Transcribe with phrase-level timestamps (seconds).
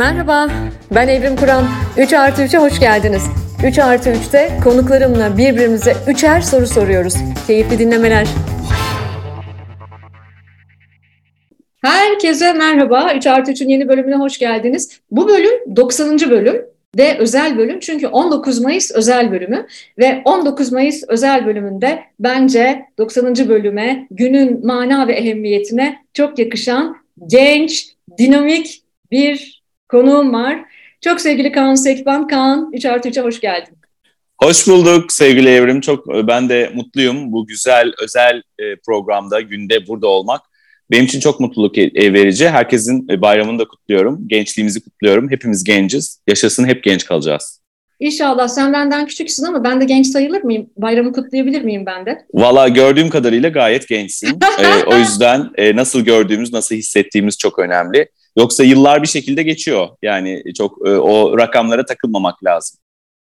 [0.00, 0.50] Merhaba,
[0.94, 1.64] ben Evrim Kur'an.
[1.98, 3.22] 3 artı 3'e hoş geldiniz.
[3.66, 7.14] 3 artı 3'te konuklarımla birbirimize üçer soru soruyoruz.
[7.46, 8.26] Keyifli dinlemeler.
[11.82, 13.12] Herkese merhaba.
[13.16, 15.00] 3 artı 3'ün yeni bölümüne hoş geldiniz.
[15.10, 16.18] Bu bölüm 90.
[16.30, 16.66] bölüm
[16.98, 19.66] ve özel bölüm çünkü 19 Mayıs özel bölümü
[19.98, 23.48] ve 19 Mayıs özel bölümünde bence 90.
[23.48, 29.59] bölüme günün mana ve ehemmiyetine çok yakışan genç, dinamik bir
[29.90, 30.58] konuğum var.
[31.00, 32.28] Çok sevgili Kaan Sekban.
[32.28, 33.74] Kaan 3 artı 3'e hoş geldin.
[34.38, 35.80] Hoş bulduk sevgili Evrim.
[35.80, 40.40] Çok ben de mutluyum bu güzel özel e, programda günde burada olmak.
[40.90, 42.48] Benim için çok mutluluk e, verici.
[42.48, 44.28] Herkesin e, bayramını da kutluyorum.
[44.28, 45.30] Gençliğimizi kutluyorum.
[45.30, 46.20] Hepimiz genciz.
[46.28, 47.60] Yaşasın hep genç kalacağız.
[48.00, 50.70] İnşallah sen benden küçüksün ama ben de genç sayılır mıyım?
[50.76, 52.26] Bayramı kutlayabilir miyim ben de?
[52.34, 54.38] Valla gördüğüm kadarıyla gayet gençsin.
[54.60, 58.08] ee, o yüzden e, nasıl gördüğümüz, nasıl hissettiğimiz çok önemli.
[58.40, 59.88] Yoksa yıllar bir şekilde geçiyor.
[60.02, 62.78] Yani çok e, o rakamlara takılmamak lazım.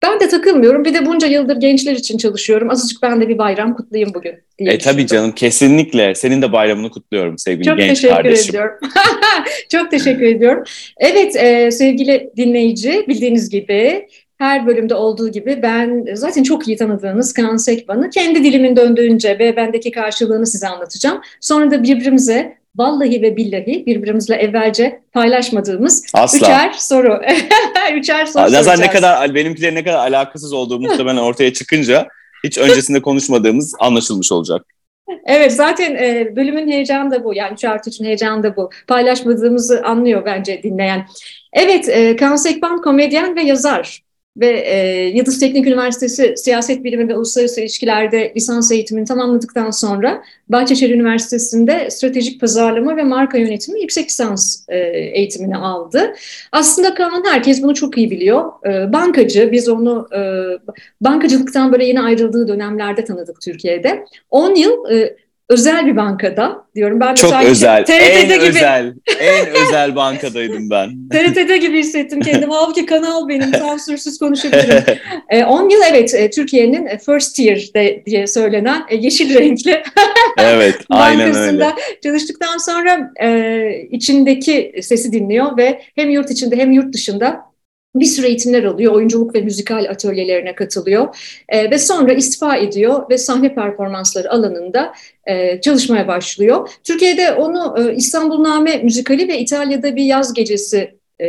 [0.03, 0.85] Ben de takılmıyorum.
[0.85, 2.71] Bir de bunca yıldır gençler için çalışıyorum.
[2.71, 4.35] Azıcık ben de bir bayram kutlayayım bugün.
[4.59, 6.15] Diye e tabii canım kesinlikle.
[6.15, 8.51] Senin de bayramını kutluyorum sevgili Çok genç teşekkür kardeşim.
[8.51, 8.79] ediyorum.
[9.69, 10.65] Çok teşekkür ediyorum.
[10.99, 14.07] Evet e, sevgili dinleyici bildiğiniz gibi
[14.39, 19.57] her bölümde olduğu gibi ben zaten çok iyi tanıdığınız Kaan Sekban'ı kendi dilimin döndüğünce ve
[19.57, 21.21] bendeki karşılığını size anlatacağım.
[21.41, 26.39] Sonra da birbirimize vallahi ve billahi birbirimizle evvelce paylaşmadığımız Asla.
[26.39, 27.21] üçer soru.
[27.95, 28.81] üçer soru Nazar soracağız.
[28.81, 32.09] ne kadar benimkilerin ne kadar alakasız olduğu muhtemelen ortaya çıkınca
[32.45, 34.67] hiç öncesinde konuşmadığımız anlaşılmış olacak.
[35.27, 37.35] Evet zaten e, bölümün heyecanı da bu.
[37.35, 38.71] Yani 3 artı 3'ün heyecanı da bu.
[38.87, 41.07] Paylaşmadığımızı anlıyor bence dinleyen.
[41.53, 44.03] Evet e, Kaan Sekban komedyen ve yazar.
[44.37, 50.95] Ve e, Yıldız Teknik Üniversitesi Siyaset Bilimi ve Uluslararası İlişkiler'de lisans eğitimini tamamladıktan sonra Bahçeşehir
[50.95, 54.79] Üniversitesi'nde Stratejik Pazarlama ve Marka Yönetimi yüksek lisans e,
[55.15, 56.15] eğitimini aldı.
[56.53, 58.67] Aslında Kaan herkes bunu çok iyi biliyor.
[58.67, 60.21] E, bankacı, biz onu e,
[61.01, 64.05] bankacılıktan böyle yeni ayrıldığı dönemlerde tanıdık Türkiye'de.
[64.31, 65.17] 10 yıl e,
[65.51, 67.01] özel bir bankada diyorum.
[67.01, 71.09] Ben Çok özel, TRT'de en gibi, özel, en özel bankadaydım ben.
[71.09, 72.53] TRT'de gibi hissettim kendimi.
[72.53, 74.85] Halbuki kanal benim, sansürsüz konuşabilirim.
[75.29, 79.83] E, 10 yıl evet e, Türkiye'nin first tier de, diye söylenen e, yeşil renkli
[80.39, 81.69] evet, aynen öyle.
[82.03, 87.50] çalıştıktan sonra e, içindeki sesi dinliyor ve hem yurt içinde hem yurt dışında
[87.95, 91.17] bir sürü eğitimler alıyor, oyunculuk ve müzikal atölyelerine katılıyor
[91.49, 94.95] e, ve sonra istifa ediyor ve sahne performansları alanında
[95.27, 96.69] e, çalışmaya başlıyor.
[96.85, 101.27] Türkiye'de onu e, İstanbul Name müzikali ve İtalya'da bir yaz gecesi e,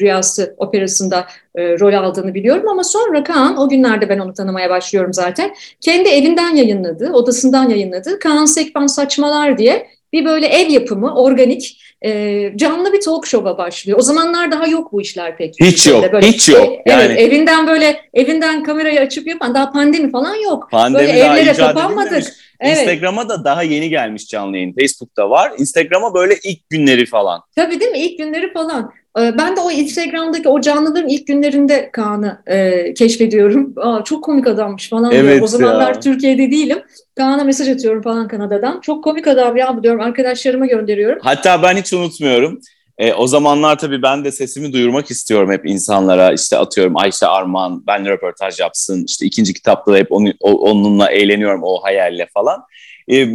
[0.00, 5.12] rüyası operasında e, rol aldığını biliyorum ama sonra Kaan o günlerde ben onu tanımaya başlıyorum
[5.12, 5.54] zaten.
[5.80, 8.18] Kendi evinden yayınladı, odasından yayınladı.
[8.18, 13.98] Kaan Sekban Saçmalar diye bir böyle ev yapımı, organik e, canlı bir talk show'a başlıyor.
[13.98, 15.54] O zamanlar daha yok bu işler pek.
[15.60, 16.72] Hiç yok, böyle, hiç yok.
[16.86, 20.68] Yani, evet, evinden böyle evinden kamerayı açıp yapan daha pandemi falan yok.
[20.70, 22.06] Pandemi böyle daha evlere kapanmadık.
[22.06, 22.28] edilmemiş.
[22.60, 22.78] Evet.
[22.78, 24.74] Instagram'a da daha yeni gelmiş canlı yayın.
[24.80, 25.52] Facebook'ta var.
[25.58, 27.42] Instagram'a böyle ilk günleri falan.
[27.56, 27.98] Tabii değil mi?
[27.98, 28.92] İlk günleri falan.
[29.18, 33.74] Ben de o Instagram'daki o canlıların ilk günlerinde Kaan'ı e, keşfediyorum.
[33.76, 35.42] Aa, çok komik adammış falan Evet.
[35.42, 36.00] O zamanlar ya.
[36.00, 36.78] Türkiye'de değilim.
[37.18, 38.80] Kaan'a mesaj atıyorum falan Kanada'dan.
[38.80, 40.00] Çok komik adam ya bu diyorum.
[40.00, 41.18] Arkadaşlarıma gönderiyorum.
[41.22, 42.60] Hatta ben hiç unutmuyorum.
[42.98, 46.32] E, o zamanlar tabii ben de sesimi duyurmak istiyorum hep insanlara.
[46.32, 49.04] İşte atıyorum Ayşe Arman benle röportaj yapsın.
[49.08, 52.64] İşte ikinci kitapta da hep onu, onunla eğleniyorum o hayalle falan.
[53.12, 53.28] E,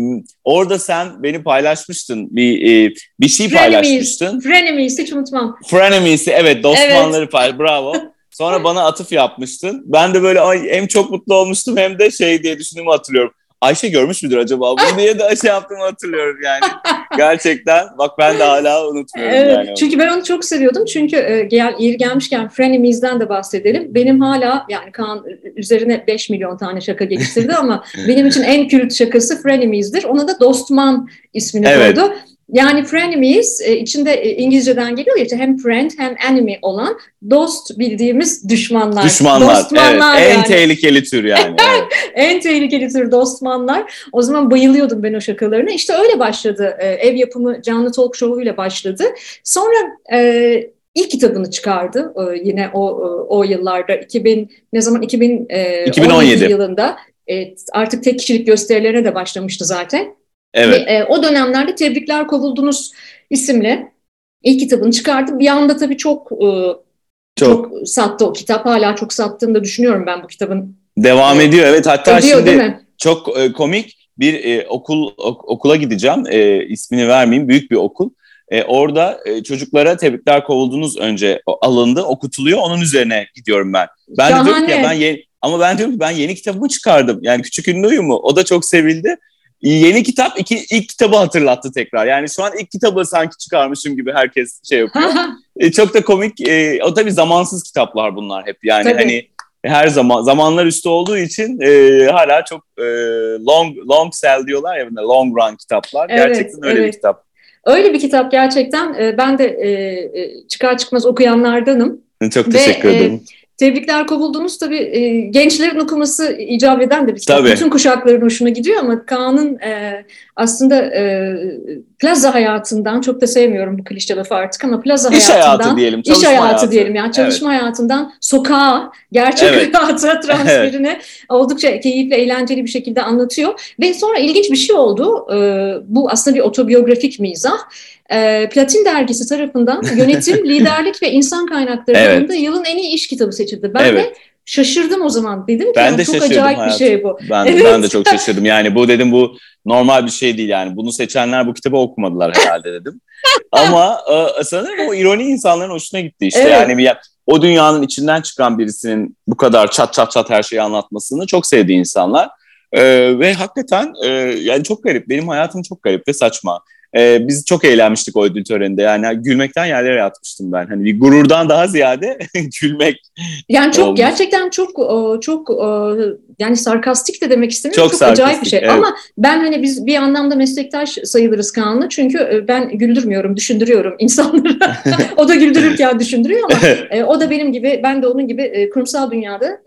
[0.43, 2.35] orada sen beni paylaşmıştın.
[2.35, 4.39] Bir e, bir şey paylaşmıştın.
[4.39, 5.57] Frenemies hiç unutmam.
[5.67, 7.93] Frenemies'i evet dostmanları pay bravo.
[8.31, 9.83] Sonra bana atıf yapmıştın.
[9.85, 13.33] Ben de böyle ay hem çok mutlu olmuştum hem de şey diye düşündüğümü hatırlıyorum.
[13.63, 16.59] Ayşe görmüş müdür acaba bunu diye de şey yaptığımı hatırlıyorum yani.
[17.17, 19.75] Gerçekten bak ben de hala unutmuyorum Evet, yani.
[19.75, 20.85] çünkü ben onu çok seviyordum.
[20.85, 23.95] Çünkü e, gel, yeri gelmişken Frenemies'den de bahsedelim.
[23.95, 25.25] Benim hala yani Kaan
[25.55, 30.03] üzerine 5 milyon tane şaka geliştirdi ama benim için en kült şakası Frenemies'dir.
[30.03, 31.95] Ona da Dostman ismini Evet.
[31.95, 32.13] koydu.
[32.53, 36.97] Yani frenemies e, içinde e, İngilizceden geliyor ya işte hem friend hem enemy olan
[37.29, 39.03] dost bildiğimiz düşmanlar.
[39.03, 39.59] Düşmanlar.
[39.59, 40.31] Dostmanlar evet.
[40.31, 40.47] En yani.
[40.47, 41.55] tehlikeli tür yani.
[41.73, 41.83] Evet.
[42.15, 44.07] En tehlikeli tür dostmanlar.
[44.11, 45.71] O zaman bayılıyordum ben o şakalarına.
[45.71, 46.77] İşte öyle başladı.
[46.79, 49.03] E, ev yapımı canlı talk show'uyla başladı.
[49.43, 49.77] Sonra
[50.13, 52.13] e, ilk kitabını çıkardı.
[52.17, 52.81] E, yine o
[53.29, 56.97] o yıllarda 2000 ne zaman 2000 e, 2017 17 yılında
[57.29, 60.15] e, artık tek kişilik gösterilerine de başlamıştı zaten.
[60.53, 60.87] Evet.
[60.87, 62.91] Ve, e, o dönemlerde Tebrikler Kovuldunuz
[63.29, 63.87] isimli
[64.43, 65.39] ilk kitabını çıkardı.
[65.39, 66.47] Bir anda tabii çok e,
[67.35, 67.49] Çok.
[67.71, 68.65] çok sattı o kitap.
[68.65, 70.77] Hala çok sattığını da düşünüyorum ben bu kitabın.
[70.97, 71.49] Devam Evet.
[71.49, 71.65] ediyor.
[71.67, 76.23] Evet hatta Ediyor şimdi çok e, komik bir e, okul ok- okula gideceğim.
[76.29, 77.49] E, ismini vermeyeyim.
[77.49, 78.09] Büyük bir okul.
[78.49, 82.59] E, orada e, çocuklara tebrikler kovuldunuz önce alındı, okutuluyor.
[82.59, 83.87] Onun üzerine gidiyorum ben.
[84.17, 84.43] Ben Şahane.
[84.43, 87.19] de diyorum ki ya ben yeni, ama ben diyorum ki ben yeni kitabımı çıkardım.
[87.21, 88.15] Yani Küçük Ünlü Uyumu.
[88.15, 89.17] O da çok sevildi.
[89.63, 92.05] Yeni kitap iki, ilk kitabı hatırlattı tekrar.
[92.05, 95.11] Yani şu an ilk kitabı sanki çıkarmışım gibi herkes şey yapıyor.
[95.57, 96.47] e, çok da komik.
[96.47, 98.57] E, o tabii zamansız kitaplar bunlar hep.
[98.63, 98.95] Yani tabii.
[98.95, 99.27] hani
[99.65, 102.83] her zaman zamanlar üstü olduğu için e, hala çok e,
[103.45, 106.09] long long sell diyorlar ya long run kitaplar.
[106.09, 106.87] Evet, gerçekten öyle evet.
[106.87, 107.23] bir kitap.
[107.65, 108.93] Öyle bir kitap gerçekten.
[108.93, 109.69] E, ben de e,
[110.21, 112.01] e, çıkar çıkmaz okuyanlardanım.
[112.33, 113.13] Çok teşekkür Ve, ederim.
[113.13, 117.37] E, Tebrikler kovuldunuz tabii e, gençlerin okuması icap eden de bir kitap.
[117.37, 117.51] Tabii.
[117.51, 120.05] Bütün kuşakların hoşuna gidiyor ama Kaan'ın e,
[120.35, 121.33] aslında e,
[121.99, 125.57] plaza hayatından çok da sevmiyorum bu klişe lafı artık ama plaza iş hayatından.
[125.57, 126.01] hayatı diyelim.
[126.05, 127.61] İş hayatı, hayatı diyelim yani çalışma evet.
[127.61, 129.75] hayatından sokağa, gerçek evet.
[129.75, 131.25] hayata transferine evet.
[131.29, 133.73] oldukça keyifli, eğlenceli bir şekilde anlatıyor.
[133.79, 135.27] Ve sonra ilginç bir şey oldu.
[135.33, 135.37] E,
[135.87, 137.57] bu aslında bir otobiyografik mizah.
[138.13, 142.41] E, Platin Dergisi tarafından yönetim, liderlik ve insan kaynakları evet.
[142.41, 143.71] yılın en iyi iş kitabı seçildi.
[143.73, 144.05] Ben evet.
[144.05, 144.13] de
[144.45, 145.47] şaşırdım o zaman.
[145.47, 146.67] Dedim ki ben de çok acayip hayatım.
[146.67, 147.19] bir şey bu.
[147.29, 147.65] Ben, evet.
[147.65, 148.45] ben de çok şaşırdım.
[148.45, 150.75] Yani bu dedim bu normal bir şey değil yani.
[150.75, 153.01] Bunu seçenler bu kitabı okumadılar herhalde dedim.
[153.51, 153.99] Ama
[154.39, 156.41] e, sanırım o ironi insanların hoşuna gitti işte.
[156.41, 156.51] Evet.
[156.51, 156.91] Yani bir,
[157.25, 161.79] o dünyanın içinden çıkan birisinin bu kadar çat çat çat her şeyi anlatmasını çok sevdiği
[161.79, 162.29] insanlar.
[162.71, 164.07] Ee, ve hakikaten e,
[164.41, 165.09] yani çok garip.
[165.09, 166.61] Benim hayatım çok garip ve saçma.
[166.97, 168.81] Ee, biz çok eğlenmiştik o ödül töreninde.
[168.81, 170.67] Yani gülmekten yerlere yatmıştım ben.
[170.67, 172.17] Hani bir gururdan daha ziyade
[172.61, 172.95] gülmek.
[173.49, 173.97] Yani çok olmuş.
[173.97, 174.69] gerçekten çok
[175.21, 175.49] çok
[176.39, 177.89] yani sarkastik de demek istemiyorum.
[177.89, 178.59] Çok, çok acayip bir şey.
[178.59, 178.71] Evet.
[178.71, 181.89] Ama ben hani biz bir anlamda meslektaş sayılırız Kaan'la.
[181.89, 184.57] Çünkü e, ben güldürmüyorum, düşündürüyorum insanları.
[185.17, 188.69] o da güldürürken düşündürüyor ama e, o da benim gibi, ben de onun gibi e,
[188.69, 189.59] kurumsal dünyada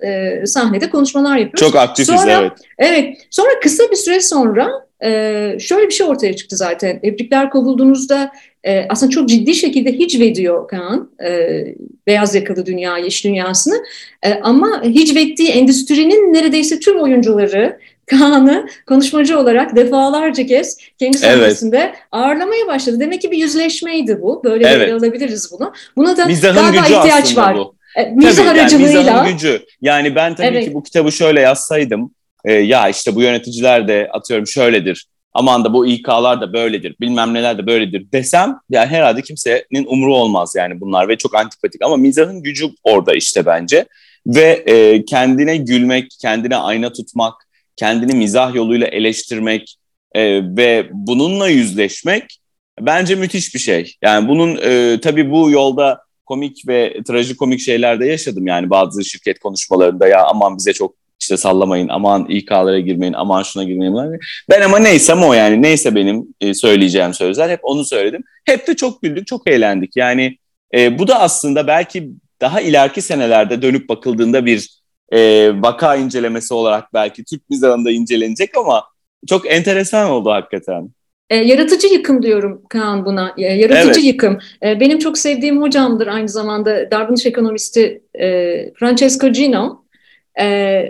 [0.47, 1.61] sahnede konuşmalar yapıyoruz.
[1.61, 2.53] Çok aktifiz sonra, evet.
[2.79, 3.17] Evet.
[3.31, 7.01] Sonra kısa bir süre sonra ee, şöyle bir şey ortaya çıktı zaten.
[7.01, 8.33] Tebrikler kovulduğunuzda
[8.65, 11.65] e, aslında çok ciddi şekilde hicvediyor Kaan e,
[12.07, 13.85] beyaz yakalı dünyayı, iş dünyasını.
[14.23, 21.95] E, ama hicvettiği endüstrinin neredeyse tüm oyuncuları Kaan'ı konuşmacı olarak defalarca kez kendi sahnesinde evet.
[22.13, 23.01] ağırlamaya başladı.
[23.01, 24.45] Demek ki bir yüzleşmeydi bu.
[24.45, 24.93] Böyle evet.
[24.93, 25.73] alabiliriz bunu.
[25.97, 27.57] Buna da Mizahın galiba ihtiyaç var.
[27.57, 27.77] Bu.
[27.97, 29.01] E, mizah tabii, aracılığıyla.
[29.01, 29.61] Yani mizahın gücü.
[29.81, 30.65] Yani ben tabii evet.
[30.65, 32.11] ki bu kitabı şöyle yazsaydım
[32.47, 37.35] e, ya işte bu yöneticiler de atıyorum şöyledir, aman da bu İK'lar da böyledir, bilmem
[37.35, 41.97] neler de böyledir desem yani herhalde kimsenin umru olmaz yani bunlar ve çok antipatik ama
[41.97, 43.87] mizahın gücü orada işte bence
[44.27, 47.35] ve e, kendine gülmek, kendine ayna tutmak,
[47.77, 49.77] kendini mizah yoluyla eleştirmek
[50.13, 50.23] e,
[50.57, 52.41] ve bununla yüzleşmek
[52.81, 53.95] bence müthiş bir şey.
[54.03, 59.39] Yani bunun e, tabii bu yolda komik ve trajikomik şeyler de yaşadım yani bazı şirket
[59.39, 64.21] konuşmalarında ya aman bize çok işte sallamayın, aman İK'lara girmeyin, aman şuna girmeyin.
[64.51, 68.23] Ben ama neysem o yani, neyse benim e, söyleyeceğim sözler hep onu söyledim.
[68.45, 69.97] Hep de çok güldük, çok eğlendik.
[69.97, 70.39] Yani
[70.75, 72.11] e, bu da aslında belki
[72.41, 74.71] daha ileriki senelerde dönüp bakıldığında bir
[75.13, 78.85] e, vaka incelemesi olarak belki Türk mizahında incelenecek ama
[79.29, 80.91] çok enteresan oldu hakikaten.
[81.31, 83.35] E, yaratıcı yıkım diyorum Kaan buna.
[83.39, 84.05] E, yaratıcı evet.
[84.05, 84.39] yıkım.
[84.63, 88.27] E, benim çok sevdiğim hocamdır aynı zamanda davranış ekonomisti e,
[88.75, 89.86] Francesco Gino.
[90.41, 90.85] E,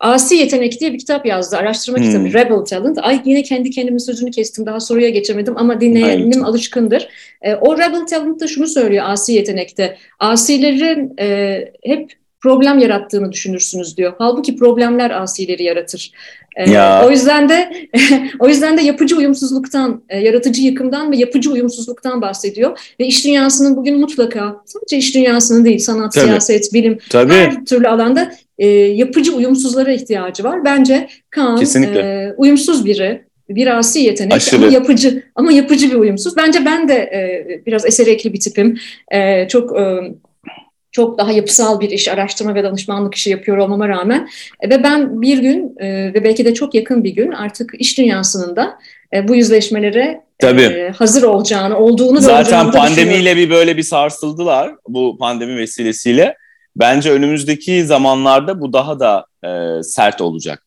[0.00, 1.56] Asi Yetenek diye bir kitap yazdı.
[1.56, 2.06] Araştırma hmm.
[2.06, 2.98] kitabı Rebel Talent.
[3.02, 4.66] Ay yine kendi kendimin sözünü kestim.
[4.66, 6.44] Daha soruya geçemedim ama dinleyenim evet.
[6.44, 7.08] alışkındır.
[7.42, 9.96] E, o Rebel Talent'ta şunu söylüyor Asi Yetenek'te.
[10.18, 14.12] Asilerin e, hep problem yarattığını düşünürsünüz diyor.
[14.18, 16.12] Halbuki problemler asileri yaratır.
[16.56, 17.06] Ee, ya.
[17.06, 17.88] O yüzden de
[18.38, 22.78] o yüzden de yapıcı uyumsuzluktan, e, yaratıcı yıkımdan ve yapıcı uyumsuzluktan bahsediyor.
[23.00, 26.24] Ve iş dünyasının bugün mutlaka sadece iş dünyasının değil, sanat, Tabii.
[26.24, 27.32] siyaset, bilim Tabii.
[27.32, 30.64] her türlü alanda e, yapıcı uyumsuzlara ihtiyacı var.
[30.64, 34.62] Bence Kaan e, uyumsuz biri, bir asi yetenek Aşırı.
[34.62, 36.36] ama yapıcı ama yapıcı bir uyumsuz.
[36.36, 38.78] Bence ben de e, biraz eser ekli bir tipim.
[39.12, 39.84] E, çok e,
[40.96, 44.28] çok daha yapısal bir iş, araştırma ve danışmanlık işi yapıyor olmama rağmen
[44.60, 47.98] e, ve ben bir gün e, ve belki de çok yakın bir gün artık iş
[47.98, 48.78] dünyasının da
[49.14, 50.62] e, bu yüzleşmelere Tabii.
[50.62, 56.36] E, hazır olacağını, olduğunu Zaten pandemiyle bir böyle bir sarsıldılar bu pandemi vesilesiyle.
[56.76, 60.62] Bence önümüzdeki zamanlarda bu daha da e, sert olacak.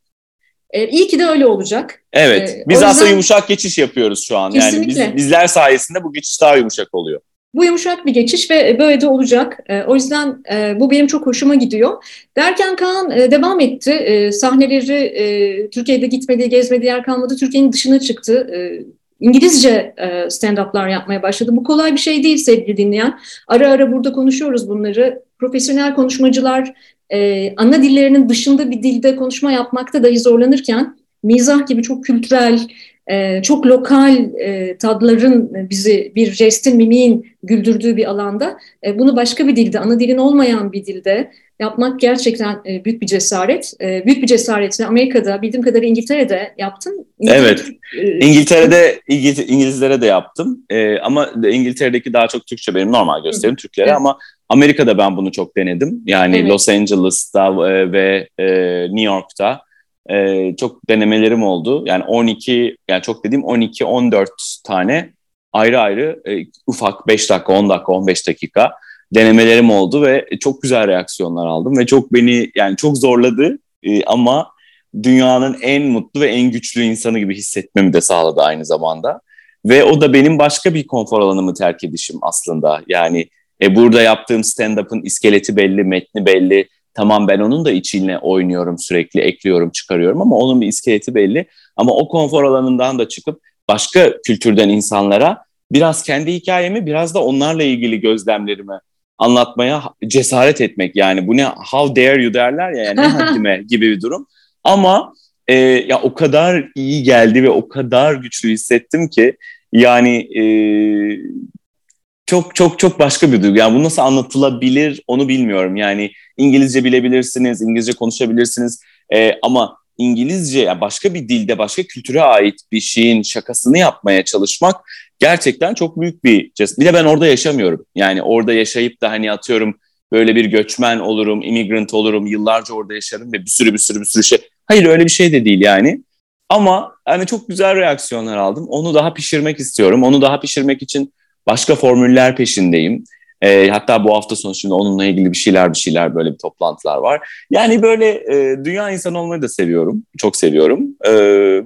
[0.71, 2.03] E, iyi ki de öyle olacak.
[2.13, 2.49] Evet.
[2.49, 2.87] E, biz yüzden...
[2.87, 4.51] aslında yumuşak geçiş yapıyoruz şu an.
[4.51, 5.01] Kesinlikle.
[5.01, 7.21] Yani biz, bizler sayesinde bu geçiş daha yumuşak oluyor.
[7.53, 9.59] Bu yumuşak bir geçiş ve böyle de olacak.
[9.69, 12.03] E, o yüzden e, bu benim çok hoşuma gidiyor.
[12.37, 13.91] Derken Kaan e, devam etti.
[13.91, 17.35] E, sahneleri e, Türkiye'de gitmediği, gezmediği yer kalmadı.
[17.35, 18.49] Türkiye'nin dışına çıktı.
[18.53, 18.83] E,
[19.19, 21.51] İngilizce e, stand-up'lar yapmaya başladı.
[21.53, 23.19] Bu kolay bir şey değil sevgili dinleyen.
[23.47, 25.21] Ara ara burada konuşuyoruz bunları.
[25.39, 26.73] Profesyonel konuşmacılar
[27.09, 32.59] e, ana dillerinin dışında bir dilde konuşma yapmakta dahi zorlanırken mizah gibi çok kültürel,
[33.09, 39.47] e, çok lokal e, tadların bizi bir jestin, mimiğin güldürdüğü bir alanda e, bunu başka
[39.47, 43.73] bir dilde, ana dilin olmayan bir dilde yapmak gerçekten e, büyük bir cesaret.
[43.81, 47.05] E, büyük bir cesaretle Amerika'da, bildiğim kadarıyla İngiltere'de yaptın.
[47.19, 47.65] İngiltere, evet,
[47.97, 53.55] e, İngiltere'de İngiliz, İngilizlere de yaptım e, ama İngiltere'deki daha çok Türkçe benim normal gösterim
[53.55, 53.97] Türklere evet.
[53.97, 54.17] ama
[54.49, 56.03] Amerika'da ben bunu çok denedim.
[56.05, 56.49] Yani evet.
[56.49, 58.45] Los Angeles'ta e, ve e,
[58.81, 59.61] New York'ta
[60.09, 61.83] e, çok denemelerim oldu.
[61.85, 64.27] Yani 12, yani çok dediğim 12-14
[64.63, 65.13] tane
[65.53, 68.71] ayrı ayrı e, ufak 5 dakika, 10 dakika, 15 dakika
[69.15, 74.51] denemelerim oldu ve çok güzel reaksiyonlar aldım ve çok beni yani çok zorladı e, ama
[75.03, 79.21] dünyanın en mutlu ve en güçlü insanı gibi hissetmemi de sağladı aynı zamanda.
[79.65, 82.81] Ve o da benim başka bir konfor alanımı terk edişim aslında.
[82.87, 83.29] Yani
[83.61, 86.67] e, burada yaptığım stand-up'ın iskeleti belli, metni belli.
[86.93, 91.45] Tamam ben onun da içine oynuyorum sürekli, ekliyorum, çıkarıyorum ama onun bir iskeleti belli.
[91.77, 97.63] Ama o konfor alanından da çıkıp başka kültürden insanlara biraz kendi hikayemi, biraz da onlarla
[97.63, 98.79] ilgili gözlemlerimi
[99.17, 100.95] anlatmaya cesaret etmek.
[100.95, 104.27] Yani bu ne, how dare you derler ya, yani ne haddime gibi bir durum.
[104.63, 105.13] Ama
[105.47, 109.37] e, ya o kadar iyi geldi ve o kadar güçlü hissettim ki
[109.73, 110.43] yani e,
[112.29, 113.57] çok çok çok başka bir duygu.
[113.57, 115.75] Yani bu nasıl anlatılabilir onu bilmiyorum.
[115.75, 118.81] Yani İngilizce bilebilirsiniz, İngilizce konuşabilirsiniz
[119.13, 124.75] e, ama İngilizce yani başka bir dilde, başka kültüre ait bir şeyin şakasını yapmaya çalışmak
[125.19, 126.79] gerçekten çok büyük bir cesaret.
[126.79, 127.85] Bir de ben orada yaşamıyorum.
[127.95, 129.79] Yani orada yaşayıp da hani atıyorum
[130.11, 134.05] böyle bir göçmen olurum, immigrant olurum, yıllarca orada yaşarım ve bir sürü bir sürü bir
[134.05, 134.37] sürü şey.
[134.65, 136.03] Hayır öyle bir şey de değil yani.
[136.49, 138.65] Ama hani çok güzel reaksiyonlar aldım.
[138.69, 140.03] Onu daha pişirmek istiyorum.
[140.03, 141.13] Onu daha pişirmek için
[141.47, 143.03] başka formüller peşindeyim.
[143.41, 146.97] E, hatta bu hafta sonu şimdi onunla ilgili bir şeyler bir şeyler böyle bir toplantılar
[146.97, 147.29] var.
[147.49, 150.03] Yani böyle e, dünya insanı olmayı da seviyorum.
[150.17, 150.87] Çok seviyorum.
[151.07, 151.11] E,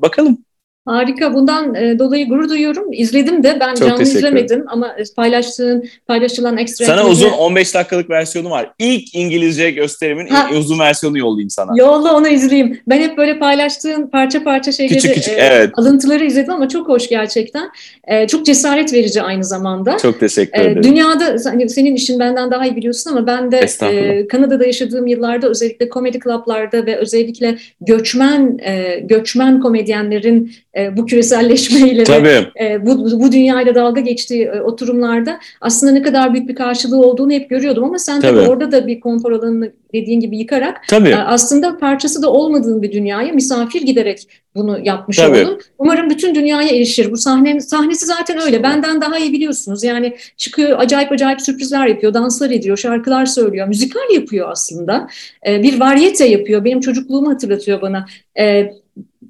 [0.02, 0.38] bakalım.
[0.86, 1.34] Harika.
[1.34, 2.94] Bundan e, dolayı gurur duyuyorum.
[2.94, 8.50] İzledim de ben Çok canlı izlemedim ama paylaştığın paylaşılan ekstra Sana uzun 15 dakikalık versiyonu
[8.50, 8.72] var.
[8.80, 10.50] İlk İngilizce gösterimin ha.
[10.58, 11.72] uzun versiyonu yollayayım sana.
[11.76, 12.80] Yolla onu izleyeyim.
[12.88, 15.70] Ben hep böyle paylaştığın parça parça şeyleri küçük, küçük, e, evet.
[15.78, 17.70] alıntıları izledim ama çok hoş gerçekten.
[18.08, 19.98] E, çok cesaret verici aynı zamanda.
[19.98, 20.78] Çok teşekkür e, ederim.
[20.78, 25.08] E, dünyada hani senin işin benden daha iyi biliyorsun ama ben de e, Kanada'da yaşadığım
[25.08, 32.86] yıllarda özellikle komedi klaplarda ve özellikle göçmen e, göçmen komedyenlerin e, bu küreselleşmeyle ve e,
[32.86, 37.50] bu, bu dünyayla dalga geçtiği e, oturumlarda aslında ne kadar büyük bir karşılığı olduğunu hep
[37.50, 41.10] görüyordum ama sen tabii, tabii orada da bir konfor alanını dediğin gibi yıkarak tabii.
[41.10, 45.42] E, aslında parçası da olmadığın bir dünyaya misafir giderek bunu yapmış Tabii.
[45.42, 45.60] oldun.
[45.78, 47.12] Umarım bütün dünyaya erişir.
[47.12, 48.64] Bu sahne sahnesi zaten öyle.
[48.64, 49.84] Benden daha iyi biliyorsunuz.
[49.84, 55.08] Yani çıkıyor acayip acayip sürprizler yapıyor, danslar ediyor, şarkılar söylüyor, müzikal yapıyor aslında.
[55.46, 56.66] Bir varyete yapıyor.
[56.66, 58.06] Benim çocukluğumu hatırlatıyor bana.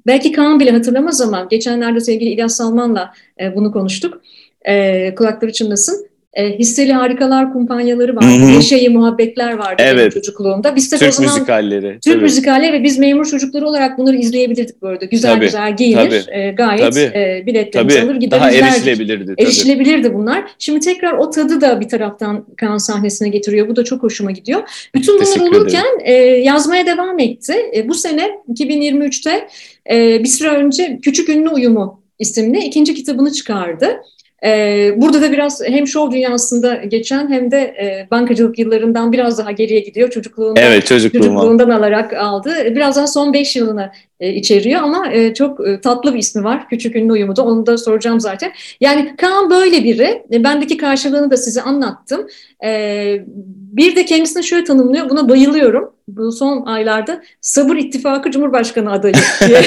[0.06, 4.22] Belki Kaan bile hatırlamaz ama geçenlerde sevgili İlyas Salman'la e, bunu konuştuk.
[4.66, 8.56] E, kulakları çınlasın e, hisseli harikalar kumpanyaları vardı.
[8.56, 10.12] Neşeyi muhabbetler vardı evet.
[10.12, 10.76] çocukluğumda.
[10.76, 11.98] Biz de Türk o zaman, müzikalleri.
[12.04, 12.22] Türk tabii.
[12.22, 15.04] müzikalleri ve biz memur çocukları olarak bunları izleyebilirdik bu arada.
[15.04, 16.28] Güzel tabii, güzel giyinir.
[16.28, 19.26] E, gayet tabii, e, biletlerimizi alır gider Daha erişilebilirdi.
[19.26, 19.42] Tabii.
[19.42, 20.44] Erişilebilirdi bunlar.
[20.58, 23.68] Şimdi tekrar o tadı da bir taraftan kan sahnesine getiriyor.
[23.68, 24.88] Bu da çok hoşuma gidiyor.
[24.94, 27.54] Bütün bunlar olurken e, yazmaya devam etti.
[27.76, 29.48] E, bu sene 2023'te
[29.90, 33.86] e, bir süre önce Küçük Ünlü Uyumu isimli ikinci kitabını çıkardı.
[34.44, 39.50] Ee, burada da biraz hem şov dünyasında geçen hem de e, bankacılık yıllarından biraz daha
[39.50, 40.10] geriye gidiyor.
[40.10, 42.54] Çocukluğundan, evet, çocukluğundan alarak aldı.
[42.66, 46.68] Biraz daha son beş yılını e, içeriyor ama e, çok tatlı bir ismi var.
[46.68, 48.52] Küçük ünlü uyumu da onu da soracağım zaten.
[48.80, 50.22] Yani Kaan böyle biri.
[50.30, 52.26] Bendeki karşılığını da size anlattım.
[52.64, 53.24] E,
[53.74, 55.10] bir de kendisini şöyle tanımlıyor.
[55.10, 55.94] Buna bayılıyorum.
[56.08, 59.14] Bu son aylarda Sabır İttifakı Cumhurbaşkanı adayı
[59.48, 59.62] diye.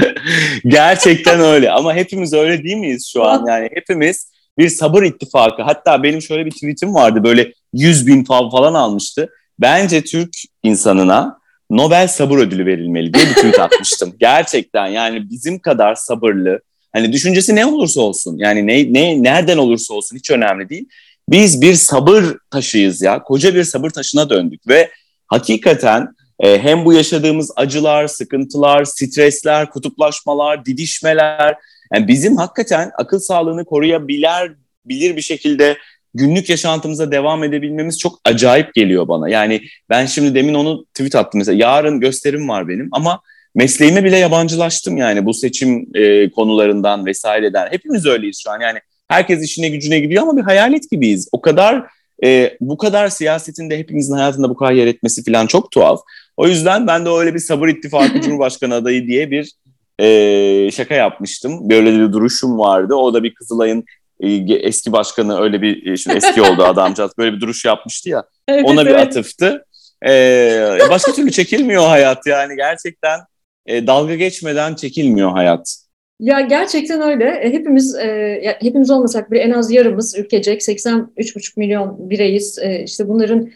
[0.66, 3.46] Gerçekten öyle ama hepimiz öyle değil miyiz şu an?
[3.48, 5.62] Yani hepimiz bir sabır ittifakı.
[5.62, 9.28] Hatta benim şöyle bir tweetim vardı böyle 100 bin falan almıştı.
[9.58, 11.38] Bence Türk insanına
[11.70, 14.14] Nobel Sabır Ödülü verilmeli diye bir tweet atmıştım.
[14.20, 16.60] Gerçekten yani bizim kadar sabırlı,
[16.92, 20.88] hani düşüncesi ne olursa olsun, yani ne, ne nereden olursa olsun hiç önemli değil.
[21.28, 24.90] Biz bir sabır taşıyız ya, koca bir sabır taşına döndük ve
[25.26, 26.08] hakikaten
[26.40, 31.56] e, hem bu yaşadığımız acılar, sıkıntılar, stresler, kutuplaşmalar, didişmeler,
[31.94, 34.52] yani bizim hakikaten akıl sağlığını koruyabilir
[34.86, 35.76] bilir bir şekilde
[36.14, 39.28] günlük yaşantımıza devam edebilmemiz çok acayip geliyor bana.
[39.28, 41.58] Yani ben şimdi demin onu tweet attım mesela.
[41.58, 43.20] Yarın gösterim var benim ama
[43.54, 47.68] mesleğime bile yabancılaştım yani bu seçim e, konularından vesaireden.
[47.70, 48.78] Hepimiz öyleyiz şu an yani
[49.14, 51.28] herkes işine gücüne gidiyor ama bir hayalet gibiyiz.
[51.32, 51.86] O kadar
[52.24, 56.00] e, bu kadar siyasetin de hepimizin hayatında bu kadar yer etmesi falan çok tuhaf.
[56.36, 59.52] O yüzden ben de öyle bir sabır ittifakı Cumhurbaşkanı adayı diye bir
[59.98, 61.70] e, şaka yapmıştım.
[61.70, 62.94] Böyle bir duruşum vardı.
[62.94, 63.84] O da bir Kızılay'ın
[64.20, 68.24] e, eski başkanı öyle bir e, şimdi eski oldu adamcağız böyle bir duruş yapmıştı ya.
[68.48, 68.92] Evet, ona evet.
[68.92, 69.64] bir atıftı.
[70.06, 73.20] Ee, başka türlü çekilmiyor hayat yani gerçekten
[73.66, 75.83] e, dalga geçmeden çekilmiyor hayat.
[76.20, 77.24] Ya gerçekten öyle.
[77.24, 82.58] E, hepimiz e, hepimiz olmasak bile en az yarımız ülkecek 83,5 milyon bireyiz.
[82.62, 83.50] E, işte bunların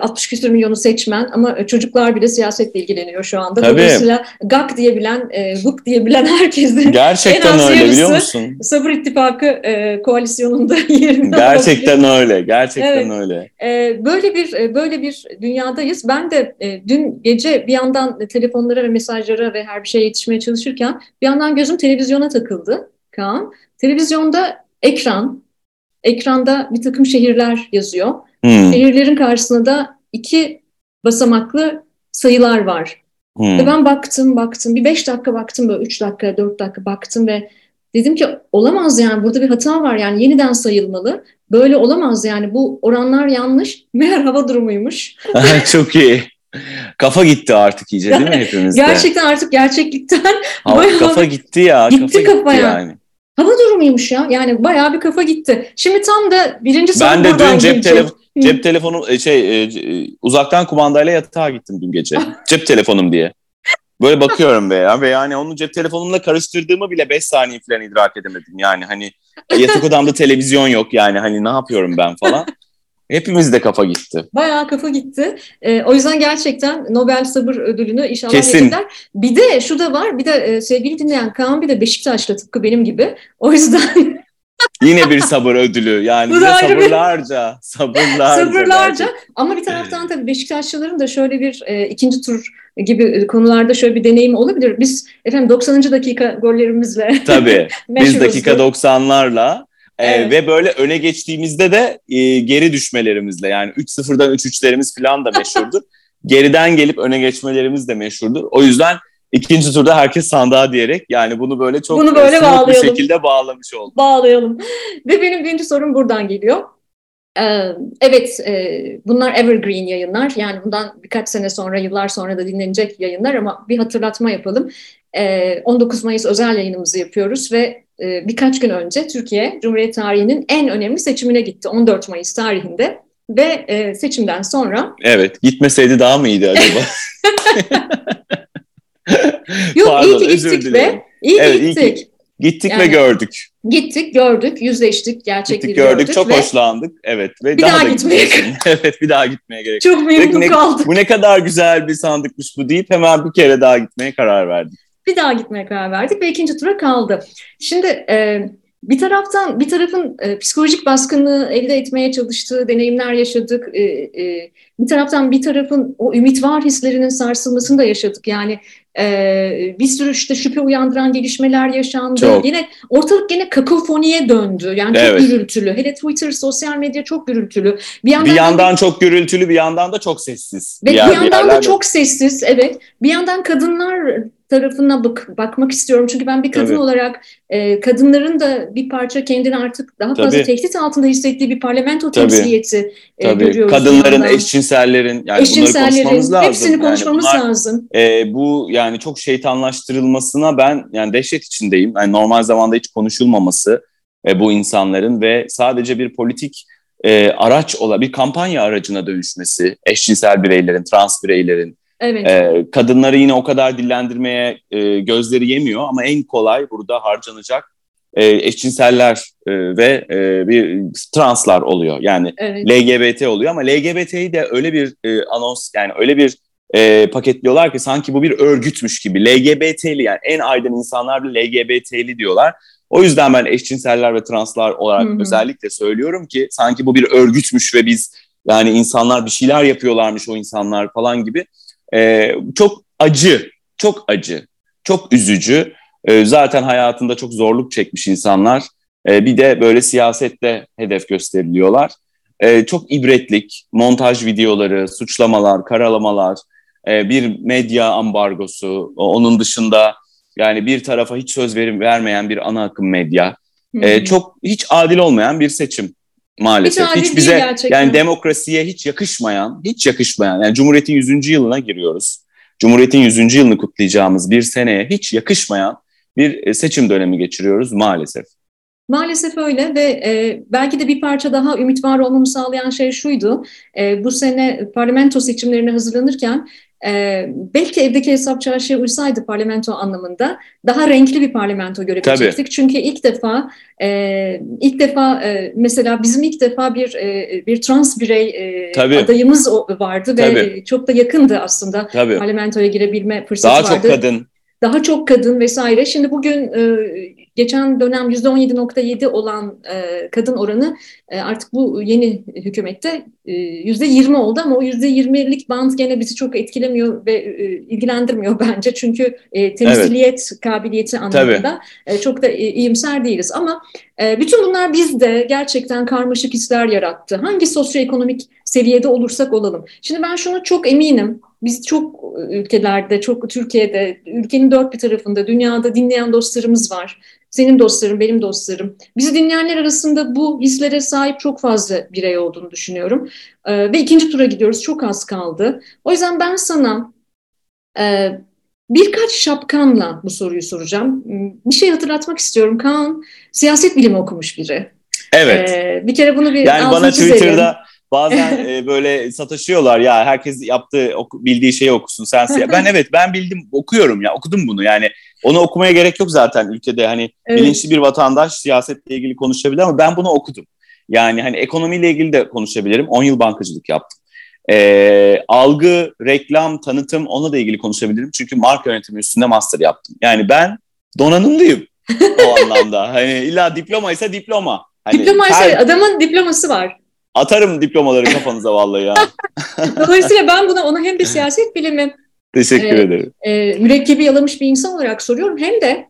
[0.00, 3.60] 60 küsur milyonu seçmen ama çocuklar bile siyasetle ilgileniyor şu anda.
[3.60, 3.72] Tabii.
[3.72, 5.30] Dolayısıyla GAK diyebilen,
[5.64, 8.58] GUK diyebilen herkesin Gerçekten en az öyle biliyor musun?
[8.62, 12.20] Sabır İttifakı e, koalisyonunda yerinde Gerçekten olabilir.
[12.20, 12.40] öyle.
[12.40, 13.20] Gerçekten evet.
[13.20, 13.50] öyle.
[13.62, 16.08] E, böyle bir böyle bir dünyadayız.
[16.08, 20.40] Ben de e, dün gece bir yandan telefonlara ve mesajlara ve her bir şeye yetişmeye
[20.40, 23.52] çalışırken bir yandan gözüm televizyona takıldı Kaan.
[23.78, 25.42] Televizyonda ekran,
[26.02, 28.14] ekranda bir takım şehirler yazıyor
[28.44, 28.72] Hmm.
[28.72, 30.62] Şehirlerin karşısında da iki
[31.04, 33.02] basamaklı sayılar var.
[33.36, 33.58] Hmm.
[33.58, 37.50] Ve ben baktım baktım bir beş dakika baktım böyle üç dakika dört dakika baktım ve
[37.94, 41.24] dedim ki olamaz yani burada bir hata var yani yeniden sayılmalı.
[41.50, 43.84] Böyle olamaz yani bu oranlar yanlış.
[43.94, 45.14] Meğer hava durumuymuş.
[45.72, 46.22] Çok iyi.
[46.98, 48.80] Kafa gitti artık iyice değil mi hepimizde?
[48.80, 50.22] Gerçekten artık gerçeklikten
[50.64, 51.88] Hava, bayağı kafa gitti ya.
[51.88, 52.62] Gitti kafa, kafa yani.
[52.62, 52.96] yani.
[53.36, 54.26] Hava durumuymuş ya.
[54.30, 55.72] Yani bayağı bir kafa gitti.
[55.76, 59.64] Şimdi tam da birinci soru Ben de dün cep telefonu Cep telefonu e, şey e,
[59.64, 62.18] e, uzaktan kumandayla yatağa gittim dün gece.
[62.48, 63.32] cep telefonum diye.
[64.00, 68.16] Böyle bakıyorum be ya ve yani onu cep telefonumla karıştırdığımı bile 5 saniye falan idrak
[68.16, 68.58] edemedim.
[68.58, 69.10] Yani hani
[69.58, 72.46] yatak odamda televizyon yok yani hani ne yapıyorum ben falan.
[73.10, 74.24] Hepimiz de kafa gitti.
[74.32, 75.36] Bayağı kafa gitti.
[75.62, 78.58] Ee, o yüzden gerçekten Nobel Sabır Ödülünü inşallah Kesin.
[78.58, 78.84] verirler.
[79.14, 82.62] Bir de şu da var, bir de e, sevgili dinleyen Kaan bir de Beşiktaş'ta tıpkı
[82.62, 83.16] benim gibi.
[83.38, 84.23] O yüzden
[84.82, 86.02] Yine bir sabır ödülü.
[86.02, 88.44] Yani Bu sabırlarca, sabırlarca.
[88.44, 89.08] Sabırlarca.
[89.36, 92.46] Ama bir taraftan tabii Beşiktaşlıların da şöyle bir e, ikinci tur
[92.76, 94.78] gibi konularda şöyle bir deneyim olabilir.
[94.78, 95.82] Biz efendim 90.
[95.92, 97.68] dakika gollerimizle Tabii.
[97.88, 99.66] biz dakika 90'larla
[99.98, 100.32] e, evet.
[100.32, 105.80] ve böyle öne geçtiğimizde de e, geri düşmelerimizle yani 3-0'dan 3-3'lerimiz falan da meşhurdur.
[106.26, 108.44] Geriden gelip öne geçmelerimiz de meşhurdur.
[108.50, 108.96] O yüzden
[109.34, 113.96] İkinci turda herkes sandığa diyerek yani bunu böyle çok bunu böyle bir şekilde bağlamış olduk.
[113.96, 114.58] Bağlayalım.
[115.06, 116.62] Ve benim birinci sorum buradan geliyor.
[117.38, 117.68] Ee,
[118.00, 120.32] evet, e, bunlar evergreen yayınlar.
[120.36, 124.70] Yani bundan birkaç sene sonra, yıllar sonra da dinlenecek yayınlar ama bir hatırlatma yapalım.
[125.64, 130.68] 19 ee, Mayıs özel yayınımızı yapıyoruz ve e, birkaç gün önce Türkiye Cumhuriyet tarihinin en
[130.68, 131.68] önemli seçimine gitti.
[131.68, 132.98] 14 Mayıs tarihinde
[133.30, 134.92] ve e, seçimden sonra...
[135.02, 136.80] Evet, gitmeseydi daha mı iyiydi acaba?
[139.74, 141.82] Yok Pardon, iyi ki gittik ve iyi evet, gittik.
[141.82, 142.08] Iyi ki
[142.40, 143.46] gittik yani, ve gördük.
[143.68, 146.14] Gittik, gördük, yüzleştik, gerçekleri gittik, gördük.
[146.14, 146.98] Çok ve hoşlandık.
[147.04, 148.28] Evet ve bir daha, daha gitmeye
[148.66, 149.80] Evet, bir daha gitmeye gerek.
[149.80, 150.86] Çok memnun ne, kaldık.
[150.86, 154.78] Bu ne kadar güzel bir sandıkmış bu deyip hemen bir kere daha gitmeye karar verdik.
[155.06, 157.20] Bir daha gitmeye karar verdik ve ikinci tura kaldı.
[157.60, 158.48] Şimdi e,
[158.82, 163.68] bir taraftan bir tarafın e, psikolojik baskını elde etmeye çalıştığı deneyimler yaşadık.
[163.72, 168.28] E, e, bir taraftan bir tarafın o ümit var hislerinin sarsılmasını da yaşadık.
[168.28, 168.58] Yani
[168.98, 172.20] ee, bir sürü işte şüphe uyandıran gelişmeler yaşandı.
[172.20, 172.44] Çok.
[172.44, 174.74] Yine ortalık yine kakofoniye döndü.
[174.76, 175.20] Yani çok evet.
[175.20, 175.76] gürültülü.
[175.76, 177.78] Hele Twitter, sosyal medya çok gürültülü.
[178.04, 180.80] Bir yandan, bir yandan da, çok gürültülü, bir yandan da çok sessiz.
[180.84, 182.42] Ve bir, bir yandan da çok sessiz.
[182.42, 182.78] Evet.
[183.02, 186.06] Bir yandan kadınlar tarafına bak, bakmak istiyorum.
[186.06, 186.78] Çünkü ben bir kadın Tabii.
[186.78, 190.44] olarak e, kadınların da bir parça kendini artık daha fazla Tabii.
[190.44, 192.28] tehdit altında hissettiği bir parlamento Tabii.
[192.28, 193.44] temsiliyeti e, Tabii.
[193.44, 193.72] görüyoruz.
[193.72, 196.48] Kadınların, eşcinsellerin yani eşcinsellerin, bunları konuşmamız lazım.
[196.48, 197.88] Hepsini konuşmamız yani bunlar, lazım.
[197.94, 201.92] E, bu yani çok şeytanlaştırılmasına ben yani dehşet içindeyim.
[201.96, 203.84] Yani normal zamanda hiç konuşulmaması
[204.28, 206.66] e, bu insanların ve sadece bir politik
[207.04, 212.26] e, araç ola bir kampanya aracına dönüşmesi eşcinsel bireylerin, trans bireylerin Evet.
[212.26, 217.74] E, kadınları yine o kadar dillendirmeye e, gözleri yemiyor ama en kolay burada harcanacak
[218.14, 220.82] e, eşcinseller e, ve e, bir
[221.14, 221.98] translar oluyor.
[222.00, 222.70] Yani evet.
[222.70, 226.36] LGBT oluyor ama LGBT'yi de öyle bir e, anons yani öyle bir
[226.74, 229.24] e, paketliyorlar ki sanki bu bir örgütmüş gibi.
[229.24, 232.54] LGBT'li yani en aydın insanlar da LGBT'li diyorlar.
[232.90, 235.20] O yüzden ben eşcinseller ve translar olarak Hı-hı.
[235.20, 238.14] özellikle söylüyorum ki sanki bu bir örgütmüş ve biz
[238.48, 241.46] yani insanlar bir şeyler yapıyorlarmış o insanlar falan gibi.
[241.94, 244.46] E, çok acı, çok acı,
[244.84, 245.72] çok üzücü.
[246.04, 248.62] E, zaten hayatında çok zorluk çekmiş insanlar.
[249.08, 251.90] E, bir de böyle siyasette hedef gösteriliyorlar.
[252.40, 256.38] E, çok ibretlik, montaj videoları, suçlamalar, karalamalar,
[256.88, 259.94] e, bir medya ambargosu, onun dışında
[260.36, 263.36] yani bir tarafa hiç söz verim vermeyen bir ana akım medya.
[263.80, 265.94] E, çok hiç adil olmayan bir seçim
[266.40, 266.86] maalesef.
[266.96, 270.42] Hiç, hiç bize yani demokrasiye hiç yakışmayan, hiç yakışmayan.
[270.42, 271.28] Yani Cumhuriyet'in 100.
[271.28, 272.24] yılına giriyoruz.
[272.58, 273.34] Cumhuriyet'in 100.
[273.34, 275.76] yılını kutlayacağımız bir seneye hiç yakışmayan
[276.16, 278.24] bir e, seçim dönemi geçiriyoruz maalesef.
[278.88, 283.44] Maalesef öyle ve e, belki de bir parça daha ümit var olmamı sağlayan şey şuydu.
[283.78, 286.48] E, bu sene parlamento seçimlerine hazırlanırken
[286.86, 292.36] e, belki evdeki hesap çarşıya uysaydı parlamento anlamında daha renkli bir parlamento görebilecektik.
[292.36, 292.50] Tabii.
[292.50, 293.50] Çünkü ilk defa
[293.82, 299.52] e, ilk defa e, mesela bizim ilk defa bir e, bir trans birey e, adayımız
[299.80, 300.34] vardı Tabii.
[300.34, 302.18] ve çok da yakındı aslında Tabii.
[302.18, 303.88] parlamentoya girebilme fırsatı daha vardı.
[303.88, 304.26] Daha çok kadın
[304.62, 305.84] daha çok kadın vesaire.
[305.84, 306.76] Şimdi bugün e,
[307.36, 310.76] geçen dönem %17.7 olan e, kadın oranı
[311.08, 316.36] e, artık bu yeni hükümette e, %20 oldu ama o %20'lik band gene bizi çok
[316.36, 318.74] etkilemiyor ve e, ilgilendirmiyor bence.
[318.74, 320.40] Çünkü e, temsiliyet evet.
[320.40, 323.32] kabiliyeti anlamında e, çok da e, iyimser değiliz.
[323.32, 323.62] Ama
[324.02, 327.16] e, bütün bunlar bizde gerçekten karmaşık hisler yarattı.
[327.16, 329.64] Hangi sosyoekonomik seviyede olursak olalım.
[329.82, 331.20] Şimdi ben şunu çok eminim.
[331.42, 337.00] Biz çok ülkelerde, çok Türkiye'de, ülkenin dört bir tarafında, dünyada dinleyen dostlarımız var.
[337.34, 338.76] Senin dostların, benim dostlarım.
[338.96, 343.10] Bizi dinleyenler arasında bu hislere sahip çok fazla birey olduğunu düşünüyorum.
[343.44, 344.62] Ee, ve ikinci tura gidiyoruz.
[344.62, 345.62] Çok az kaldı.
[345.84, 346.92] O yüzden ben sana
[347.78, 348.10] e,
[348.70, 351.02] birkaç şapkanla bu soruyu soracağım.
[351.46, 352.58] Bir şey hatırlatmak istiyorum.
[352.58, 354.70] Kaan siyaset bilimi okumuş biri.
[355.12, 355.50] Evet.
[355.50, 357.56] Ee, bir kere bunu bir Yani bana Twitter'da
[357.94, 363.12] bazen e, böyle sataşıyorlar ya herkes yaptığı oku, bildiği şeyi okusun sen ben evet ben
[363.12, 364.90] bildim okuyorum ya okudum bunu yani
[365.24, 367.40] onu okumaya gerek yok zaten ülkede hani evet.
[367.40, 370.46] bilinçli bir vatandaş siyasetle ilgili konuşabilir ama ben bunu okudum.
[370.88, 374.00] Yani hani ekonomiyle ilgili de konuşabilirim 10 yıl bankacılık yaptım.
[374.50, 379.96] E, algı, reklam, tanıtım ona da ilgili konuşabilirim çünkü marka yönetimi üstünde master yaptım.
[380.02, 380.58] Yani ben
[380.98, 381.66] donanımlıyım
[382.26, 382.94] o anlamda.
[382.94, 384.66] Hani illa diploma ise diploma.
[384.84, 385.62] Hani diploma her...
[385.62, 386.76] adamın diploması var.
[387.14, 388.94] Atarım diplomaları kafanıza vallahi ya.
[389.76, 391.94] Dolayısıyla ben buna ona hem bir siyaset bilimi
[392.34, 393.12] Teşekkür e, ederim.
[393.22, 395.88] E, mürekkebi yalamış bir insan olarak soruyorum hem de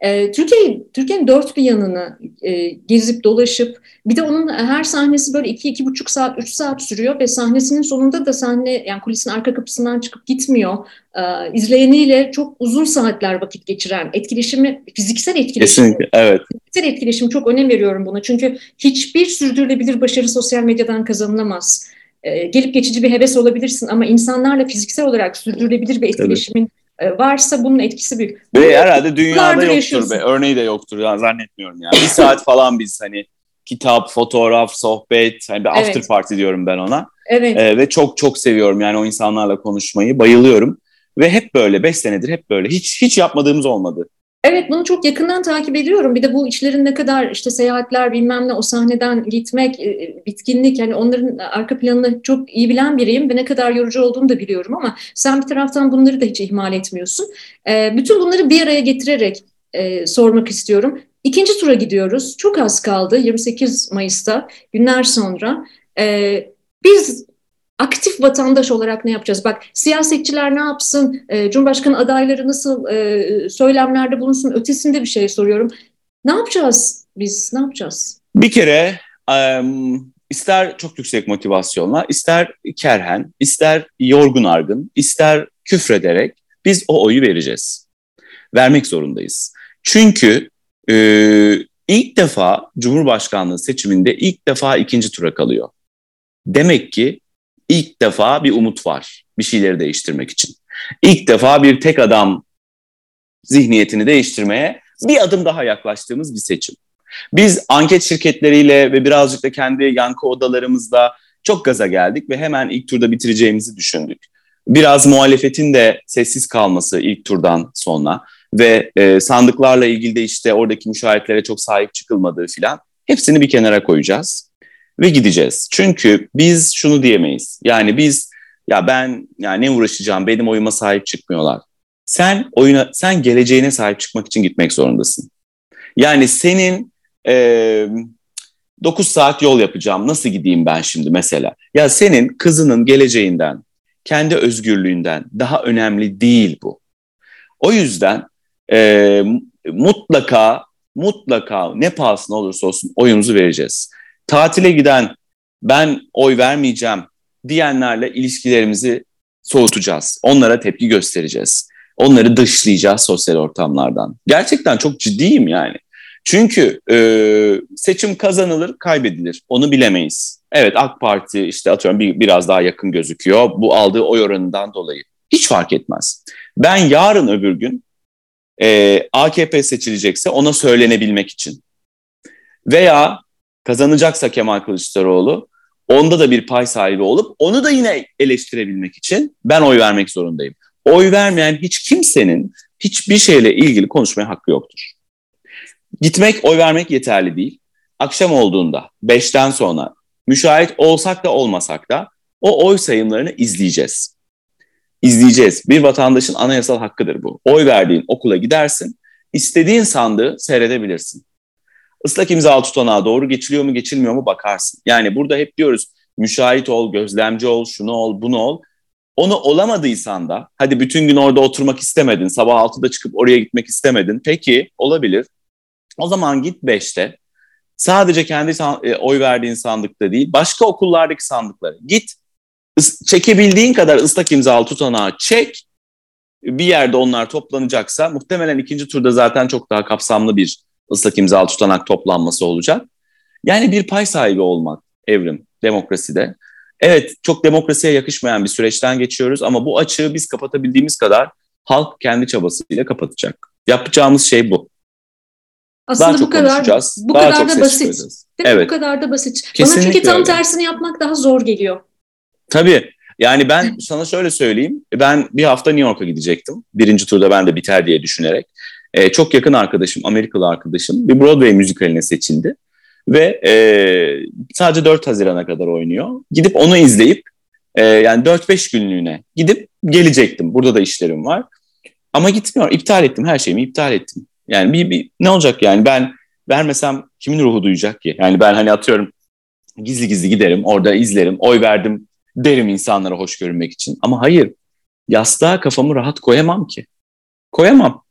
[0.00, 5.48] e, Türkiye Türkiye'nin dört bir yanını e, gezip dolaşıp bir de onun her sahnesi böyle
[5.48, 9.54] iki iki buçuk saat üç saat sürüyor ve sahnesinin sonunda da sahne yani kulisin arka
[9.54, 10.86] kapısından çıkıp gitmiyor.
[11.14, 15.84] E, izleyeniyle çok uzun saatler vakit geçiren etkileşimi fiziksel etkileşim.
[15.84, 16.40] Kesinlikle evet.
[16.52, 21.88] Fiziksel etkileşim çok önem veriyorum buna çünkü hiçbir sürdürülebilir başarı sosyal medyadan kazanılamaz.
[22.22, 26.87] E, gelip geçici bir heves olabilirsin ama insanlarla fiziksel olarak sürdürülebilir bir etkileşimin evet
[27.18, 28.38] varsa bunun etkisi büyük.
[28.54, 30.14] Ve Bunu herhalde dünyada yoktur be.
[30.14, 31.92] Örneği de yoktur yani zannetmiyorum yani.
[31.92, 33.26] Bir saat falan biz hani
[33.64, 35.88] kitap, fotoğraf, sohbet, hani bir evet.
[35.88, 37.06] after party diyorum ben ona.
[37.26, 37.56] Evet.
[37.56, 40.18] Ee, ve çok çok seviyorum yani o insanlarla konuşmayı.
[40.18, 40.78] Bayılıyorum.
[41.18, 42.68] Ve hep böyle, beş senedir hep böyle.
[42.68, 44.08] Hiç hiç yapmadığımız olmadı.
[44.44, 46.14] Evet bunu çok yakından takip ediyorum.
[46.14, 50.78] Bir de bu işlerin ne kadar işte seyahatler bilmem ne o sahneden gitmek, e, bitkinlik
[50.78, 54.76] yani onların arka planını çok iyi bilen biriyim ve ne kadar yorucu olduğunu da biliyorum
[54.76, 57.26] ama sen bir taraftan bunları da hiç ihmal etmiyorsun.
[57.68, 61.00] E, bütün bunları bir araya getirerek e, sormak istiyorum.
[61.24, 62.36] İkinci tura gidiyoruz.
[62.36, 65.64] Çok az kaldı 28 Mayıs'ta günler sonra.
[66.84, 67.26] Biz
[67.78, 69.44] aktif vatandaş olarak ne yapacağız?
[69.44, 75.68] Bak siyasetçiler ne yapsın, e, Cumhurbaşkanı adayları nasıl e, söylemlerde bulunsun ötesinde bir şey soruyorum.
[76.24, 78.20] Ne yapacağız biz, ne yapacağız?
[78.36, 86.84] Bir kere um, ister çok yüksek motivasyonla, ister kerhen, ister yorgun argın, ister küfrederek biz
[86.88, 87.88] o oyu vereceğiz.
[88.54, 89.54] Vermek zorundayız.
[89.82, 90.50] Çünkü
[90.90, 90.94] e,
[91.88, 95.68] ilk defa Cumhurbaşkanlığı seçiminde ilk defa ikinci tura kalıyor.
[96.46, 97.20] Demek ki
[97.68, 100.54] ilk defa bir umut var bir şeyleri değiştirmek için.
[101.02, 102.44] İlk defa bir tek adam
[103.44, 106.74] zihniyetini değiştirmeye bir adım daha yaklaştığımız bir seçim.
[107.32, 112.88] Biz anket şirketleriyle ve birazcık da kendi yankı odalarımızda çok gaza geldik ve hemen ilk
[112.88, 114.18] turda bitireceğimizi düşündük.
[114.68, 118.20] Biraz muhalefetin de sessiz kalması ilk turdan sonra
[118.54, 123.82] ve e, sandıklarla ilgili de işte oradaki müşahitlere çok sahip çıkılmadığı filan hepsini bir kenara
[123.82, 124.47] koyacağız
[125.00, 125.68] ve gideceğiz.
[125.72, 127.60] Çünkü biz şunu diyemeyiz.
[127.64, 128.30] Yani biz
[128.68, 131.60] ya ben yani ne uğraşacağım benim oyuma sahip çıkmıyorlar.
[132.04, 135.30] Sen oyuna sen geleceğine sahip çıkmak için gitmek zorundasın.
[135.96, 136.92] Yani senin
[137.28, 137.88] e,
[138.84, 141.54] 9 saat yol yapacağım nasıl gideyim ben şimdi mesela?
[141.74, 143.64] Ya senin kızının geleceğinden,
[144.04, 146.80] kendi özgürlüğünden daha önemli değil bu.
[147.60, 148.24] O yüzden
[148.72, 149.22] e,
[149.66, 153.90] mutlaka mutlaka ne pahasına olursa olsun oyumuzu vereceğiz
[154.28, 155.14] tatile giden
[155.62, 157.00] ben oy vermeyeceğim
[157.48, 159.04] diyenlerle ilişkilerimizi
[159.42, 160.20] soğutacağız.
[160.22, 161.68] Onlara tepki göstereceğiz.
[161.96, 164.16] Onları dışlayacağız sosyal ortamlardan.
[164.26, 165.76] Gerçekten çok ciddiyim yani.
[166.24, 166.96] Çünkü e,
[167.76, 169.42] seçim kazanılır, kaybedilir.
[169.48, 170.42] Onu bilemeyiz.
[170.52, 173.50] Evet AK Parti işte atıyorum bir, biraz daha yakın gözüküyor.
[173.56, 175.02] Bu aldığı oy oranından dolayı.
[175.32, 176.24] Hiç fark etmez.
[176.56, 177.84] Ben yarın öbür gün
[178.62, 181.62] e, AKP seçilecekse ona söylenebilmek için
[182.66, 183.20] veya
[183.68, 185.48] kazanacaksa Kemal Kılıçdaroğlu
[185.88, 190.54] onda da bir pay sahibi olup onu da yine eleştirebilmek için ben oy vermek zorundayım.
[190.84, 194.90] Oy vermeyen hiç kimsenin hiçbir şeyle ilgili konuşmaya hakkı yoktur.
[196.00, 197.58] Gitmek, oy vermek yeterli değil.
[197.98, 199.94] Akşam olduğunda, beşten sonra
[200.26, 202.08] müşahit olsak da olmasak da
[202.40, 204.16] o oy sayımlarını izleyeceğiz.
[205.02, 205.62] İzleyeceğiz.
[205.68, 207.40] Bir vatandaşın anayasal hakkıdır bu.
[207.44, 208.98] Oy verdiğin okula gidersin,
[209.32, 211.27] istediğin sandığı seyredebilirsin.
[212.04, 214.82] Islak imza tutanağı doğru geçiliyor mu geçilmiyor mu bakarsın.
[214.86, 215.86] Yani burada hep diyoruz
[216.18, 218.62] müşahit ol, gözlemci ol, şunu ol, bunu ol.
[219.16, 224.20] Onu olamadıysan da hadi bütün gün orada oturmak istemedin, sabah 6'da çıkıp oraya gitmek istemedin.
[224.24, 225.26] Peki olabilir.
[225.98, 227.18] O zaman git 5'te.
[227.76, 232.14] Sadece kendi e, oy verdiğin sandıkta değil, başka okullardaki sandıklara git.
[233.06, 235.64] Çekebildiğin kadar ıslak imzalı tutanağı çek.
[236.42, 241.86] Bir yerde onlar toplanacaksa muhtemelen ikinci turda zaten çok daha kapsamlı bir ıslak imzalı tutanak
[241.86, 242.86] toplanması olacak.
[243.44, 246.34] Yani bir pay sahibi olmak evrim demokraside.
[246.80, 251.30] Evet çok demokrasiye yakışmayan bir süreçten geçiyoruz ama bu açığı biz kapatabildiğimiz kadar
[251.64, 253.48] halk kendi çabasıyla kapatacak.
[253.66, 254.68] Yapacağımız şey bu.
[255.86, 256.66] Aslında daha bu kadar
[256.98, 257.80] bu daha kadar da basit.
[257.80, 258.10] Değil?
[258.44, 258.66] Evet.
[258.66, 259.52] Bu kadar da basit.
[259.54, 260.24] Kesinlikle Bana çünkü tam öyle.
[260.24, 261.80] tersini yapmak daha zor geliyor.
[262.50, 262.90] Tabii.
[263.18, 264.84] Yani ben sana şöyle söyleyeyim.
[264.94, 266.64] Ben bir hafta New York'a gidecektim.
[266.74, 268.46] Birinci turda ben de biter diye düşünerek.
[268.98, 272.54] Ee, çok yakın arkadaşım, Amerikalı arkadaşım bir Broadway müzikaline seçildi.
[273.08, 273.52] Ve e,
[274.54, 276.20] sadece 4 Haziran'a kadar oynuyor.
[276.30, 277.22] Gidip onu izleyip
[277.74, 280.54] e, yani 4-5 günlüğüne gidip gelecektim.
[280.54, 281.44] Burada da işlerim var.
[282.12, 282.72] Ama gitmiyor.
[282.72, 283.26] İptal ettim.
[283.26, 284.26] Her şeyimi iptal ettim.
[284.48, 286.12] Yani bir, bir ne olacak yani ben
[286.48, 288.16] vermesem kimin ruhu duyacak ki?
[288.18, 289.12] Yani ben hani atıyorum
[289.82, 293.98] gizli gizli giderim orada izlerim oy verdim derim insanlara hoş görünmek için.
[294.02, 294.52] Ama hayır
[295.08, 296.86] yastığa kafamı rahat koyamam ki.
[297.52, 298.07] Koyamam.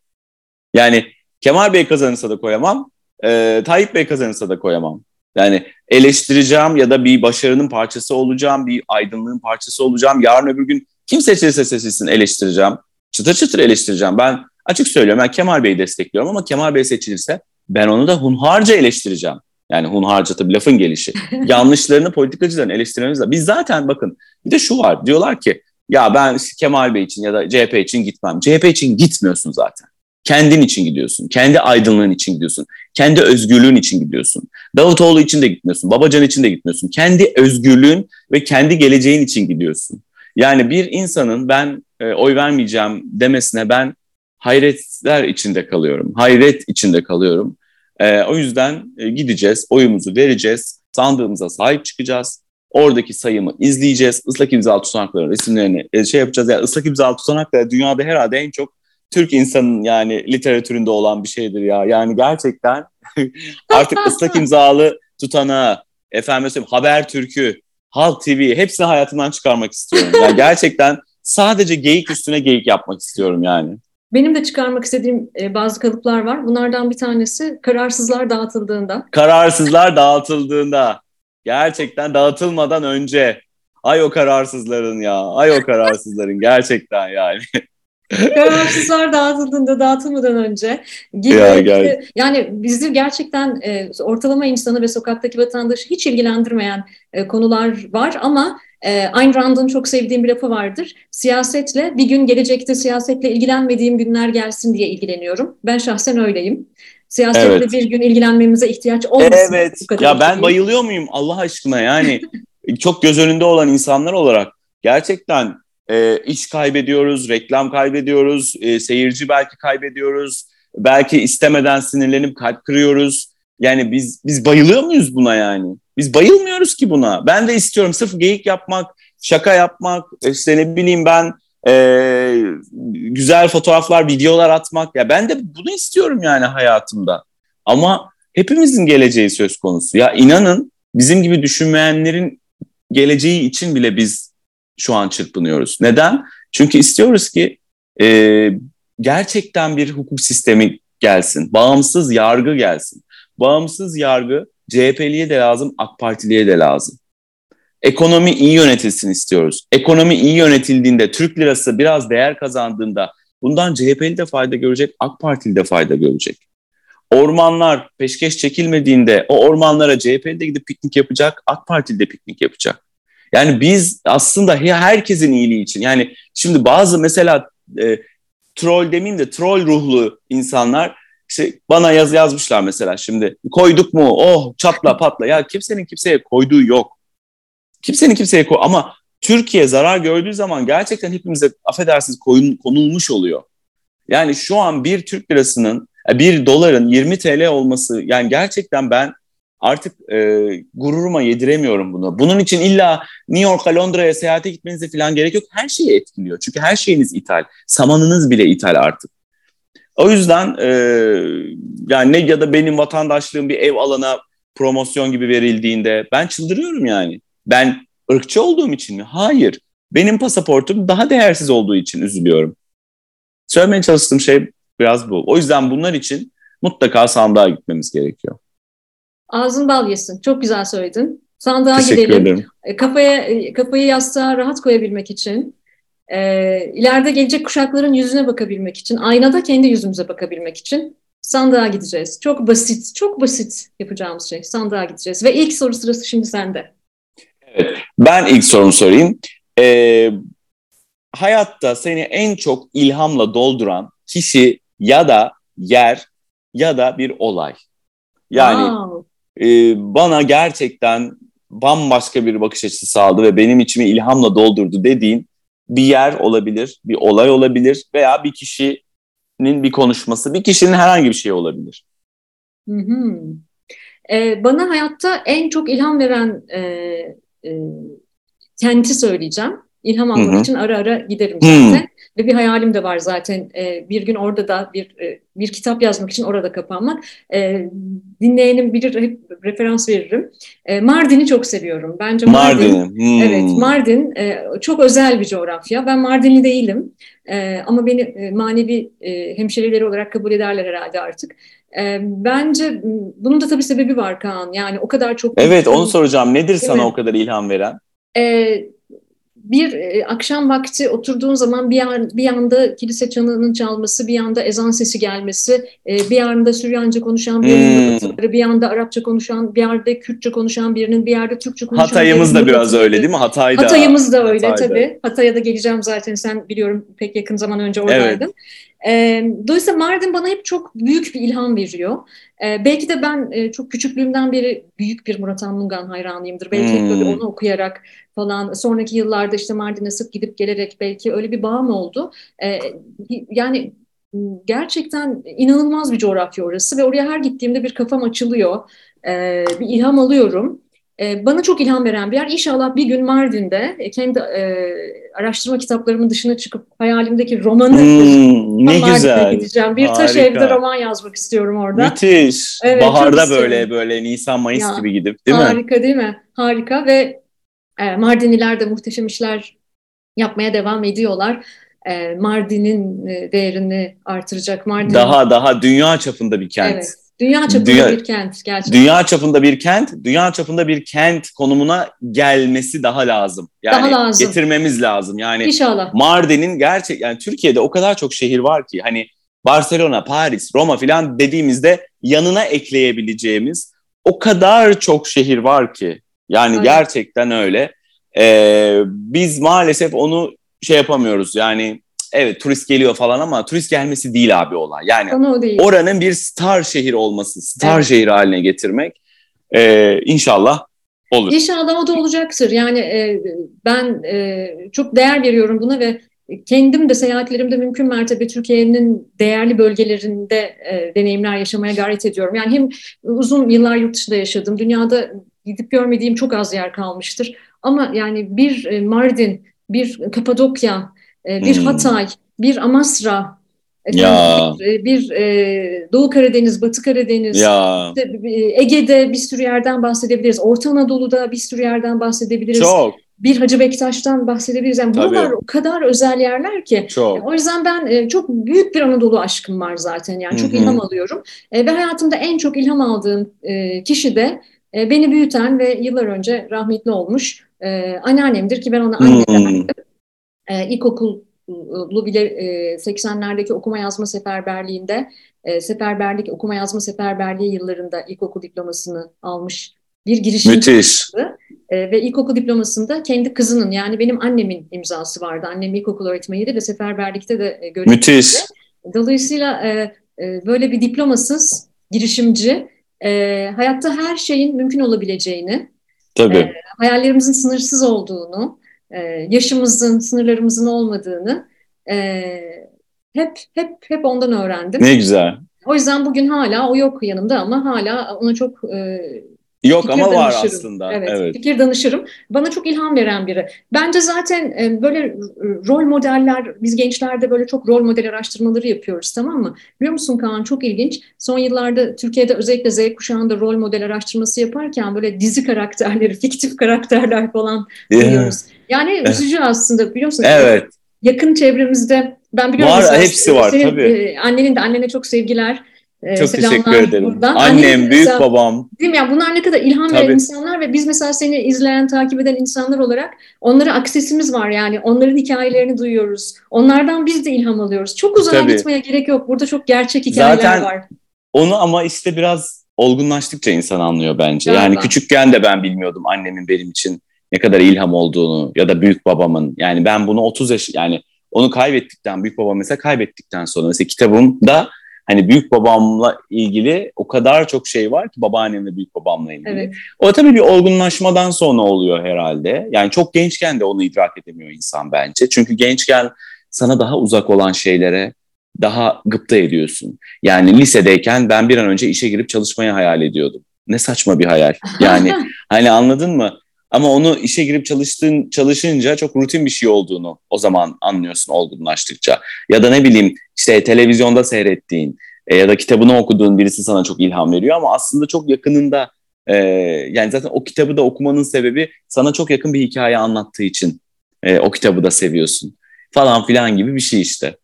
[0.73, 1.05] Yani
[1.41, 2.91] Kemal Bey kazanırsa da koyamam.
[3.23, 5.01] E, Tayyip Bey kazanırsa da koyamam.
[5.35, 10.21] Yani eleştireceğim ya da bir başarının parçası olacağım, bir aydınlığın parçası olacağım.
[10.21, 12.73] Yarın öbür gün kim seçilirse seçilsin eleştireceğim.
[13.11, 14.17] Çıtır çıtır eleştireceğim.
[14.17, 18.75] Ben açık söylüyorum ben Kemal Bey'i destekliyorum ama Kemal Bey seçilirse ben onu da hunharca
[18.75, 19.37] eleştireceğim.
[19.71, 21.13] Yani hunharca tabii lafın gelişi.
[21.45, 23.31] Yanlışlarını politikacıların eleştirmemiz.
[23.31, 27.33] Biz zaten bakın bir de şu var diyorlar ki ya ben Kemal Bey için ya
[27.33, 28.39] da CHP için gitmem.
[28.39, 29.87] CHP için gitmiyorsun zaten.
[30.27, 31.27] Kendin için gidiyorsun.
[31.27, 32.65] Kendi aydınlığın için gidiyorsun.
[32.93, 34.43] Kendi özgürlüğün için gidiyorsun.
[34.77, 35.91] Davutoğlu için de gitmiyorsun.
[35.91, 36.87] Babacan için de gitmiyorsun.
[36.87, 40.01] Kendi özgürlüğün ve kendi geleceğin için gidiyorsun.
[40.35, 43.93] Yani bir insanın ben e, oy vermeyeceğim demesine ben
[44.37, 46.13] hayretler içinde kalıyorum.
[46.15, 47.57] Hayret içinde kalıyorum.
[47.99, 52.43] E, o yüzden e, gideceğiz, oyumuzu vereceğiz, sandığımıza sahip çıkacağız.
[52.69, 54.21] Oradaki sayımı izleyeceğiz.
[54.27, 56.49] Islak imzalı tutanakların resimlerini e, şey yapacağız.
[56.49, 58.76] Yani ıslak imzalı tutanaklar dünyada herhalde en çok
[59.11, 61.85] Türk insanın yani literatüründe olan bir şeydir ya.
[61.85, 62.85] Yani gerçekten
[63.69, 70.11] artık ıslak imzalı tutanağı, efendim söyleyeyim Haber Türk'ü, Halk TV hepsini hayatımdan çıkarmak istiyorum.
[70.21, 73.77] Yani gerçekten sadece geyik üstüne geyik yapmak istiyorum yani.
[74.13, 76.47] Benim de çıkarmak istediğim e, bazı kalıplar var.
[76.47, 79.05] Bunlardan bir tanesi kararsızlar dağıtıldığında.
[79.11, 81.01] Kararsızlar dağıtıldığında.
[81.45, 83.41] Gerçekten dağıtılmadan önce.
[83.83, 85.27] Ay o kararsızların ya.
[85.27, 87.39] Ay o kararsızların gerçekten yani.
[88.09, 92.01] Kararsızlar dağıtıldığında dağıtılmadan önce gibi ya, gel.
[92.15, 98.59] yani bizi gerçekten e, ortalama insanı ve sokaktaki vatandaşı hiç ilgilendirmeyen e, konular var ama
[98.81, 100.95] e, Ayn Rand'ın çok sevdiğim bir lafı vardır.
[101.11, 105.57] Siyasetle bir gün gelecekte siyasetle ilgilenmediğim günler gelsin diye ilgileniyorum.
[105.63, 106.67] Ben şahsen öyleyim.
[107.09, 107.71] Siyasetle evet.
[107.71, 109.53] bir gün ilgilenmemize ihtiyaç olmasın.
[109.53, 109.73] Evet.
[110.01, 112.21] Ya ben bayılıyor muyum Allah aşkına yani
[112.79, 114.47] çok göz önünde olan insanlar olarak
[114.81, 115.55] gerçekten
[115.89, 120.43] e, iş kaybediyoruz, reklam kaybediyoruz, e, seyirci belki kaybediyoruz,
[120.77, 123.31] belki istemeden sinirlenip kalp kırıyoruz.
[123.59, 125.75] Yani biz biz bayılıyor muyuz buna yani?
[125.97, 127.25] Biz bayılmıyoruz ki buna.
[127.25, 128.85] Ben de istiyorum sırf geyik yapmak,
[129.21, 131.33] şaka yapmak, işte ne bileyim ben
[131.67, 132.43] e,
[132.91, 134.95] güzel fotoğraflar, videolar atmak.
[134.95, 137.23] Ya ben de bunu istiyorum yani hayatımda.
[137.65, 139.97] Ama hepimizin geleceği söz konusu.
[139.97, 142.41] Ya inanın bizim gibi düşünmeyenlerin
[142.91, 144.31] geleceği için bile biz
[144.77, 145.77] şu an çırpınıyoruz.
[145.81, 146.25] Neden?
[146.51, 147.57] Çünkü istiyoruz ki
[148.01, 148.49] e,
[148.99, 153.03] gerçekten bir hukuk sistemi gelsin, bağımsız yargı gelsin.
[153.37, 156.99] Bağımsız yargı CHP'liye de lazım, AK Partiliye de lazım.
[157.81, 159.67] Ekonomi iyi yönetilsin istiyoruz.
[159.71, 163.11] Ekonomi iyi yönetildiğinde, Türk lirası biraz değer kazandığında
[163.41, 166.37] bundan CHP'li de fayda görecek, AK Partili de fayda görecek.
[167.11, 172.86] Ormanlar peşkeş çekilmediğinde o ormanlara CHP'li de gidip piknik yapacak, AK Partili de piknik yapacak.
[173.33, 177.49] Yani biz aslında herkesin iyiliği için yani şimdi bazı mesela
[177.81, 177.99] e,
[178.55, 180.95] troll demeyeyim de troll ruhlu insanlar
[181.29, 186.63] işte bana yaz yazmışlar mesela şimdi koyduk mu oh çatla patla ya kimsenin kimseye koyduğu
[186.63, 186.97] yok.
[187.81, 193.43] Kimsenin kimseye koy ama Türkiye zarar gördüğü zaman gerçekten hepimize affedersiniz koyun, konulmuş oluyor.
[194.07, 199.13] Yani şu an bir Türk lirasının e, bir doların 20 TL olması yani gerçekten ben
[199.59, 202.19] artık e, gururuma yediremiyorum bunu.
[202.19, 205.43] Bunun için illa New York'a Londra'ya seyahate gitmenize falan gerek yok.
[205.51, 206.39] Her şeyi etkiliyor.
[206.39, 207.43] Çünkü her şeyiniz ithal.
[207.67, 209.11] Samanınız bile ithal artık.
[209.95, 210.67] O yüzden e,
[211.89, 214.19] yani ne ya da benim vatandaşlığım bir ev alana
[214.55, 217.21] promosyon gibi verildiğinde ben çıldırıyorum yani.
[217.47, 219.03] Ben ırkçı olduğum için mi?
[219.03, 219.59] Hayır.
[219.91, 222.55] Benim pasaportum daha değersiz olduğu için üzülüyorum.
[223.47, 225.23] Söylemeye çalıştığım şey biraz bu.
[225.27, 228.37] O yüzden bunlar için mutlaka sandığa gitmemiz gerekiyor.
[229.29, 230.21] Ağzın bal yesin.
[230.21, 231.27] Çok güzel söyledin.
[231.39, 232.21] Sandığa Teşekkür gidelim.
[232.21, 232.45] ederim.
[232.63, 235.55] E, kafaya, kafayı yastığa rahat koyabilmek için,
[236.07, 236.19] e,
[236.73, 242.19] ileride gelecek kuşakların yüzüne bakabilmek için, aynada kendi yüzümüze bakabilmek için sandığa gideceğiz.
[242.21, 244.43] Çok basit, çok basit yapacağımız şey.
[244.43, 245.23] Sandığa gideceğiz.
[245.23, 246.73] Ve ilk soru sırası şimdi sende.
[247.41, 249.19] Evet, ben ilk sorumu sorayım.
[249.59, 250.11] Ee,
[251.15, 256.05] hayatta seni en çok ilhamla dolduran kişi ya da yer
[256.53, 257.53] ya da bir olay.
[258.29, 259.06] Yani wow.
[259.41, 261.11] E, bana gerçekten
[261.49, 265.27] bambaşka bir bakış açısı sağladı ve benim içimi ilhamla doldurdu dediğin
[265.69, 271.13] bir yer olabilir, bir olay olabilir veya bir kişinin bir konuşması, bir kişinin herhangi bir
[271.13, 271.85] şey olabilir.
[272.69, 273.21] Hı hı.
[274.11, 276.59] Ee, bana hayatta en çok ilham veren e,
[277.45, 277.51] e,
[278.61, 279.53] kenti söyleyeceğim.
[279.83, 280.41] İlham almak Hı-hı.
[280.41, 281.73] için ara ara giderim zaten.
[281.73, 281.86] Hı-hı.
[282.17, 283.49] Ve bir hayalim de var zaten.
[283.55, 287.03] E, bir gün orada da bir e, bir kitap yazmak için orada kapanmak.
[287.33, 287.69] E,
[288.21, 290.31] dinleyenim bilir, hep referans veririm.
[290.65, 291.95] E, Mardin'i çok seviyorum.
[291.99, 292.95] Bence Mardin, Mardin.
[292.95, 293.21] Hmm.
[293.21, 295.85] evet Mardin e, çok özel bir coğrafya.
[295.85, 296.93] Ben Mardinli değilim.
[297.29, 301.35] E, ama beni e, manevi e, hemşerileri olarak kabul ederler herhalde artık.
[301.79, 302.81] E, bence
[303.17, 304.53] bunun da tabii sebebi var Kaan.
[304.53, 305.41] Yani o kadar çok...
[305.41, 306.33] Evet onu soracağım.
[306.33, 307.79] Nedir sana o kadar ilham veren?
[308.17, 308.57] E,
[309.51, 314.41] bir e, akşam vakti oturduğun zaman bir, yan, bir yanda kilise çanının çalması, bir yanda
[314.41, 318.17] ezan sesi gelmesi, e, bir yanda Süryanca konuşan birinin hmm.
[318.17, 322.47] bir yanda Arapça konuşan, bir yerde Kürtçe konuşan birinin, bir yerde Türkçe konuşan Hatay'ımız da
[322.47, 323.15] biraz öyle değil mi?
[323.15, 323.61] Hatay'da.
[323.61, 324.73] Hatay'ımız da öyle Hatay'da.
[324.73, 324.99] tabii.
[325.01, 328.25] Hatay'a da geleceğim zaten sen biliyorum pek yakın zaman önce oradaydın.
[328.25, 328.35] Evet.
[328.87, 331.97] E, dolayısıyla Mardin bana hep çok büyük bir ilham veriyor.
[332.43, 336.51] E, belki de ben e, çok küçüklüğümden beri büyük bir Murat Anmungan hayranıyımdır.
[336.51, 336.89] Belki hmm.
[336.89, 337.83] böyle onu okuyarak
[338.15, 342.11] falan sonraki yıllarda işte Mardin'e sık gidip gelerek belki öyle bir bağım oldu.
[342.43, 342.59] E,
[343.29, 343.73] yani
[344.45, 348.69] gerçekten inanılmaz bir coğrafya orası ve oraya her gittiğimde bir kafam açılıyor.
[349.07, 350.61] E, bir ilham alıyorum.
[351.01, 352.27] E, bana çok ilham veren bir yer.
[352.31, 354.65] İnşallah bir gün Mardin'de e, kendi e,
[355.13, 359.31] araştırma kitaplarımın dışına çıkıp hayalimdeki romanı hmm, ne güzel.
[359.31, 359.75] gideceğim.
[359.75, 360.07] Bir Harika.
[360.07, 361.83] taş evde roman yazmak istiyorum orada.
[361.83, 362.59] Müthiş.
[362.63, 365.61] Evet, Baharda böyle böyle Nisan Mayıs ya, gibi gidip değil harika mi?
[365.61, 366.23] Harika değil mi?
[366.33, 367.21] Harika ve
[367.79, 369.57] e, Mardinliler de muhteşem işler
[370.17, 371.45] yapmaya devam ediyorlar.
[371.89, 374.67] E, Mardin'in e, değerini artıracak.
[374.67, 376.73] Mardin daha daha dünya çapında bir kent.
[376.73, 377.06] Evet.
[377.19, 378.81] Dünya çapında dünya, bir kent gerçekten.
[378.81, 383.49] Dünya çapında bir kent, dünya çapında bir kent konumuna gelmesi daha lazım.
[383.63, 384.27] Yani daha lazım.
[384.27, 385.17] getirmemiz lazım.
[385.17, 385.93] Yani İnşallah.
[385.93, 389.07] Mardin'in gerçek yani Türkiye'de o kadar çok şehir var ki hani
[389.45, 396.01] Barcelona, Paris, Roma filan dediğimizde yanına ekleyebileceğimiz o kadar çok şehir var ki.
[396.29, 396.63] Yani Aynen.
[396.63, 397.71] gerçekten öyle.
[398.17, 401.35] Ee, biz maalesef onu şey yapamıyoruz.
[401.35, 401.81] Yani
[402.13, 404.83] evet turist geliyor falan ama turist gelmesi değil abi olay.
[404.87, 405.59] Yani değil.
[405.61, 407.85] oranın bir star şehir olması, star evet.
[407.85, 409.01] şehir haline getirmek
[409.55, 410.65] e, inşallah
[411.11, 411.33] olur.
[411.33, 412.51] İnşallah o da olacaktır.
[412.51, 413.21] Yani e,
[413.65, 416.01] ben e, çok değer veriyorum buna ve
[416.45, 420.39] kendim de seyahatlerimde mümkün mertebe Türkiye'nin değerli bölgelerinde
[420.71, 422.35] e, deneyimler yaşamaya gayret ediyorum.
[422.35, 422.69] Yani hem
[423.03, 424.57] uzun yıllar yurt dışında yaşadım.
[424.57, 425.11] Dünyada
[425.45, 427.33] gidip görmediğim çok az yer kalmıştır.
[427.61, 430.91] Ama yani bir e, Mardin, bir Kapadokya,
[431.27, 431.65] e, bir hmm.
[431.65, 432.07] Hatay,
[432.39, 433.37] bir Amasra,
[433.93, 434.53] ya.
[434.59, 437.93] bir, bir e, Doğu Karadeniz, Batı Karadeniz, ya.
[438.53, 440.39] Ege'de bir sürü yerden bahsedebiliriz.
[440.39, 442.59] Orta Anadolu'da bir sürü yerden bahsedebiliriz.
[442.59, 442.95] Çok.
[443.19, 444.77] Bir Hacı Bektaş'tan bahsedebiliriz.
[444.77, 446.85] Yani buralar o kadar özel yerler ki.
[446.89, 447.27] Çok.
[447.27, 450.19] o yüzden ben çok büyük bir Anadolu aşkım var zaten.
[450.19, 450.61] Yani çok Hı-hı.
[450.61, 451.23] ilham alıyorum.
[451.53, 453.29] ve hayatımda en çok ilham aldığım
[453.85, 454.41] kişi de
[454.73, 457.47] beni büyüten ve yıllar önce rahmetli olmuş
[458.03, 459.67] anneannemdir ki ben ona anne derdim
[460.47, 465.09] e, ilkokullu bile e, 80'lerdeki okuma yazma seferberliğinde
[465.43, 469.73] e, seferberlik okuma yazma seferberliği yıllarında ilkokul diplomasını almış
[470.05, 470.71] bir girişimci.
[470.71, 471.11] Müthiş.
[471.69, 475.47] E, ve ilkokul diplomasında kendi kızının yani benim annemin imzası vardı.
[475.49, 477.95] Annem ilkokul öğretmeniydi ve seferberlikte de e, görevliydi.
[477.95, 478.35] Müthiş.
[478.93, 482.67] Dolayısıyla e, e, böyle bir diplomasız girişimci
[483.01, 483.09] e,
[483.55, 485.69] hayatta her şeyin mümkün olabileceğini,
[486.15, 486.37] Tabii.
[486.37, 488.59] e, hayallerimizin sınırsız olduğunu,
[488.91, 491.47] e, yaşımızın, sınırlarımızın olmadığını
[491.91, 492.21] e,
[493.13, 494.81] hep hep hep ondan öğrendim.
[494.83, 495.35] Ne güzel.
[495.65, 498.99] O yüzden bugün hala o yok yanımda ama hala ona çok e,
[499.63, 500.55] Yok fikir ama var danışırım.
[500.57, 500.93] aslında.
[500.93, 501.35] Evet, Evet.
[501.35, 502.05] fikir danışırım.
[502.29, 503.47] Bana çok ilham veren biri.
[503.73, 505.15] Bence zaten e, böyle
[505.67, 509.55] rol modeller, biz gençlerde böyle çok rol model araştırmaları yapıyoruz tamam mı?
[509.81, 510.99] Biliyor musun Kaan çok ilginç.
[511.17, 517.31] Son yıllarda Türkiye'de özellikle Z kuşağında rol model araştırması yaparken böyle dizi karakterleri, fiktif karakterler
[517.31, 518.43] falan buluyoruz.
[518.69, 520.23] Yani üzücü aslında biliyor musun?
[520.27, 520.63] Evet.
[521.01, 522.73] Yakın çevremizde ben biliyorum.
[522.75, 523.81] Var, mesela hepsi var, senin, tabii.
[523.81, 525.63] e, annenin de annene çok sevgiler.
[526.03, 527.05] e, Çok teşekkür ederim.
[527.05, 527.35] buradan.
[527.35, 528.69] Annem, Annenin büyük mesela- babam.
[528.79, 528.97] Değil mi?
[528.97, 532.79] Yani bunlar ne kadar ilham veren insanlar ve biz mesela seni izleyen, takip eden insanlar
[532.79, 534.79] olarak onlara aksesimiz var yani.
[534.79, 536.33] Onların hikayelerini duyuyoruz.
[536.51, 537.95] Onlardan biz de ilham alıyoruz.
[537.95, 538.55] Çok uzağa Tabii.
[538.55, 539.27] gitmeye gerek yok.
[539.27, 540.83] Burada çok gerçek hikayeler Zaten var.
[541.33, 544.51] Onu ama işte biraz olgunlaştıkça insan anlıyor bence.
[544.51, 544.63] Galiba.
[544.63, 547.01] Yani küçükken de ben bilmiyordum annemin benim için
[547.31, 549.55] ne kadar ilham olduğunu ya da büyük babamın.
[549.57, 551.01] Yani ben bunu 30 yaş yani
[551.31, 554.69] onu kaybettikten büyük babam mesela kaybettikten sonra mesela kitabımda
[555.05, 559.49] hani büyük babamla ilgili o kadar çok şey var ki babaannemle büyük babamla ilgili.
[559.49, 559.73] Evet.
[559.99, 562.69] O tabii bir olgunlaşmadan sonra oluyor herhalde.
[562.71, 565.29] Yani çok gençken de onu idrak edemiyor insan bence.
[565.29, 566.09] Çünkü gençken
[566.51, 568.13] sana daha uzak olan şeylere
[568.61, 569.99] daha gıpta ediyorsun.
[570.23, 573.41] Yani lisedeyken ben bir an önce işe girip çalışmayı hayal ediyordum.
[573.67, 574.53] Ne saçma bir hayal.
[574.79, 575.13] Yani
[575.49, 576.39] hani anladın mı?
[576.71, 582.21] Ama onu işe girip çalıştığın çalışınca çok rutin bir şey olduğunu o zaman anlıyorsun olgunlaştıkça.
[582.49, 584.97] Ya da ne bileyim işte televizyonda seyrettiğin
[585.27, 588.91] e, ya da kitabını okuduğun birisi sana çok ilham veriyor ama aslında çok yakınında
[589.27, 589.35] e,
[589.91, 593.81] yani zaten o kitabı da okumanın sebebi sana çok yakın bir hikaye anlattığı için
[594.23, 595.57] e, o kitabı da seviyorsun
[595.91, 597.37] falan filan gibi bir şey işte.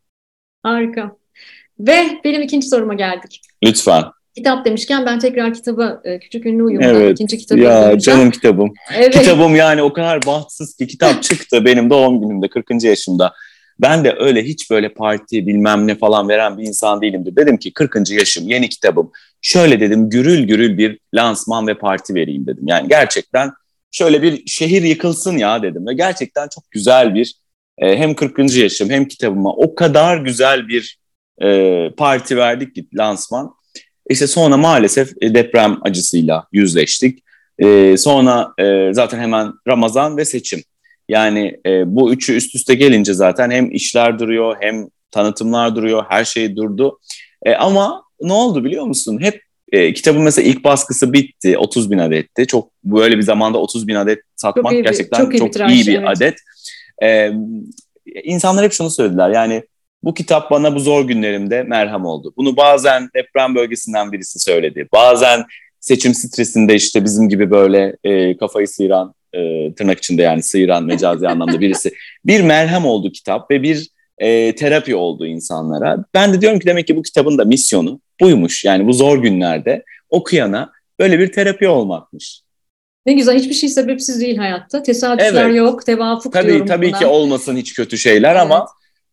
[0.63, 1.17] Harika.
[1.79, 3.41] Ve benim ikinci soruma geldik.
[3.63, 4.03] Lütfen.
[4.35, 7.11] Kitap demişken ben tekrar kitaba e, Küçük Ünlü Uyum'dan Evet.
[7.11, 8.73] ikinci kitabı Ya canım kitabım.
[8.95, 9.19] Evet.
[9.19, 12.83] Kitabım yani o kadar bahtsız ki kitap çıktı benim doğum günümde 40.
[12.83, 13.33] yaşımda.
[13.79, 17.35] Ben de öyle hiç böyle parti bilmem ne falan veren bir insan değilimdir.
[17.35, 18.11] Dedim ki 40.
[18.11, 19.11] yaşım yeni kitabım.
[19.41, 22.63] Şöyle dedim gürül gürül bir lansman ve parti vereyim dedim.
[22.67, 23.51] Yani gerçekten
[23.91, 25.87] şöyle bir şehir yıkılsın ya dedim.
[25.87, 27.35] Ve gerçekten çok güzel bir
[27.77, 28.55] e, hem 40.
[28.57, 30.97] yaşım hem kitabıma o kadar güzel bir
[31.41, 33.53] e, parti verdik ki lansman.
[34.09, 37.23] İşte sonra maalesef e, deprem acısıyla yüzleştik.
[37.59, 40.63] E, sonra e, zaten hemen Ramazan ve seçim.
[41.09, 46.25] Yani e, bu üçü üst üste gelince zaten hem işler duruyor hem tanıtımlar duruyor, her
[46.25, 46.99] şey durdu.
[47.45, 49.19] E, ama ne oldu biliyor musun?
[49.21, 49.41] Hep
[49.71, 52.47] e, kitabın mesela ilk baskısı bitti, 30 bin adetti.
[52.47, 55.39] Çok böyle bir zamanda 30 bin adet satmak Çok iyi bir- gerçekten çok çok iyi
[55.39, 56.07] iyi bir tiraj, bir evet.
[56.17, 56.35] adet.
[57.03, 57.31] E,
[58.23, 59.63] insanlar hep şunu söylediler yani
[60.03, 62.33] bu kitap bana bu zor günlerimde merhem oldu.
[62.37, 64.87] Bunu bazen deprem bölgesinden birisi söyledi.
[64.93, 65.45] Bazen
[65.79, 71.27] seçim stresinde işte bizim gibi böyle e, kafayı sıyıran, e, tırnak içinde yani sıyıran mecazi
[71.27, 71.91] anlamda birisi.
[72.25, 76.05] Bir merhem oldu kitap ve bir e, terapi oldu insanlara.
[76.13, 78.65] Ben de diyorum ki demek ki bu kitabın da misyonu buymuş.
[78.65, 82.41] Yani bu zor günlerde okuyana böyle bir terapi olmakmış.
[83.05, 84.83] Ne güzel hiçbir şey sebepsiz değil hayatta.
[84.83, 85.55] Tesadüfler Evet.
[85.57, 86.99] yok, tevafuk Tabii diyorum tabii buna.
[86.99, 88.67] ki olmasın hiç kötü şeyler ama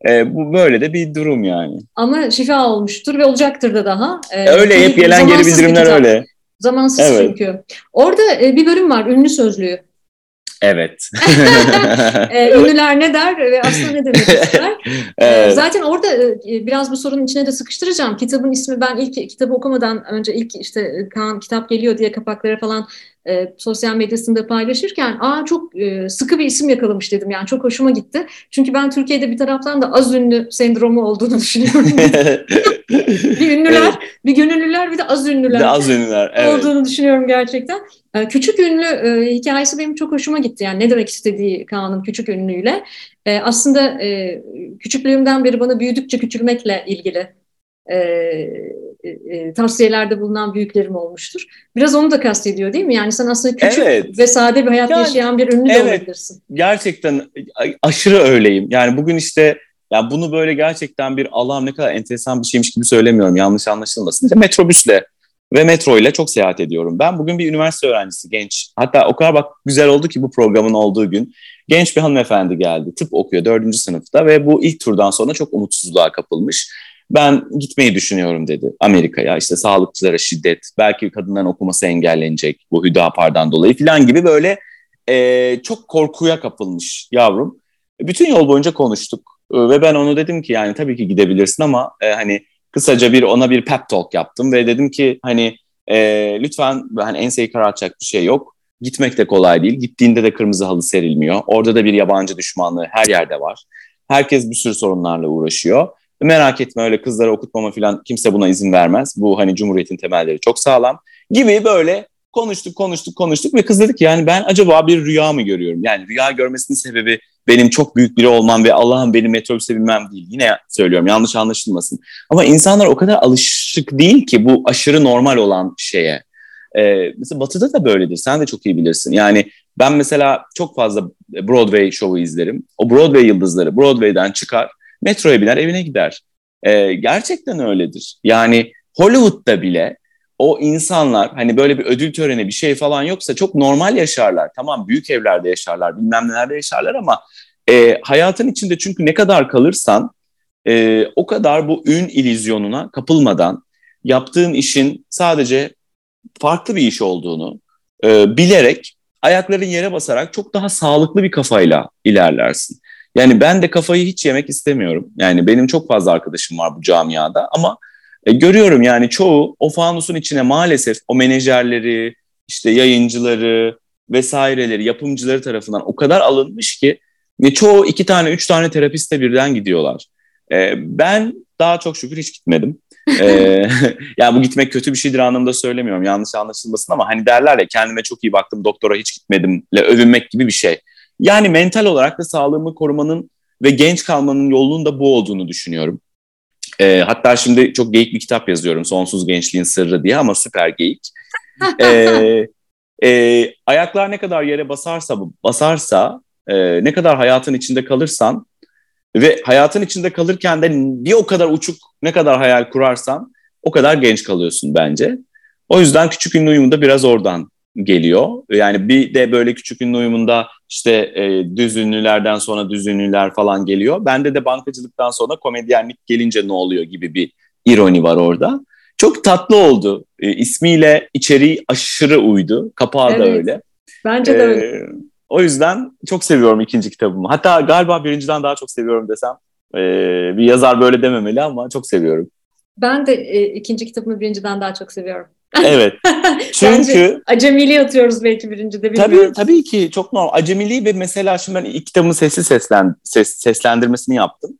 [0.08, 1.78] e, bu böyle de bir durum yani.
[1.96, 4.20] Ama şifa olmuştur ve olacaktır da daha.
[4.32, 6.24] Ee, Öyle tabii hep gelen geri bildirimler öyle.
[6.60, 7.20] Zamansız Evet.
[7.28, 7.62] çünkü.
[7.92, 9.80] Orada e, bir bölüm var, ünlü sözlüğü.
[10.62, 11.08] Evet.
[12.30, 14.70] Ee, ünlüler ne der ve aslında ne demek ister?
[15.18, 15.54] Evet.
[15.54, 18.16] Zaten orada e, biraz bu sorunun içine de sıkıştıracağım.
[18.16, 22.58] Kitabın ismi ben ilk kitabı okumadan önce ilk işte e, Kaan kitap geliyor diye kapaklara
[22.58, 22.88] falan
[23.28, 27.30] e, sosyal medyasında paylaşırken aa çok e, sıkı bir isim yakalamış dedim.
[27.30, 28.26] Yani çok hoşuma gitti.
[28.50, 31.86] Çünkü ben Türkiye'de bir taraftan da az ünlü sendromu olduğunu düşünüyorum.
[33.40, 33.94] bir ünlüler, Evet.
[34.24, 36.32] bir gönüllüler bir de az ünlüler de az ünlüler.
[36.34, 36.54] Evet.
[36.54, 37.80] olduğunu düşünüyorum gerçekten.
[38.14, 40.64] Ee, Küçük ünlü e, hikayesi benim çok hoşuma gitti.
[40.64, 42.84] Yani ne demek istediği Kaan'ın küçük ünlüyle.
[43.26, 44.42] E, aslında e,
[44.80, 47.26] küçüklüğümden beri bana büyüdükçe küçülmekle ilgili
[47.92, 47.96] e,
[49.04, 51.44] e, tavsiyelerde bulunan büyüklerim olmuştur.
[51.76, 52.94] Biraz onu da kastediyor değil mi?
[52.94, 54.18] Yani sen aslında küçük Evet.
[54.18, 56.00] ve sade bir hayat Yani, yaşayan bir ünlü de evet.
[56.00, 56.42] olabilirsin.
[56.52, 57.22] Gerçekten
[57.82, 58.66] aşırı öyleyim.
[58.70, 59.58] Yani bugün işte
[59.92, 63.36] ya bunu böyle gerçekten bir alan ne kadar enteresan bir şeymiş gibi söylemiyorum.
[63.36, 64.26] Yanlış anlaşılmasın.
[64.26, 65.06] İşte metrobüsle
[65.52, 66.98] ve metro ile çok seyahat ediyorum.
[66.98, 68.72] Ben bugün bir üniversite öğrencisi genç.
[68.76, 71.34] Hatta o kadar bak güzel oldu ki bu programın olduğu gün.
[71.68, 72.94] Genç bir hanımefendi geldi.
[72.94, 76.70] Tıp okuyor dördüncü sınıfta ve bu ilk turdan sonra çok umutsuzluğa kapılmış.
[77.10, 79.36] Ben gitmeyi düşünüyorum dedi Amerika'ya.
[79.36, 84.58] İşte sağlıkçılara şiddet, belki kadınların okuması engellenecek bu Hüdapar'dan dolayı falan gibi böyle
[85.08, 87.58] e, çok korkuya kapılmış yavrum.
[88.00, 91.92] Bütün yol boyunca konuştuk e, ve ben onu dedim ki yani tabii ki gidebilirsin ama
[92.00, 92.40] e, hani
[92.72, 95.56] kısaca bir ona bir pep talk yaptım ve dedim ki hani
[95.86, 95.96] e,
[96.40, 98.56] lütfen hani enseyi karartacak bir şey yok.
[98.80, 99.74] Gitmek de kolay değil.
[99.74, 101.40] Gittiğinde de kırmızı halı serilmiyor.
[101.46, 103.64] Orada da bir yabancı düşmanlığı her yerde var.
[104.08, 105.88] Herkes bir sürü sorunlarla uğraşıyor.
[106.22, 109.14] Merak etme öyle kızlara okutmama falan kimse buna izin vermez.
[109.16, 110.98] Bu hani Cumhuriyet'in temelleri çok sağlam
[111.30, 115.42] gibi böyle konuştuk konuştuk konuştuk ve kız dedi ki yani ben acaba bir rüya mı
[115.42, 115.80] görüyorum?
[115.84, 120.26] Yani rüya görmesinin sebebi benim çok büyük biri olmam ve Allah'ım beni metrobüse bilmem değil.
[120.30, 121.98] Yine söylüyorum yanlış anlaşılmasın.
[122.30, 126.22] Ama insanlar o kadar alışık değil ki bu aşırı normal olan şeye.
[126.78, 128.16] Ee, mesela Batı'da da böyledir.
[128.16, 129.12] Sen de çok iyi bilirsin.
[129.12, 132.62] Yani ben mesela çok fazla Broadway şovu izlerim.
[132.78, 134.70] O Broadway yıldızları Broadway'den çıkar,
[135.02, 136.20] metroya biner, evine gider.
[136.62, 138.16] Ee, gerçekten öyledir.
[138.24, 139.96] Yani Hollywood'da bile
[140.38, 144.50] o insanlar hani böyle bir ödül töreni bir şey falan yoksa çok normal yaşarlar.
[144.56, 147.20] Tamam büyük evlerde yaşarlar, bilmem nelerde yaşarlar ama
[147.70, 150.10] e, hayatın içinde çünkü ne kadar kalırsan
[150.66, 153.64] e, o kadar bu ün ilizyonuna kapılmadan
[154.04, 155.74] yaptığın işin sadece
[156.40, 157.60] farklı bir iş olduğunu
[158.04, 162.79] e, bilerek ayakların yere basarak çok daha sağlıklı bir kafayla ilerlersin.
[163.14, 165.08] Yani ben de kafayı hiç yemek istemiyorum.
[165.16, 167.78] Yani benim çok fazla arkadaşım var bu camiada ama
[168.26, 172.14] e, görüyorum yani çoğu o fanusun içine maalesef o menajerleri,
[172.48, 173.78] işte yayıncıları
[174.10, 177.00] vesaireleri, yapımcıları tarafından o kadar alınmış ki
[177.40, 180.06] ve çoğu iki tane, üç tane terapiste birden gidiyorlar.
[180.52, 182.78] E, ben daha çok şükür hiç gitmedim.
[183.20, 183.68] ee,
[184.18, 186.02] yani bu gitmek kötü bir şeydir anlamında söylemiyorum.
[186.02, 190.46] Yanlış anlaşılmasın ama hani derler ya kendime çok iyi baktım doktora hiç gitmedimle övünmek gibi
[190.46, 190.80] bir şey.
[191.20, 193.30] Yani mental olarak da sağlığımı korumanın
[193.62, 196.00] ve genç kalmanın yolunun da bu olduğunu düşünüyorum.
[196.80, 201.08] Ee, hatta şimdi çok geyik bir kitap yazıyorum Sonsuz Gençliğin Sırrı diye ama süper geyik.
[201.80, 202.46] ee,
[203.04, 208.46] e, ayaklar ne kadar yere basarsa basarsa e, ne kadar hayatın içinde kalırsan
[209.16, 213.94] ve hayatın içinde kalırken de bir o kadar uçuk ne kadar hayal kurarsan o kadar
[213.94, 215.18] genç kalıyorsun bence.
[215.68, 218.28] O yüzden küçük ünlü uyumu da biraz oradan geliyor.
[218.50, 223.66] Yani bir de böyle küçük ünlü uyumunda işte e, düz ünlülerden sonra düz ünlüler falan
[223.66, 224.04] geliyor.
[224.04, 227.32] Bende de bankacılıktan sonra komedyenlik gelince ne oluyor gibi bir
[227.64, 228.60] ironi var orada.
[228.96, 230.04] Çok tatlı oldu.
[230.18, 232.72] E, ismiyle içeriği aşırı uydu.
[232.74, 233.62] Kapağı evet, da öyle.
[234.04, 234.86] Bence de e, öyle.
[235.28, 237.28] O yüzden çok seviyorum ikinci kitabımı.
[237.28, 239.34] Hatta galiba birinciden daha çok seviyorum desem.
[239.74, 239.78] E,
[240.36, 242.30] bir yazar böyle dememeli ama çok seviyorum.
[242.76, 245.26] Ben de e, ikinci kitabımı birinciden daha çok seviyorum.
[245.64, 245.94] Evet.
[246.52, 249.16] Çünkü acemiliği atıyoruz belki birincide bilmiyorum.
[249.16, 250.30] Tabii tabii ki çok normal.
[250.32, 254.58] Acemiliği ve mesela şimdi ben ilk kitabımın sesli seslen, ses, seslendirmesini yaptım.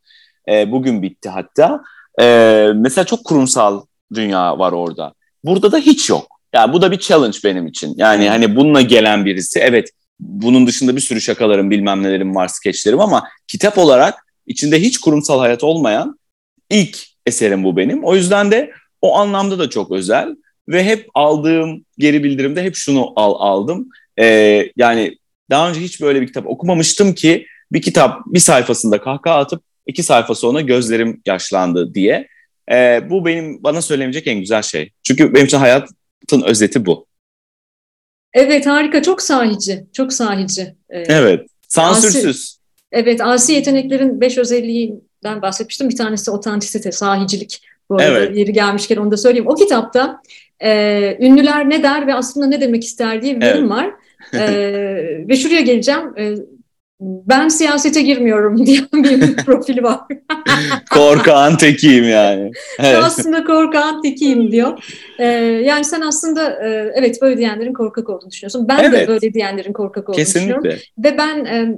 [0.49, 1.83] E, bugün bitti hatta.
[2.21, 3.83] E, mesela çok kurumsal
[4.15, 5.15] dünya var orada.
[5.45, 6.27] Burada da hiç yok.
[6.55, 7.95] Yani bu da bir challenge benim için.
[7.97, 13.01] Yani hani bununla gelen birisi evet bunun dışında bir sürü şakalarım bilmem nelerim var skeçlerim
[13.01, 14.15] ama kitap olarak
[14.47, 16.19] içinde hiç kurumsal hayat olmayan
[16.71, 18.05] ilk eserim bu benim.
[18.05, 18.73] O yüzden de
[19.03, 20.37] o anlamda da çok özel
[20.71, 23.89] ve hep aldığım geri bildirimde hep şunu al, aldım.
[24.19, 25.17] Ee, yani
[25.51, 30.03] daha önce hiç böyle bir kitap okumamıştım ki bir kitap bir sayfasında kahkaha atıp iki
[30.03, 32.29] sayfa sonra gözlerim yaşlandı diye.
[32.73, 34.91] Ee, bu benim bana söylemeyecek en güzel şey.
[35.03, 37.07] Çünkü benim için hayatın özeti bu.
[38.33, 40.63] Evet harika çok sahici çok sahici.
[40.91, 42.27] Ee, evet sansürsüz.
[42.27, 42.59] Asi,
[42.93, 45.89] evet asi yeteneklerin beş özelliğinden bahsetmiştim.
[45.89, 47.61] Bir tanesi otantisite, sahicilik.
[47.91, 48.37] Bu arada evet.
[48.37, 49.49] yeri gelmişken onu da söyleyeyim.
[49.49, 50.21] O kitapta
[50.63, 53.71] e, ünlüler ne der ve aslında ne demek ister diye bir bölüm evet.
[53.71, 53.91] var.
[54.35, 56.19] E, ve şuraya geleceğim.
[56.19, 56.35] E,
[57.01, 60.01] ben siyasete girmiyorum diyen bir profili var.
[60.91, 62.51] korkağın tekiyim yani.
[62.79, 62.99] Evet.
[63.05, 64.85] aslında korkağın tekiyim diyor.
[65.19, 65.25] Ee,
[65.65, 68.69] yani sen aslında e, evet böyle diyenlerin korkak olduğunu düşünüyorsun.
[68.69, 69.03] Ben evet.
[69.03, 70.55] de böyle diyenlerin korkak olduğunu Kesinlikle.
[70.55, 70.83] düşünüyorum.
[70.99, 71.77] Ve ben e,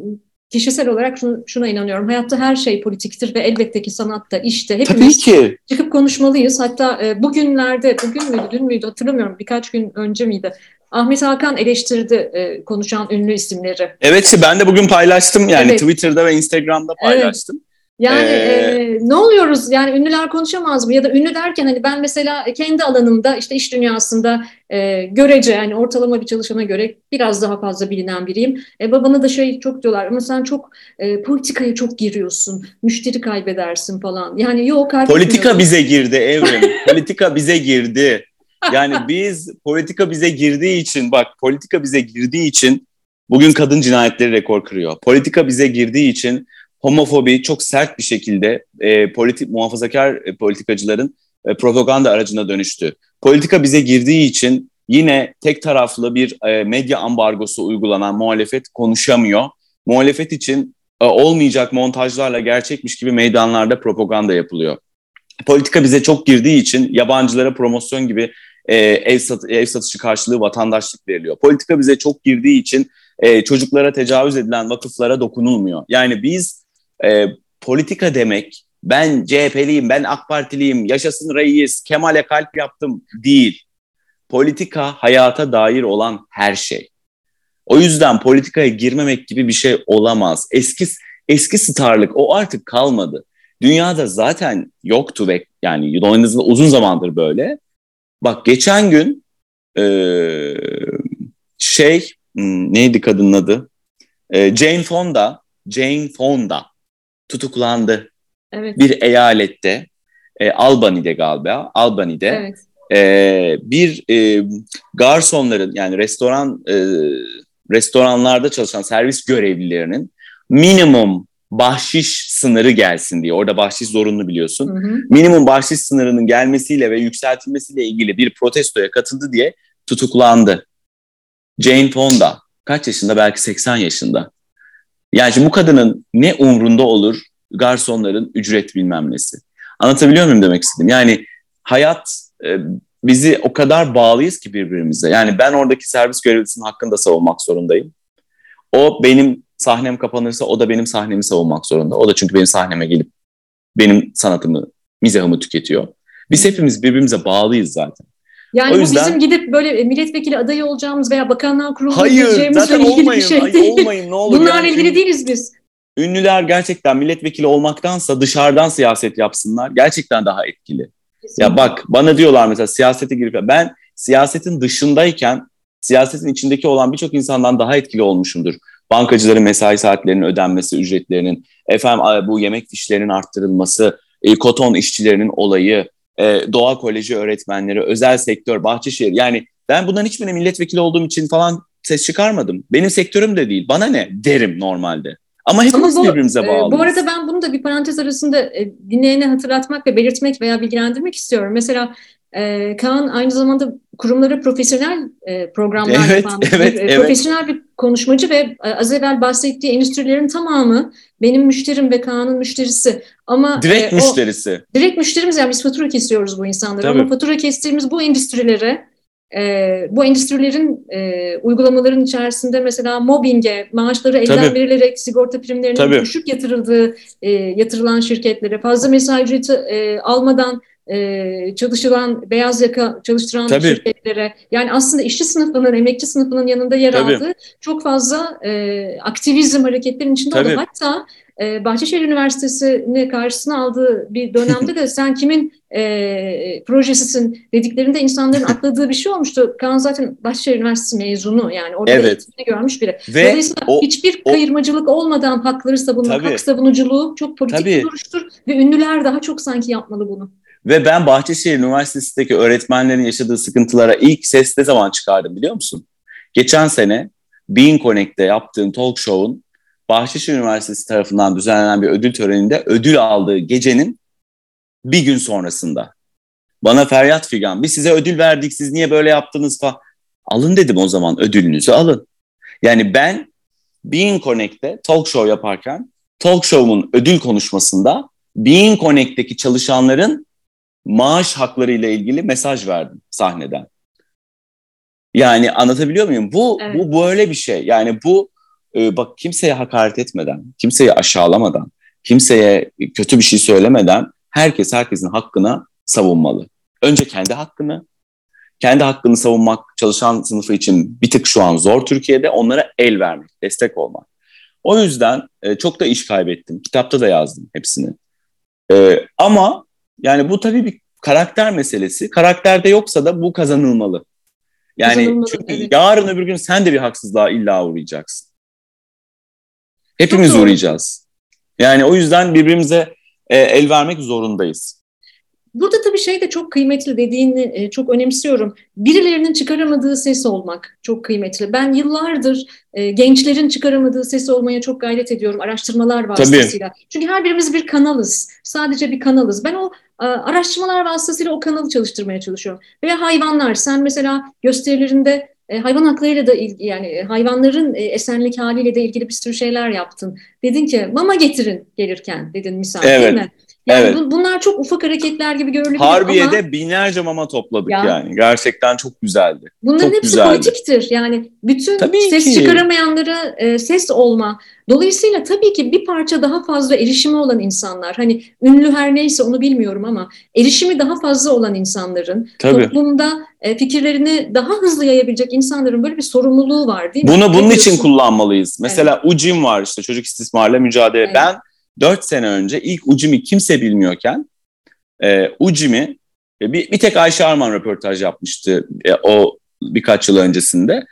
[0.53, 2.09] kişisel olarak şuna inanıyorum.
[2.09, 5.59] Hayatta her şey politiktir ve elbette ki sanatta, işte hepimiz Tabii ki.
[5.67, 6.61] çıkıp konuşmalıyız.
[6.61, 10.53] Hatta e, bugünlerde, bugün müydü, dün müydü hatırlamıyorum birkaç gün önce miydi?
[10.91, 13.91] Ahmet Hakan eleştirdi e, konuşan ünlü isimleri.
[14.01, 15.81] Evet ben de bugün paylaştım yani evet.
[15.81, 17.57] Twitter'da ve Instagram'da paylaştım.
[17.57, 17.72] Evet.
[18.03, 18.33] Yani ee...
[18.33, 22.85] e, ne oluyoruz yani ünlüler konuşamaz mı ya da ünlü derken hani ben mesela kendi
[22.85, 28.27] alanımda işte iş dünyasında e, görece yani ortalama bir çalışana göre biraz daha fazla bilinen
[28.27, 28.63] biriyim.
[28.81, 34.01] E, babana da şey çok diyorlar ama sen çok e, politikaya çok giriyorsun müşteri kaybedersin
[34.01, 34.91] falan yani yok.
[35.07, 38.25] Politika bize girdi Evrim politika bize girdi
[38.73, 42.87] yani biz politika bize girdiği için bak politika bize girdiği için
[43.31, 44.97] bugün kadın cinayetleri rekor kırıyor.
[45.03, 46.47] Politika bize girdiği için
[46.83, 51.17] homofobi çok sert bir şekilde e, politik muhafazakar e, politikacıların
[51.47, 52.95] e, propaganda aracına dönüştü.
[53.21, 59.45] Politika bize girdiği için yine tek taraflı bir e, medya ambargosu uygulanan muhalefet konuşamıyor.
[59.87, 64.77] Muhalefet için e, olmayacak montajlarla gerçekmiş gibi meydanlarda propaganda yapılıyor.
[65.47, 68.33] Politika bize çok girdiği için yabancılara promosyon gibi
[68.67, 71.37] e, ev, sat, ev satışı karşılığı vatandaşlık veriliyor.
[71.37, 75.85] Politika bize çok girdiği için e, çocuklara tecavüz edilen vakıflara dokunulmuyor.
[75.89, 76.62] Yani biz
[77.05, 77.27] e,
[77.61, 83.63] politika demek ben CHP'liyim, ben AK Partiliyim, yaşasın reis, Kemal'e kalp yaptım değil.
[84.29, 86.89] Politika hayata dair olan her şey.
[87.67, 90.49] O yüzden politikaya girmemek gibi bir şey olamaz.
[90.51, 90.87] Eski
[91.29, 93.25] eski starlık o artık kalmadı.
[93.63, 97.59] Dünyada zaten yoktu ve yani en uzun zamandır böyle.
[98.23, 99.25] Bak geçen gün
[99.79, 99.85] e,
[101.59, 103.71] şey hmm, neydi kadının adı?
[104.31, 106.72] E, Jane Fonda, Jane Fonda
[107.33, 108.11] tutuklandı.
[108.53, 108.79] Evet.
[108.79, 109.87] Bir eyalette,
[110.41, 112.59] e, Albany'de galiba, Albany'de evet.
[112.93, 114.47] e, bir e,
[114.95, 116.75] garsonların yani restoran e,
[117.71, 120.13] restoranlarda çalışan servis görevlilerinin
[120.51, 123.33] minimum bahşiş sınırı gelsin diye.
[123.33, 124.69] Orada bahşiş zorunlu biliyorsun.
[124.69, 125.01] Hı hı.
[125.11, 129.55] Minimum bahşiş sınırının gelmesiyle ve yükseltilmesiyle ilgili bir protestoya katıldı diye
[129.87, 130.67] tutuklandı.
[131.59, 133.17] Jane Fonda kaç yaşında?
[133.17, 134.31] Belki 80 yaşında.
[135.13, 139.37] Yani bu kadının ne umrunda olur garsonların ücret bilmem nesi.
[139.79, 140.89] Anlatabiliyor muyum demek istedim?
[140.89, 141.25] Yani
[141.63, 142.57] hayat e,
[143.05, 145.09] bizi o kadar bağlıyız ki birbirimize.
[145.09, 147.95] Yani ben oradaki servis görevlisinin hakkını da savunmak zorundayım.
[148.73, 151.97] O benim sahnem kapanırsa o da benim sahnemi savunmak zorunda.
[151.97, 153.11] O da çünkü benim sahneme gelip
[153.77, 154.67] benim sanatımı,
[155.03, 155.89] mizahımı tüketiyor.
[156.31, 158.07] Biz hepimiz birbirimize bağlıyız zaten.
[158.55, 159.03] Yani o yüzden...
[159.03, 163.27] bu bizim gidip böyle e, milletvekili adayı olacağımızla veya bakanlığa kuruluna gireceğimizle ilgili olmayın, bir
[163.27, 163.81] şey değil.
[163.81, 164.41] olmayın, ne olur.
[164.41, 164.71] Bunlarla yani.
[164.71, 165.53] ilgili değiliz biz.
[165.99, 169.71] Ünlüler gerçekten milletvekili olmaktansa dışarıdan siyaset yapsınlar.
[169.71, 170.91] Gerçekten daha etkili.
[171.23, 171.45] Kesinlikle.
[171.45, 175.47] Ya bak bana diyorlar mesela siyasete girip ben siyasetin dışındayken
[175.81, 178.55] siyasetin içindeki olan birçok insandan daha etkili olmuşumdur.
[178.91, 185.89] Bankacıların mesai saatlerinin ödenmesi, ücretlerinin, efendim bu yemek fişlerinin arttırılması, e, koton işçilerinin olayı,
[186.19, 189.13] e, doğa koleji öğretmenleri, özel sektör, Bahçeşehir.
[189.13, 192.65] Yani ben bundan hiçbirine milletvekili olduğum için falan ses çıkarmadım.
[192.73, 193.69] Benim sektörüm de değil.
[193.69, 195.17] Bana ne derim normalde.
[195.45, 196.75] Ama hepimiz Ama bu, birbirimize bağlıyız.
[196.75, 200.61] E, bu arada ben bunu da bir parantez arasında e, dinleyene hatırlatmak ve belirtmek veya
[200.61, 201.53] bilgilendirmek istiyorum.
[201.53, 201.95] Mesela
[202.33, 206.97] e, Kaan aynı zamanda kurumlara profesyonel e, programlar evet, yapan evet, bir, e, evet.
[206.97, 213.03] profesyonel bir konuşmacı ve e, az evvel bahsettiği endüstrilerin tamamı benim müşterim ve Kaan'ın müşterisi.
[213.27, 214.63] Ama direkt e, müşterisi.
[214.71, 217.01] O, direkt müşterimiz yani biz fatura kesiyoruz bu insanlara Tabii.
[217.01, 218.93] ama fatura kestiğimiz bu endüstrilere
[219.37, 224.61] e, bu endüstrilerin e, uygulamaların içerisinde mesela mobbinge, maaşları elden Tabii.
[224.61, 226.01] verilerek sigorta primlerinin Tabii.
[226.01, 233.47] düşük yatırıldığı, e, yatırılan şirketlere, fazla mesai ücreti e, almadan e, çalışılan, beyaz yaka çalıştıran
[233.47, 233.69] Tabii.
[233.69, 237.17] şirketlere, yani aslında işçi sınıfının, emekçi sınıfının yanında yer Tabii.
[237.17, 240.49] aldığı çok fazla e, aktivizm hareketlerin içinde Tabii.
[240.49, 240.57] oldu.
[240.57, 241.07] Hatta
[241.41, 248.89] e, Bahçeşehir Üniversitesi'ni karşısına aldığı bir dönemde de sen kimin e, projesisin dediklerinde insanların atladığı
[248.89, 249.57] bir şey olmuştu.
[249.61, 252.27] Kaan zaten Bahçeşehir Üniversitesi mezunu yani orada evet.
[252.47, 252.99] görmüş biri.
[253.09, 257.71] Ve Dolayısıyla o, hiçbir o, kayırmacılık olmadan hakları savunmak, tabii, hak savunuculuğu çok politik tabii.
[257.71, 260.31] bir duruştur ve ünlüler daha çok sanki yapmalı bunu.
[260.67, 265.87] Ve ben Bahçeşehir Üniversitesi'ndeki öğretmenlerin yaşadığı sıkıntılara ilk ses ne zaman çıkardım biliyor musun?
[266.33, 267.11] Geçen sene
[267.49, 269.45] Bean Connect'te yaptığım talk show'un
[269.89, 274.01] Bahçeşehir Üniversitesi tarafından düzenlenen bir ödül töreninde ödül aldığı gecenin
[274.85, 275.95] bir gün sonrasında.
[276.63, 279.77] Bana feryat figan, biz size ödül verdik, siz niye böyle yaptınız falan.
[280.25, 282.07] Alın dedim o zaman, ödülünüzü alın.
[282.63, 283.33] Yani ben
[283.85, 290.27] Bean Connect'te talk show yaparken, talk show'umun ödül konuşmasında Bean Connect'teki çalışanların
[290.85, 293.67] maaş hakları ile ilgili mesaj verdim sahneden.
[295.15, 296.33] Yani anlatabiliyor muyum?
[296.33, 296.75] Bu evet.
[296.79, 297.65] bu böyle bir şey.
[297.65, 298.31] Yani bu
[298.77, 301.73] e, bak kimseye hakaret etmeden, kimseyi aşağılamadan,
[302.05, 306.47] kimseye kötü bir şey söylemeden herkes herkesin hakkına savunmalı.
[306.83, 307.87] Önce kendi hakkını,
[308.61, 312.31] kendi hakkını savunmak çalışan sınıfı için bir tık şu an zor Türkiye'de.
[312.31, 314.07] Onlara el vermek, destek olmak.
[314.63, 316.63] O yüzden e, çok da iş kaybettim.
[316.63, 317.95] Kitapta da yazdım hepsini.
[318.73, 319.65] E, ama
[320.03, 322.11] yani bu tabii bir karakter meselesi.
[322.11, 324.05] Karakterde yoksa da bu kazanılmalı.
[324.77, 325.73] Yani kazanılmalı, çünkü evet.
[325.73, 328.29] yarın öbür gün sen de bir haksızlığa illa uğrayacaksın.
[329.99, 331.09] Hepimiz uğrayacağız.
[331.59, 332.95] Yani o yüzden birbirimize
[333.27, 334.82] e, el vermek zorundayız.
[335.55, 338.55] Burada tabii şey de çok kıymetli dediğini e, çok önemsiyorum.
[338.77, 341.53] Birilerinin çıkaramadığı ses olmak çok kıymetli.
[341.53, 346.69] Ben yıllardır e, gençlerin çıkaramadığı ses olmaya çok gayret ediyorum araştırmalar vasıtasıyla.
[346.69, 346.87] Tabii.
[346.89, 348.31] Çünkü her birimiz bir kanalız.
[348.43, 349.45] Sadece bir kanalız.
[349.45, 349.71] Ben o
[350.03, 352.63] e, araştırmalar vasıtasıyla o kanalı çalıştırmaya çalışıyorum.
[352.85, 353.55] Veya hayvanlar.
[353.55, 359.09] Sen mesela gösterilerinde e, hayvan haklarıyla da ilgili yani hayvanların e, esenlik haliyle de ilgili
[359.09, 360.19] bir sürü şeyler yaptın.
[360.45, 363.03] Dedin ki mama getirin gelirken dedin misal evet.
[363.03, 363.31] değil mi?
[363.67, 363.97] Yani evet.
[363.97, 366.53] bu, bunlar çok ufak hareketler gibi görülebilir Harbiye'de ama...
[366.53, 367.85] binlerce mama topladık ya.
[367.85, 368.15] yani.
[368.17, 369.47] Gerçekten çok güzeldi.
[369.63, 370.29] Bunların çok hepsi güzeldi.
[370.37, 370.87] politiktir.
[370.91, 372.35] Yani bütün tabii ses ki.
[372.35, 374.39] çıkaramayanlara e, ses olma.
[374.71, 379.41] Dolayısıyla tabii ki bir parça daha fazla erişimi olan insanlar, hani ünlü her neyse onu
[379.41, 382.65] bilmiyorum ama erişimi daha fazla olan insanların, tabii.
[382.65, 387.11] toplumda e, fikirlerini daha hızlı yayabilecek insanların böyle bir sorumluluğu var değil mi?
[387.15, 388.59] Bunu bunun için kullanmalıyız.
[388.61, 389.15] Mesela evet.
[389.15, 391.05] UCIM var işte çocuk istismarla mücadele.
[391.05, 391.15] Evet.
[391.15, 391.37] Ben
[391.81, 394.31] 4 sene önce ilk Ucim'i kimse bilmiyorken
[395.05, 395.99] e, Ucim'i
[396.43, 400.85] e, bir, bir tek Ayşe Arman röportaj yapmıştı e, o birkaç yıl öncesinde.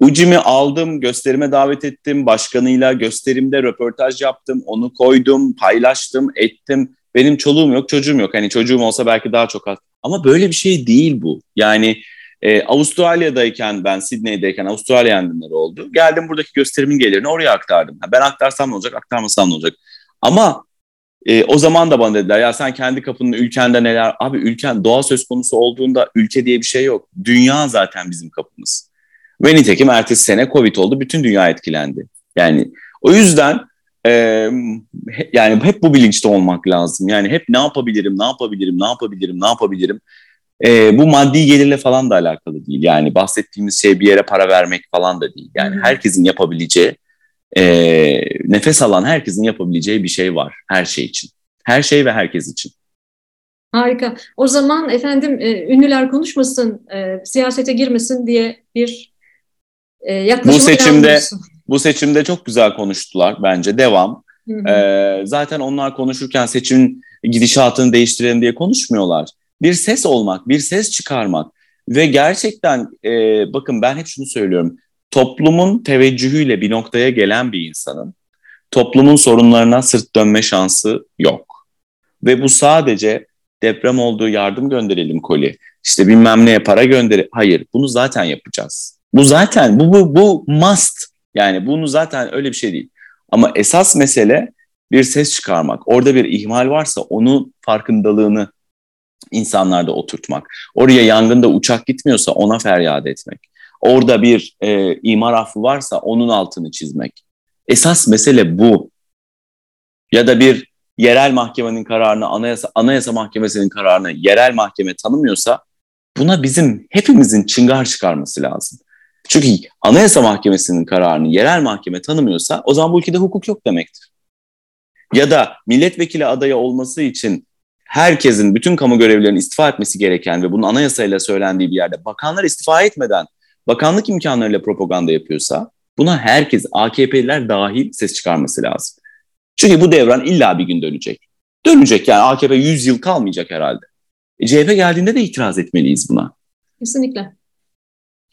[0.00, 6.96] Ucim'i aldım, gösterime davet ettim, başkanıyla gösterimde röportaj yaptım, onu koydum, paylaştım, ettim.
[7.14, 8.34] Benim çoluğum yok, çocuğum yok.
[8.34, 9.78] Hani çocuğum olsa belki daha çok az.
[10.02, 11.40] Ama böyle bir şey değil bu.
[11.56, 12.02] Yani
[12.42, 15.92] e, Avustralya'dayken ben Sydney'deyken Avustralya yangınları oldu.
[15.92, 17.98] Geldim buradaki gösterimin gelirini oraya aktardım.
[18.12, 19.74] Ben aktarsam ne olacak, aktarmasam ne olacak?
[20.26, 20.64] Ama
[21.26, 24.14] e, o zaman da bana dediler ya sen kendi kapının ülkende neler...
[24.20, 27.08] Abi ülken doğa söz konusu olduğunda ülke diye bir şey yok.
[27.24, 28.90] Dünya zaten bizim kapımız.
[29.44, 31.00] Ve nitekim ertesi sene Covid oldu.
[31.00, 32.06] Bütün dünya etkilendi.
[32.36, 32.70] Yani
[33.02, 33.60] o yüzden
[34.06, 34.10] e,
[35.32, 37.08] yani hep bu bilinçte olmak lazım.
[37.08, 40.00] Yani hep ne yapabilirim, ne yapabilirim, ne yapabilirim, ne yapabilirim.
[40.66, 42.82] E, bu maddi gelirle falan da alakalı değil.
[42.82, 45.50] Yani bahsettiğimiz şey bir yere para vermek falan da değil.
[45.54, 46.96] Yani herkesin yapabileceği
[47.56, 47.62] e,
[48.44, 51.30] nefes alan herkesin yapabileceği bir şey var her şey için.
[51.64, 52.72] Her şey ve herkes için.
[53.72, 54.16] Harika.
[54.36, 59.12] O zaman efendim e, ünlüler konuşmasın, e, siyasete girmesin diye bir
[60.00, 61.20] e, yaklaşıma bu seçimde
[61.68, 63.78] bu seçimde çok güzel konuştular bence.
[63.78, 64.22] Devam.
[64.48, 64.68] Hı hı.
[64.68, 69.28] E, zaten onlar konuşurken seçimin gidişatını değiştirelim diye konuşmuyorlar.
[69.62, 71.52] Bir ses olmak, bir ses çıkarmak
[71.88, 73.12] ve gerçekten e,
[73.52, 74.76] bakın ben hep şunu söylüyorum
[75.10, 78.14] toplumun teveccühüyle bir noktaya gelen bir insanın
[78.70, 81.66] toplumun sorunlarına sırt dönme şansı yok.
[82.24, 83.26] Ve bu sadece
[83.62, 85.56] deprem olduğu yardım gönderelim koli.
[85.84, 87.28] İşte bilmem neye para gönder.
[87.32, 88.98] Hayır, bunu zaten yapacağız.
[89.12, 90.96] Bu zaten bu bu bu must.
[91.34, 92.88] Yani bunu zaten öyle bir şey değil.
[93.32, 94.52] Ama esas mesele
[94.92, 95.88] bir ses çıkarmak.
[95.88, 98.48] Orada bir ihmal varsa onun farkındalığını
[99.30, 100.46] insanlarda oturtmak.
[100.74, 103.40] Oraya yangında uçak gitmiyorsa ona feryat etmek
[103.80, 107.24] orada bir e, imar affı varsa onun altını çizmek.
[107.68, 108.90] Esas mesele bu.
[110.12, 115.64] Ya da bir yerel mahkemenin kararını, anayasa, anayasa mahkemesinin kararını yerel mahkeme tanımıyorsa
[116.16, 118.78] buna bizim hepimizin çıngar çıkarması lazım.
[119.28, 119.48] Çünkü
[119.82, 124.10] anayasa mahkemesinin kararını yerel mahkeme tanımıyorsa o zaman bu ülkede hukuk yok demektir.
[125.14, 127.46] Ya da milletvekili adayı olması için
[127.84, 132.82] herkesin, bütün kamu görevlilerinin istifa etmesi gereken ve bunun anayasayla söylendiği bir yerde bakanlar istifa
[132.82, 133.26] etmeden
[133.66, 139.02] bakanlık imkanlarıyla propaganda yapıyorsa buna herkes AKP'liler dahil ses çıkarması lazım.
[139.56, 141.28] Çünkü bu devran illa bir gün dönecek.
[141.66, 143.86] Dönecek yani AKP 100 yıl kalmayacak herhalde.
[144.38, 146.32] E, CHP geldiğinde de itiraz etmeliyiz buna.
[146.78, 147.36] Kesinlikle.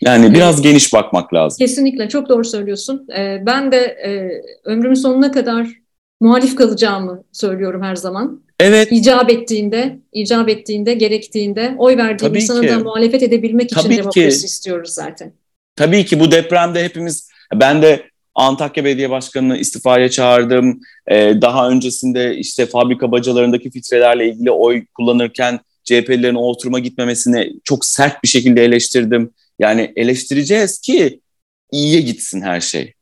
[0.01, 0.63] Yani biraz evet.
[0.63, 1.57] geniş bakmak lazım.
[1.57, 3.07] Kesinlikle çok doğru söylüyorsun.
[3.17, 4.29] Ee, ben de e,
[4.63, 5.82] ömrümün sonuna kadar
[6.23, 8.43] muhalif kalacağımı söylüyorum her zaman.
[8.59, 8.87] Evet.
[8.91, 13.97] İcap ettiğinde, icap ettiğinde, gerektiğinde oy verdiğim insana da muhalefet edebilmek Tabii için ki.
[13.97, 15.33] demokrasi istiyoruz zaten.
[15.75, 18.03] Tabii ki bu depremde hepimiz, ben de
[18.35, 20.79] Antakya Belediye Başkanı'nı istifaya çağırdım.
[21.11, 27.85] Ee, daha öncesinde işte fabrika bacalarındaki filtrelerle ilgili oy kullanırken CHP'lilerin o oturuma gitmemesini çok
[27.85, 29.31] sert bir şekilde eleştirdim.
[29.59, 31.19] Yani eleştireceğiz ki
[31.71, 32.93] iyiye gitsin her şey.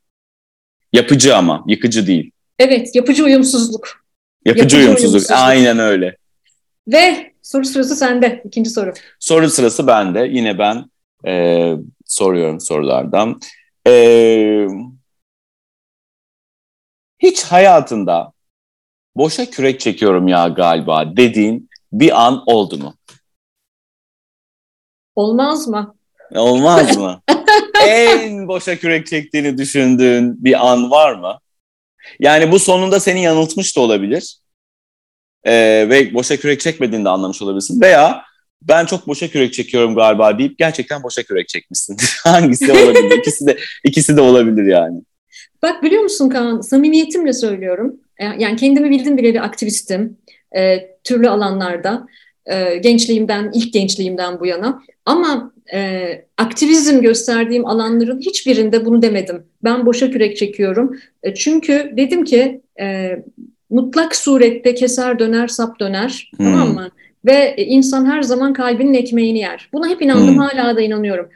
[0.94, 2.31] Yapıcı ama, yıkıcı değil.
[2.62, 4.04] Evet, yapıcı uyumsuzluk.
[4.46, 5.00] Yapıcı, uyumsuzluk.
[5.12, 5.40] uyumsuzluk.
[5.40, 6.18] Aynen öyle.
[6.88, 8.42] Ve soru sırası sende.
[8.46, 8.94] İkinci soru.
[9.20, 10.28] Soru sırası bende.
[10.32, 10.86] Yine ben
[11.28, 11.74] e,
[12.06, 13.40] soruyorum sorulardan.
[13.88, 14.68] E,
[17.20, 18.32] hiç hayatında
[19.16, 22.96] boşa kürek çekiyorum ya galiba dediğin bir an oldu mu?
[25.16, 25.96] Olmaz mı?
[26.36, 27.22] Olmaz mı?
[27.88, 31.40] en boşa kürek çektiğini düşündüğün bir an var mı?
[32.20, 34.38] Yani bu sonunda seni yanıltmış da olabilir.
[35.44, 37.82] Ee, ve boşa kürek çekmediğini de anlamış olabilirsin.
[37.82, 38.24] Veya
[38.62, 41.98] ben çok boşa kürek çekiyorum galiba deyip gerçekten boşa kürek çekmişsin.
[42.24, 43.18] Hangisi olabilir?
[43.20, 45.02] ikisi de ikisi de olabilir yani.
[45.64, 47.96] Bak biliyor musun Kaan, samimiyetimle söylüyorum.
[48.18, 50.18] E, yani kendimi bildim bile bir aktivistim
[50.56, 52.08] e, türlü alanlarda.
[52.46, 54.82] e, gençliğimden, ilk gençliğimden bu yana.
[55.06, 59.44] Ama e, aktivizm gösterdiğim alanların hiçbirinde bunu demedim.
[59.64, 60.98] Ben boşa kürek çekiyorum.
[61.24, 63.18] E, çünkü dedim ki e,
[63.70, 66.32] mutlak surette keser döner, sap döner.
[66.38, 66.46] Hmm.
[66.46, 66.90] Tamam mı?
[67.26, 69.70] Ve insan her zaman kalbinin ekmeğini yer.
[69.74, 70.38] Buna hep inandım, hmm.
[70.38, 71.30] hala da inanıyorum.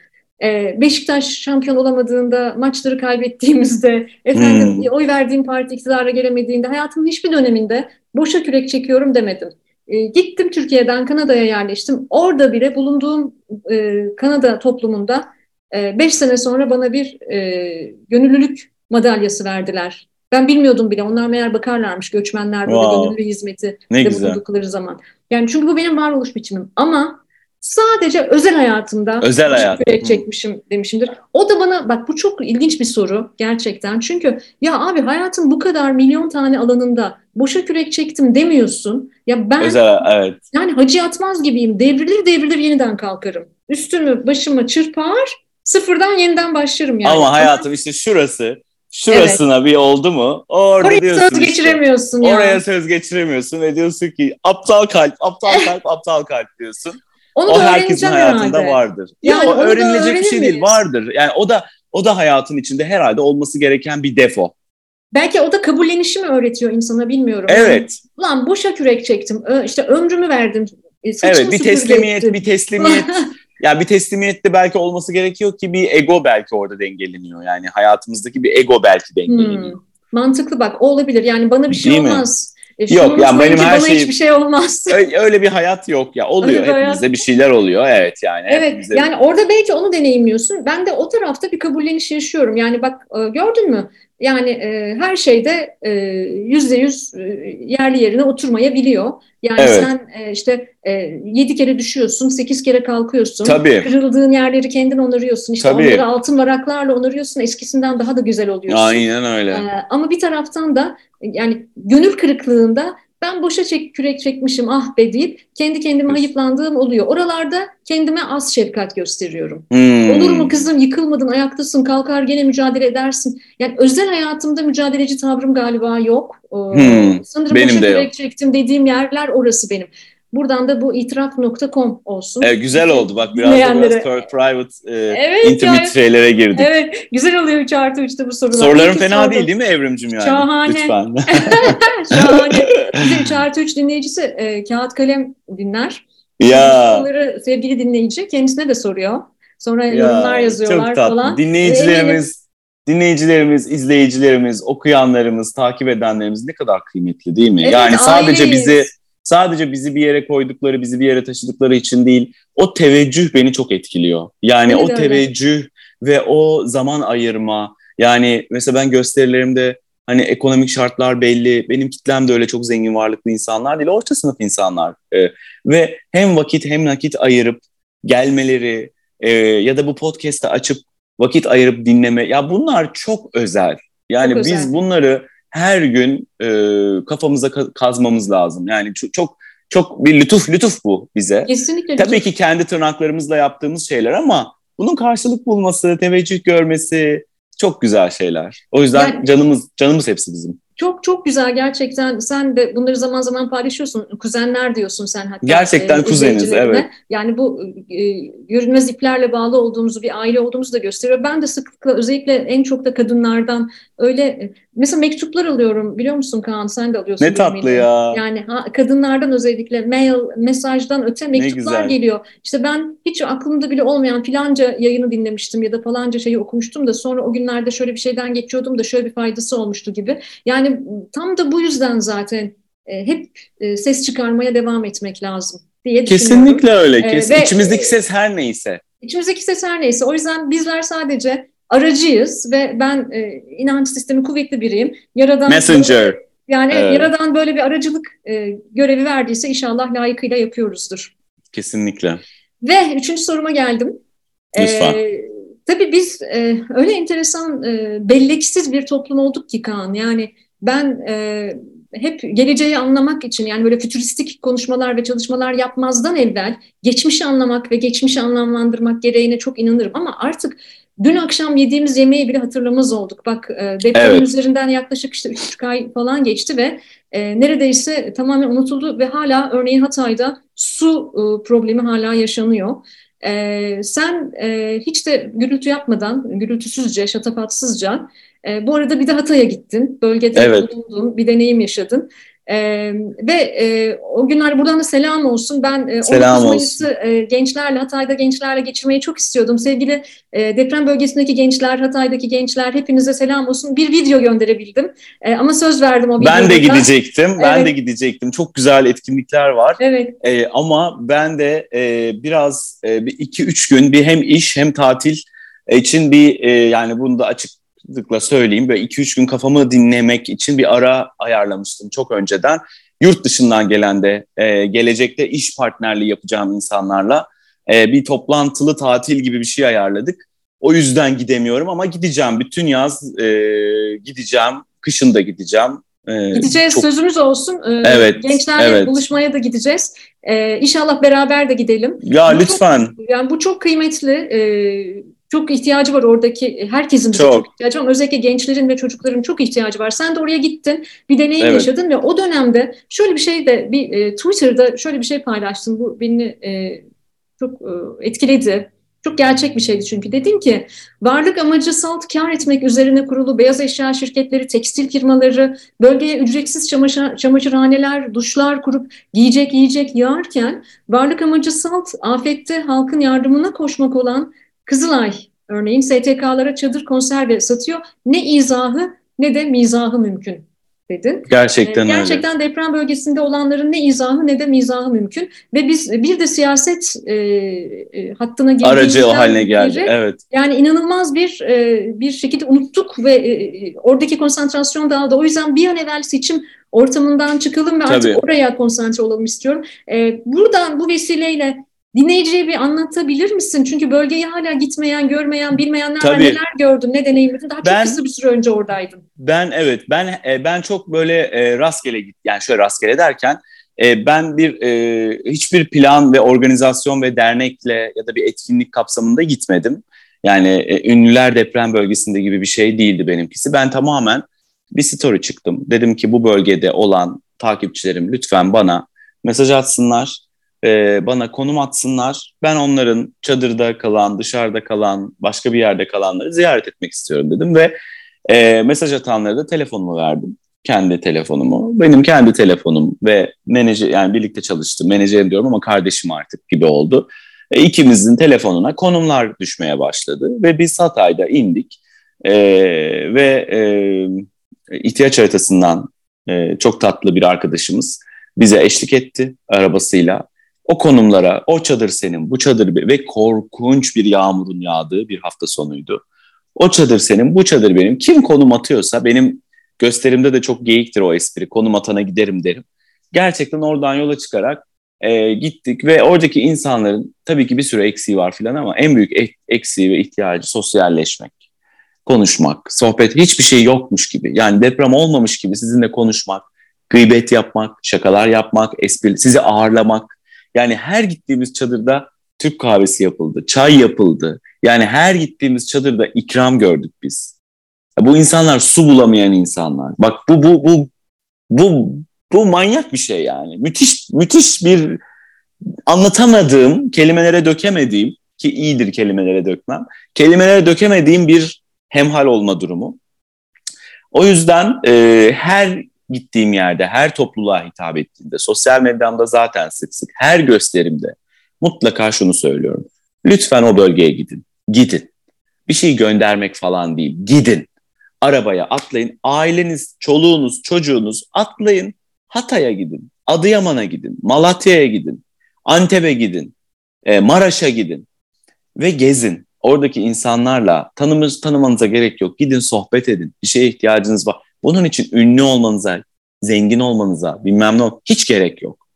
[0.43, 4.91] Ee, Beşiktaş şampiyon olamadığında, maçları kaybettiğimizde, efendim hmm.
[4.91, 9.49] oy verdiğim parti iktidara gelemediğinde, hayatımın hiçbir döneminde boşa kürek çekiyorum demedim.
[9.88, 12.07] E, gittim Türkiye'den Kanada'ya yerleştim.
[12.09, 13.36] Orada bile bulunduğum
[13.71, 15.25] e, Kanada toplumunda
[15.73, 20.07] 5 e, sene sonra bana bir e, gönüllülük madalyası verdiler.
[20.31, 21.03] Ben bilmiyordum bile.
[21.03, 23.05] Onlar meğer bakarlarmış göçmenler böyle wow.
[23.05, 24.99] gönüllü hizmeti ne de bulundukları zaman.
[25.31, 26.71] Yani çünkü bu benim varoluş biçimim.
[26.75, 27.24] Ama
[27.66, 29.80] sadece özel hayatımda özel hayat.
[30.07, 31.09] çekmişim demişimdir.
[31.34, 33.99] O da bana bak bu çok ilginç bir soru gerçekten.
[33.99, 39.11] Çünkü ya abi hayatın bu kadar milyon tane alanında boşa kürek çektim demiyorsun.
[39.28, 40.36] Ya ben özel, evet.
[40.53, 41.80] yani hacı atmaz gibiyim.
[41.80, 43.45] Devrilir devrilir yeniden kalkarım.
[43.70, 45.30] Üstümü başımı çırpar
[45.63, 47.13] sıfırdan yeniden başlarım yani.
[47.13, 48.55] Ama hayatım işte şurası
[48.91, 49.66] şurasına evet.
[49.66, 52.36] bir oldu mu orada Oraya diyorsun söz işte, geçiremiyorsun ya.
[52.36, 57.01] Oraya söz geçiremiyorsun ve diyorsun ki aptal kalp, aptal kalp, aptal kalp diyorsun.
[57.36, 58.71] Onu o herkesin hayatında herhalde.
[58.71, 59.11] vardır.
[59.23, 61.11] Yani ya o öğrenilecek bir şey değil, vardır.
[61.13, 64.53] Yani o da o da hayatın içinde herhalde olması gereken bir defo.
[65.13, 67.45] Belki o da kabullenişi mi öğretiyor insana bilmiyorum.
[67.49, 67.69] Evet.
[67.69, 69.43] Yani, Ulan boşa kürek çektim.
[69.65, 70.65] İşte ömrümü verdim.
[71.03, 72.33] E, evet bir teslimiyet, ettim.
[72.33, 73.05] bir teslimiyet.
[73.61, 77.43] ya bir teslimiyette belki olması gerekiyor ki bir ego belki orada dengeleniyor.
[77.43, 79.73] Yani hayatımızdaki bir ego belki dengeleniyor.
[79.73, 79.81] Hmm.
[80.11, 81.23] Mantıklı bak o olabilir.
[81.23, 82.53] Yani bana bir şey Değil olmaz.
[82.55, 82.55] Mi?
[82.80, 84.86] E, yok yani benim her şey hiçbir şey olmaz.
[84.93, 86.28] Öyle, öyle bir hayat yok ya.
[86.28, 87.13] Oluyor öyle hepimizde hayat...
[87.13, 87.86] bir şeyler oluyor.
[87.89, 88.47] Evet yani.
[88.49, 88.95] Evet hepimizde...
[88.95, 90.65] yani orada belki onu deneyimliyorsun.
[90.65, 92.57] Ben de o tarafta bir kabulleniş yaşıyorum.
[92.57, 93.91] Yani bak e, gördün mü?
[94.26, 95.91] Yani e, her şeyde e,
[96.45, 97.21] yüzde yüz e,
[97.65, 99.13] yerli yerine oturmayabiliyor.
[99.43, 99.84] Yani evet.
[99.84, 100.91] sen e, işte e,
[101.26, 103.45] yedi kere düşüyorsun, sekiz kere kalkıyorsun.
[103.45, 103.84] Tabii.
[103.84, 105.53] Kırıldığın yerleri kendin onarıyorsun.
[105.53, 105.88] İşte Tabii.
[105.88, 107.41] onları altın varaklarla onarıyorsun.
[107.41, 108.84] Eskisinden daha da güzel oluyorsun.
[108.84, 109.51] Aynen öyle.
[109.51, 115.13] E, ama bir taraftan da yani gönül kırıklığında ben boşa çek, kürek çekmişim ah be
[115.13, 117.07] deyip kendi kendime hayıflandığım oluyor.
[117.07, 119.65] Oralarda kendime az şefkat gösteriyorum.
[119.71, 120.11] Hmm.
[120.11, 123.41] Olur mu kızım yıkılmadın ayaktasın kalkar gene mücadele edersin.
[123.59, 126.36] Yani özel hayatımda mücadeleci tavrım galiba yok.
[126.49, 127.23] Hmm.
[127.23, 128.13] Sanırım benim kürek yok.
[128.13, 129.88] çektim dediğim yerler orası benim.
[130.33, 132.41] Buradan da bu itiraf.com olsun.
[132.41, 136.59] Evet, güzel oldu bak biraz da biraz private e, evet, intimate yani, şeylere girdik.
[136.63, 138.57] Evet güzel oluyor 3 artı 3'te bu sorular.
[138.57, 140.23] Soruların İlk fena değil değil mi Evrimcim yani?
[140.23, 140.73] Şahane.
[140.73, 141.15] Lütfen.
[142.09, 142.67] Şahane.
[142.93, 146.05] Bize 3 artı 3 dinleyicisi e, kağıt kalem dinler.
[146.39, 146.95] Ya.
[146.97, 149.21] Soruları sevgili dinleyici kendisine de soruyor.
[149.59, 151.15] Sonra ya, yorumlar yazıyorlar çok tatlı.
[151.15, 151.38] falan.
[151.38, 152.45] Dinleyicilerimiz
[152.88, 157.61] dinleyicilerimiz, izleyicilerimiz, okuyanlarımız, takip edenlerimiz ne kadar kıymetli değil mi?
[157.61, 158.67] Evet, yani sadece aileyiz.
[158.67, 158.86] bizi
[159.23, 163.71] sadece bizi bir yere koydukları, bizi bir yere taşıdıkları için değil, o teveccüh beni çok
[163.71, 164.29] etkiliyor.
[164.41, 164.95] Yani öyle o öyle.
[164.95, 165.63] teveccüh
[166.03, 167.75] ve o zaman ayırma.
[167.97, 173.32] Yani mesela ben gösterilerimde hani ekonomik şartlar belli, benim kitlem de öyle çok zengin varlıklı
[173.32, 174.95] insanlar değil, orta sınıf insanlar.
[175.16, 175.32] Ee,
[175.66, 177.60] ve hem vakit hem nakit ayırıp
[178.06, 180.78] gelmeleri e, ya da bu podcast'ı açıp
[181.20, 183.78] vakit ayırıp dinleme, ya bunlar çok özel.
[184.10, 184.74] Yani çok biz özel.
[184.74, 186.49] bunları her gün e,
[187.06, 188.68] kafamıza kazmamız lazım.
[188.68, 189.38] Yani çok, çok
[189.70, 191.45] çok bir lütuf lütuf bu bize.
[191.47, 191.95] Kesinlikle.
[191.95, 197.26] Tabii ki kendi tırnaklarımızla yaptığımız şeyler ama bunun karşılık bulması, teveccüh görmesi
[197.58, 198.66] çok güzel şeyler.
[198.72, 200.60] O yüzden yani, canımız canımız hepsi bizim.
[200.76, 202.20] Çok çok güzel gerçekten.
[202.20, 204.08] Sen de bunları zaman zaman paylaşıyorsun.
[204.20, 205.47] Kuzenler diyorsun sen hatta.
[205.47, 206.86] Gerçekten e, kuzeniz evet.
[207.10, 208.12] Yani bu e,
[208.49, 211.24] görünmez iplerle bağlı olduğumuzu, bir aile olduğumuzu da gösteriyor.
[211.24, 216.41] Ben de sıklıkla özellikle en çok da kadınlardan öyle e, mesela mektuplar alıyorum biliyor musun
[216.41, 217.26] Kaan sen de alıyorsun.
[217.26, 218.13] Ne tatlı ya.
[218.17, 222.28] Yani ha, kadınlardan özellikle mail, mesajdan öte mektuplar geliyor.
[222.43, 226.93] İşte ben hiç aklımda bile olmayan filanca yayını dinlemiştim ya da falanca şeyi okumuştum da
[226.93, 230.19] sonra o günlerde şöyle bir şeyden geçiyordum da şöyle bir faydası olmuştu gibi.
[230.45, 230.80] Yani
[231.11, 232.51] tam da bu yüzden zaten
[232.86, 236.97] e, hep e, ses çıkarmaya devam etmek lazım diye Kesinlikle öyle.
[236.97, 238.80] E, Kes, ee, içimizdeki ses her neyse.
[239.01, 240.05] İçimizdeki ses her neyse.
[240.05, 244.95] O yüzden bizler sadece aracıyız ve ben e, inanç sistemi kuvvetli biriyim.
[245.16, 246.16] Yaradan Messenger.
[246.47, 246.93] Yani evet.
[246.93, 251.16] Yaradan böyle bir aracılık e, görevi verdiyse inşallah layıkıyla yapıyoruzdur.
[251.51, 252.20] Kesinlikle.
[252.63, 253.99] Ve üçüncü soruma geldim.
[254.59, 254.93] Lütfen.
[254.93, 255.22] Ee,
[255.66, 259.93] tabii biz e, öyle enteresan e, belleksiz bir toplum olduk ki Kaan.
[259.93, 261.53] Yani ben e,
[261.93, 267.76] hep geleceği anlamak için yani böyle fütüristik konuşmalar ve çalışmalar yapmazdan evvel geçmişi anlamak ve
[267.76, 269.91] geçmişi anlamlandırmak gereğine çok inanırım.
[269.93, 270.57] Ama artık
[271.04, 273.26] Dün akşam yediğimiz yemeği bile hatırlamaz olduk.
[273.26, 274.22] Bak e, depremin evet.
[274.22, 276.80] üzerinden yaklaşık işte 3,5 ay falan geçti ve
[277.12, 282.76] e, neredeyse tamamen unutuldu ve hala örneğin Hatay'da su e, problemi hala yaşanıyor.
[283.26, 288.08] E, sen e, hiç de gürültü yapmadan, gürültüsüzce, şatafatsızca,
[288.48, 290.76] e, bu arada bir de Hatay'a gittin, bölgede evet.
[290.76, 292.10] bulundun, bir deneyim yaşadın.
[292.52, 292.91] Ee,
[293.28, 295.64] ve e, o günler buradan da selam olsun.
[295.64, 299.60] Ben e, selam 19 Mayıs'ı e, gençlerle, Hatay'da gençlerle geçirmeyi çok istiyordum.
[299.60, 303.76] Sevgili e, deprem bölgesindeki gençler, Hatay'daki gençler hepinize selam olsun.
[303.76, 304.91] Bir video gönderebildim.
[305.22, 306.36] E, ama söz verdim o videoda.
[306.36, 307.32] Ben de gidecektim.
[307.32, 307.41] Evet.
[307.43, 308.32] Ben de gidecektim.
[308.32, 309.76] Çok güzel etkinlikler var.
[309.80, 310.16] Evet.
[310.24, 314.72] E, ama ben de e, biraz e, bir iki üç gün bir hem iş hem
[314.72, 315.18] tatil
[315.72, 317.52] için bir e, yani bunu da açık
[317.89, 318.67] rahatlıkla söyleyeyim.
[318.67, 322.59] Böyle 2-3 gün kafamı dinlemek için bir ara ayarlamıştım çok önceden.
[323.01, 327.27] Yurt dışından gelen de e, gelecekte iş partnerliği yapacağım insanlarla
[327.73, 330.29] e, bir toplantılı tatil gibi bir şey ayarladık.
[330.59, 332.39] O yüzden gidemiyorum ama gideceğim.
[332.39, 333.25] Bütün yaz e,
[334.03, 334.53] gideceğim.
[334.81, 335.71] Kışın da gideceğim.
[336.07, 336.83] Ee, gideceğiz çok...
[336.83, 337.55] sözümüz olsun.
[337.67, 338.88] Ee, evet, Gençlerle evet.
[338.88, 339.93] buluşmaya da gideceğiz.
[340.23, 341.99] Ee, inşallah beraber de gidelim.
[342.03, 342.86] Ya bu lütfen.
[342.86, 344.11] Çok, yani bu çok kıymetli.
[344.11, 345.03] Ee,
[345.36, 347.33] çok ihtiyacı var oradaki herkesin çok.
[347.33, 347.88] çok ihtiyacı var.
[347.88, 349.89] Özellikle gençlerin ve çocukların çok ihtiyacı var.
[349.89, 351.53] Sen de oraya gittin, bir deneyim evet.
[351.53, 355.79] yaşadın ve o dönemde şöyle bir şey de bir e, Twitter'da şöyle bir şey paylaştın.
[355.79, 356.83] Bu beni e,
[357.39, 358.71] çok e, etkiledi.
[359.03, 360.11] Çok gerçek bir şeydi çünkü.
[360.11, 360.67] Dedin ki
[361.01, 367.17] varlık amacı salt kar etmek üzerine kurulu beyaz eşya şirketleri, tekstil firmaları, bölgeye ücretsiz çamaşır,
[367.17, 374.33] çamaşırhaneler, duşlar kurup giyecek yiyecek yağarken varlık amacı salt afette halkın yardımına koşmak olan
[374.66, 375.11] Kızılay
[375.49, 377.80] örneğin STK'lara çadır konserve satıyor.
[378.05, 380.45] Ne izahı ne de mizahı mümkün
[380.89, 381.24] dedin.
[381.30, 382.49] Gerçekten ee, Gerçekten öyle.
[382.49, 385.30] deprem bölgesinde olanların ne izahı ne de mizahı mümkün.
[385.53, 389.76] Ve biz bir de siyaset e, e, hattına girdiğimizden Aracı haline geldi.
[389.76, 390.22] Biri, evet.
[390.32, 395.16] Yani inanılmaz bir e, bir şekilde unuttuk ve e, oradaki konsantrasyon dağıldı.
[395.16, 397.95] O yüzden bir an evvel seçim ortamından çıkalım ve Tabii.
[397.95, 399.63] artık oraya konsantre olalım istiyorum.
[399.91, 401.66] E, buradan bu vesileyle
[401.96, 403.64] Dinleyiciye bir anlatabilir misin?
[403.64, 406.24] Çünkü bölgeye hala gitmeyen, görmeyen, bilmeyenler Tabii.
[406.24, 407.50] neler gördün, ne deneyimledin?
[407.50, 409.04] Daha ben, çok kısa bir süre önce oradaydın.
[409.18, 413.39] Ben evet, ben e, ben çok böyle e, rastgele git, yani şöyle rastgele derken
[413.84, 419.24] e, ben bir e, hiçbir plan ve organizasyon ve dernekle ya da bir etkinlik kapsamında
[419.24, 419.84] gitmedim.
[420.24, 423.54] Yani e, ünlüler deprem bölgesinde gibi bir şey değildi benimkisi.
[423.54, 424.24] Ben tamamen
[424.72, 425.64] bir story çıktım.
[425.68, 428.88] Dedim ki bu bölgede olan takipçilerim lütfen bana
[429.24, 430.24] mesaj atsınlar
[430.66, 432.34] e, bana konum atsınlar.
[432.43, 437.78] Ben onların çadırda kalan, dışarıda kalan, başka bir yerde kalanları ziyaret etmek istiyorum dedim ve
[438.30, 440.38] e, mesaj atanlara da telefonumu verdim.
[440.63, 441.80] Kendi telefonumu.
[441.80, 444.89] Benim kendi telefonum ve menajer yani birlikte çalıştım.
[444.89, 447.07] Menajerim diyorum ama kardeşim artık gibi oldu.
[447.51, 451.82] E, ikimizin telefonuna konumlar düşmeye başladı ve biz Hatay'da indik
[452.24, 452.34] e,
[453.13, 453.59] ve e,
[454.78, 455.89] ihtiyaç haritasından
[456.30, 457.99] e, çok tatlı bir arkadaşımız
[458.38, 460.28] bize eşlik etti arabasıyla
[460.66, 466.05] o konumlara, o çadır senin, bu çadır ve korkunç bir yağmurun yağdığı bir hafta sonuydu.
[466.55, 467.97] O çadır senin, bu çadır benim.
[467.97, 469.41] Kim konum atıyorsa benim
[469.80, 471.49] gösterimde de çok geyiktir o espri.
[471.49, 472.63] Konum atana giderim derim.
[473.13, 474.63] Gerçekten oradan yola çıkarak
[475.01, 479.11] e, gittik ve oradaki insanların tabii ki bir sürü eksiği var filan ama en büyük
[479.47, 481.32] eksiği ve ihtiyacı sosyalleşmek,
[482.05, 484.32] konuşmak, sohbet hiçbir şey yokmuş gibi.
[484.38, 486.43] Yani deprem olmamış gibi sizinle konuşmak,
[486.89, 490.14] gıybet yapmak, şakalar yapmak, espri, sizi ağırlamak,
[490.56, 494.41] yani her gittiğimiz çadırda Türk kahvesi yapıldı, çay yapıldı.
[494.64, 497.39] Yani her gittiğimiz çadırda ikram gördük biz.
[497.99, 499.93] Bu insanlar su bulamayan insanlar.
[499.99, 500.89] Bak bu bu bu
[501.49, 501.95] bu
[502.34, 503.58] bu manyak bir şey yani.
[503.58, 504.99] Müthiş müthiş bir
[505.86, 509.86] anlatamadığım, kelimelere dökemediğim ki iyidir kelimelere dökmem.
[510.14, 512.97] Kelimelere dökemediğim bir hemhal olma durumu.
[514.12, 520.10] O yüzden e, her gittiğim yerde, her topluluğa hitap ettiğimde, sosyal medyamda zaten sık sık,
[520.16, 521.16] her gösterimde
[521.62, 522.86] mutlaka şunu söylüyorum.
[523.26, 524.45] Lütfen o bölgeye gidin.
[524.68, 525.12] Gidin.
[525.68, 527.18] Bir şey göndermek falan değil.
[527.26, 527.68] Gidin.
[528.22, 529.20] Arabaya atlayın.
[529.24, 531.93] Aileniz, çoluğunuz, çocuğunuz atlayın.
[532.28, 533.12] Hatay'a gidin.
[533.28, 534.18] Adıyaman'a gidin.
[534.22, 535.24] Malatya'ya gidin.
[535.66, 536.56] Antep'e gidin.
[537.06, 538.08] E, Maraş'a gidin.
[538.78, 539.47] Ve gezin.
[539.60, 542.38] Oradaki insanlarla tanımız, tanımanıza gerek yok.
[542.38, 543.34] Gidin sohbet edin.
[543.43, 544.36] Bir şeye ihtiyacınız var.
[544.64, 546.03] Bunun için ünlü olmanıza,
[546.41, 548.88] zengin olmanıza, bilmem ne hiç gerek yok.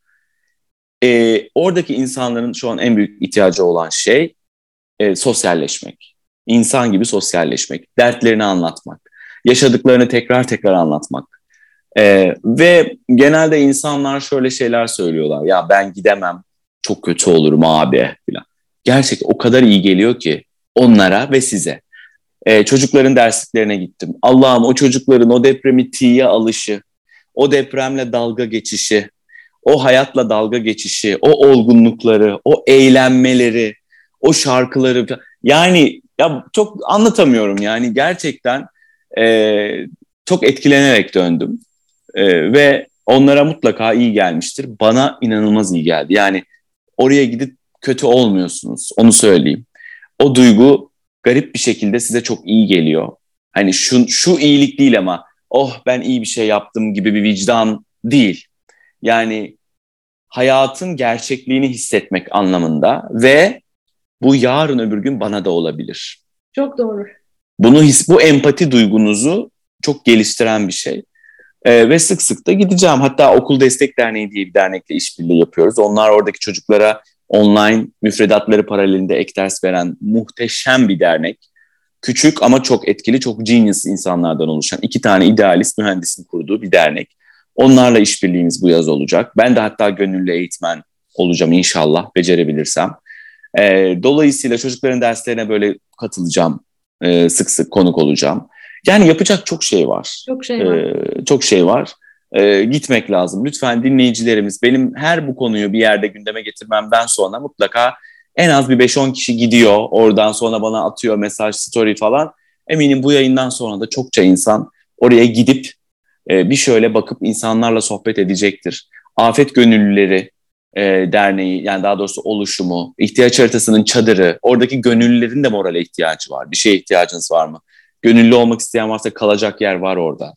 [1.03, 4.36] Ee, oradaki insanların şu an en büyük ihtiyacı olan şey
[4.99, 6.16] e, sosyalleşmek.
[6.47, 9.12] İnsan gibi sosyalleşmek, dertlerini anlatmak,
[9.45, 11.26] yaşadıklarını tekrar tekrar anlatmak.
[11.97, 15.45] Ee, ve genelde insanlar şöyle şeyler söylüyorlar.
[15.45, 16.43] Ya ben gidemem,
[16.82, 18.45] çok kötü olurum abi falan.
[18.84, 20.43] Gerçekten o kadar iyi geliyor ki
[20.76, 21.82] onlara ve size.
[22.45, 24.15] Ee, çocukların dersliklerine gittim.
[24.21, 26.81] Allah'ım o çocukların o depremi tiye alışı,
[27.35, 29.09] o depremle dalga geçişi,
[29.63, 33.75] o hayatla dalga geçişi, o olgunlukları, o eğlenmeleri,
[34.21, 35.05] o şarkıları
[35.43, 38.65] yani ya çok anlatamıyorum yani gerçekten
[39.17, 39.71] e,
[40.25, 41.59] çok etkilenerek döndüm
[42.13, 44.69] e, ve onlara mutlaka iyi gelmiştir.
[44.81, 46.13] Bana inanılmaz iyi geldi.
[46.13, 46.43] Yani
[46.97, 49.65] oraya gidip kötü olmuyorsunuz onu söyleyeyim.
[50.19, 50.88] O duygu
[51.24, 53.09] garip bir şekilde size çok iyi geliyor.
[53.51, 57.86] Hani şu, şu iyilik değil ama oh ben iyi bir şey yaptım gibi bir vicdan
[58.03, 58.45] değil.
[59.01, 59.57] Yani
[60.28, 63.61] hayatın gerçekliğini hissetmek anlamında ve
[64.22, 66.24] bu yarın öbür gün bana da olabilir.
[66.55, 67.05] Çok doğru.
[67.59, 69.51] Bunu his, bu empati duygunuzu
[69.82, 71.03] çok geliştiren bir şey.
[71.63, 73.01] Ee, ve sık sık da gideceğim.
[73.01, 75.80] Hatta Okul Destek Derneği diye bir dernekle işbirliği yapıyoruz.
[75.80, 81.39] Onlar oradaki çocuklara online müfredatları paralelinde ek ders veren muhteşem bir dernek.
[82.01, 87.15] Küçük ama çok etkili, çok genius insanlardan oluşan iki tane idealist mühendisin kurduğu bir dernek.
[87.55, 89.38] Onlarla işbirliğimiz bu yaz olacak.
[89.38, 90.84] Ben de hatta gönüllü eğitmen
[91.15, 92.91] olacağım inşallah becerebilirsem.
[93.59, 93.63] E,
[94.03, 96.59] dolayısıyla çocukların derslerine böyle katılacağım,
[97.01, 98.47] e, sık sık konuk olacağım.
[98.88, 100.23] Yani yapacak çok şey var.
[100.27, 100.75] Çok şey var.
[100.75, 101.91] E, çok şey var.
[102.32, 103.45] E, gitmek lazım.
[103.45, 107.93] Lütfen dinleyicilerimiz benim her bu konuyu bir yerde gündeme getirmemden sonra mutlaka
[108.36, 109.88] en az bir 5-10 kişi gidiyor.
[109.91, 112.32] Oradan sonra bana atıyor mesaj, story falan.
[112.67, 115.71] Eminim bu yayından sonra da çokça insan oraya gidip
[116.30, 118.89] e, bir şöyle bakıp insanlarla sohbet edecektir.
[119.15, 120.32] Afet Gönüllüleri
[120.77, 126.51] e, Derneği yani daha doğrusu oluşumu, ihtiyaç haritasının çadırı, oradaki gönüllülerin de morale ihtiyacı var.
[126.51, 127.61] Bir şeye ihtiyacınız var mı?
[128.01, 130.34] Gönüllü olmak isteyen varsa kalacak yer var orada.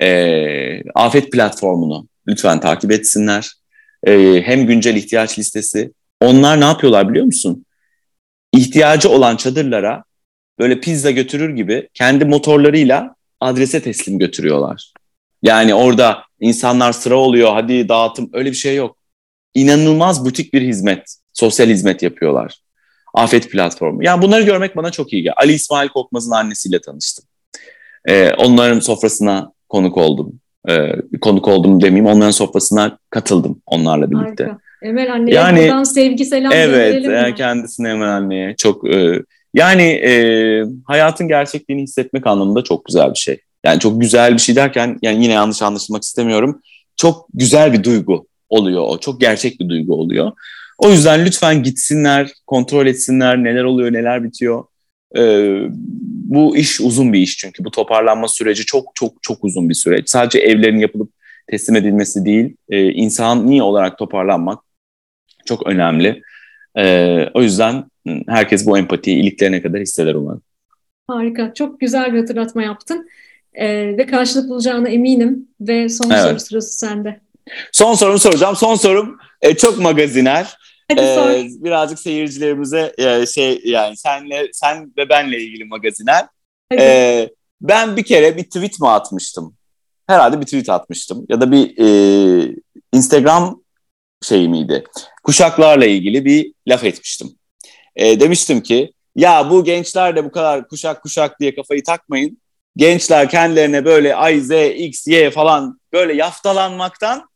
[0.00, 3.52] E, Afet platformunu lütfen takip etsinler.
[4.06, 5.92] E, hem güncel ihtiyaç listesi.
[6.20, 7.66] Onlar ne yapıyorlar biliyor musun?
[8.52, 10.04] İhtiyacı olan çadırlara
[10.58, 14.92] böyle pizza götürür gibi kendi motorlarıyla adrese teslim götürüyorlar.
[15.42, 18.96] Yani orada insanlar sıra oluyor, hadi dağıtım öyle bir şey yok.
[19.54, 22.58] İnanılmaz butik bir hizmet, sosyal hizmet yapıyorlar.
[23.14, 24.04] Afet platformu.
[24.04, 25.34] Yani bunları görmek bana çok iyi geldi.
[25.36, 27.24] Ali İsmail Korkmaz'ın annesiyle tanıştım.
[28.08, 30.32] Ee, onların sofrasına konuk oldum.
[30.68, 34.44] Ee, konuk oldum demeyeyim, onların sofrasına katıldım onlarla birlikte.
[34.44, 34.58] Harika.
[34.82, 38.90] Emel anneye yani, buradan sevgi selam Evet, e, kendisine Emel anneye çok...
[38.90, 39.22] E,
[39.54, 40.12] yani e,
[40.86, 43.40] hayatın gerçekliğini hissetmek anlamında çok güzel bir şey.
[43.64, 46.60] Yani çok güzel bir şey derken yani yine yanlış anlaşılmak istemiyorum.
[46.96, 48.98] Çok güzel bir duygu oluyor o.
[48.98, 50.32] Çok gerçek bir duygu oluyor.
[50.78, 54.64] O yüzden lütfen gitsinler, kontrol etsinler neler oluyor, neler bitiyor.
[55.16, 55.62] Ee,
[56.24, 60.10] bu iş uzun bir iş çünkü bu toparlanma süreci çok çok çok uzun bir süreç.
[60.10, 61.10] Sadece evlerin yapılıp
[61.46, 64.58] teslim edilmesi değil, e, insani olarak toparlanmak
[65.46, 66.22] çok önemli.
[66.78, 67.84] E, o yüzden
[68.28, 70.42] herkes bu empatiyi iliklerine kadar hisseder umarım.
[71.06, 73.08] Harika, çok güzel bir hatırlatma yaptın.
[73.54, 76.22] E, ve karşılık bulacağına eminim ve son evet.
[76.22, 77.20] soru sırası sende.
[77.72, 78.56] Son sorumu soracağım.
[78.56, 80.56] Son sorum e, çok magaziner.
[80.90, 81.64] Hadi ee, sor.
[81.64, 86.26] birazcık seyircilerimize e, şey yani senle sen ve benle ilgili magaziner.
[86.78, 87.28] Ee,
[87.60, 89.56] ben bir kere bir tweet mi atmıştım?
[90.06, 92.56] Herhalde bir tweet atmıştım ya da bir e,
[92.92, 93.62] Instagram
[94.22, 94.84] şey miydi?
[95.24, 97.30] Kuşaklarla ilgili bir laf etmiştim.
[97.96, 102.38] E, demiştim ki ya bu gençler de bu kadar kuşak kuşak diye kafayı takmayın.
[102.76, 107.28] Gençler kendilerine böyle ay Z, X, Y falan böyle yaftalanmaktan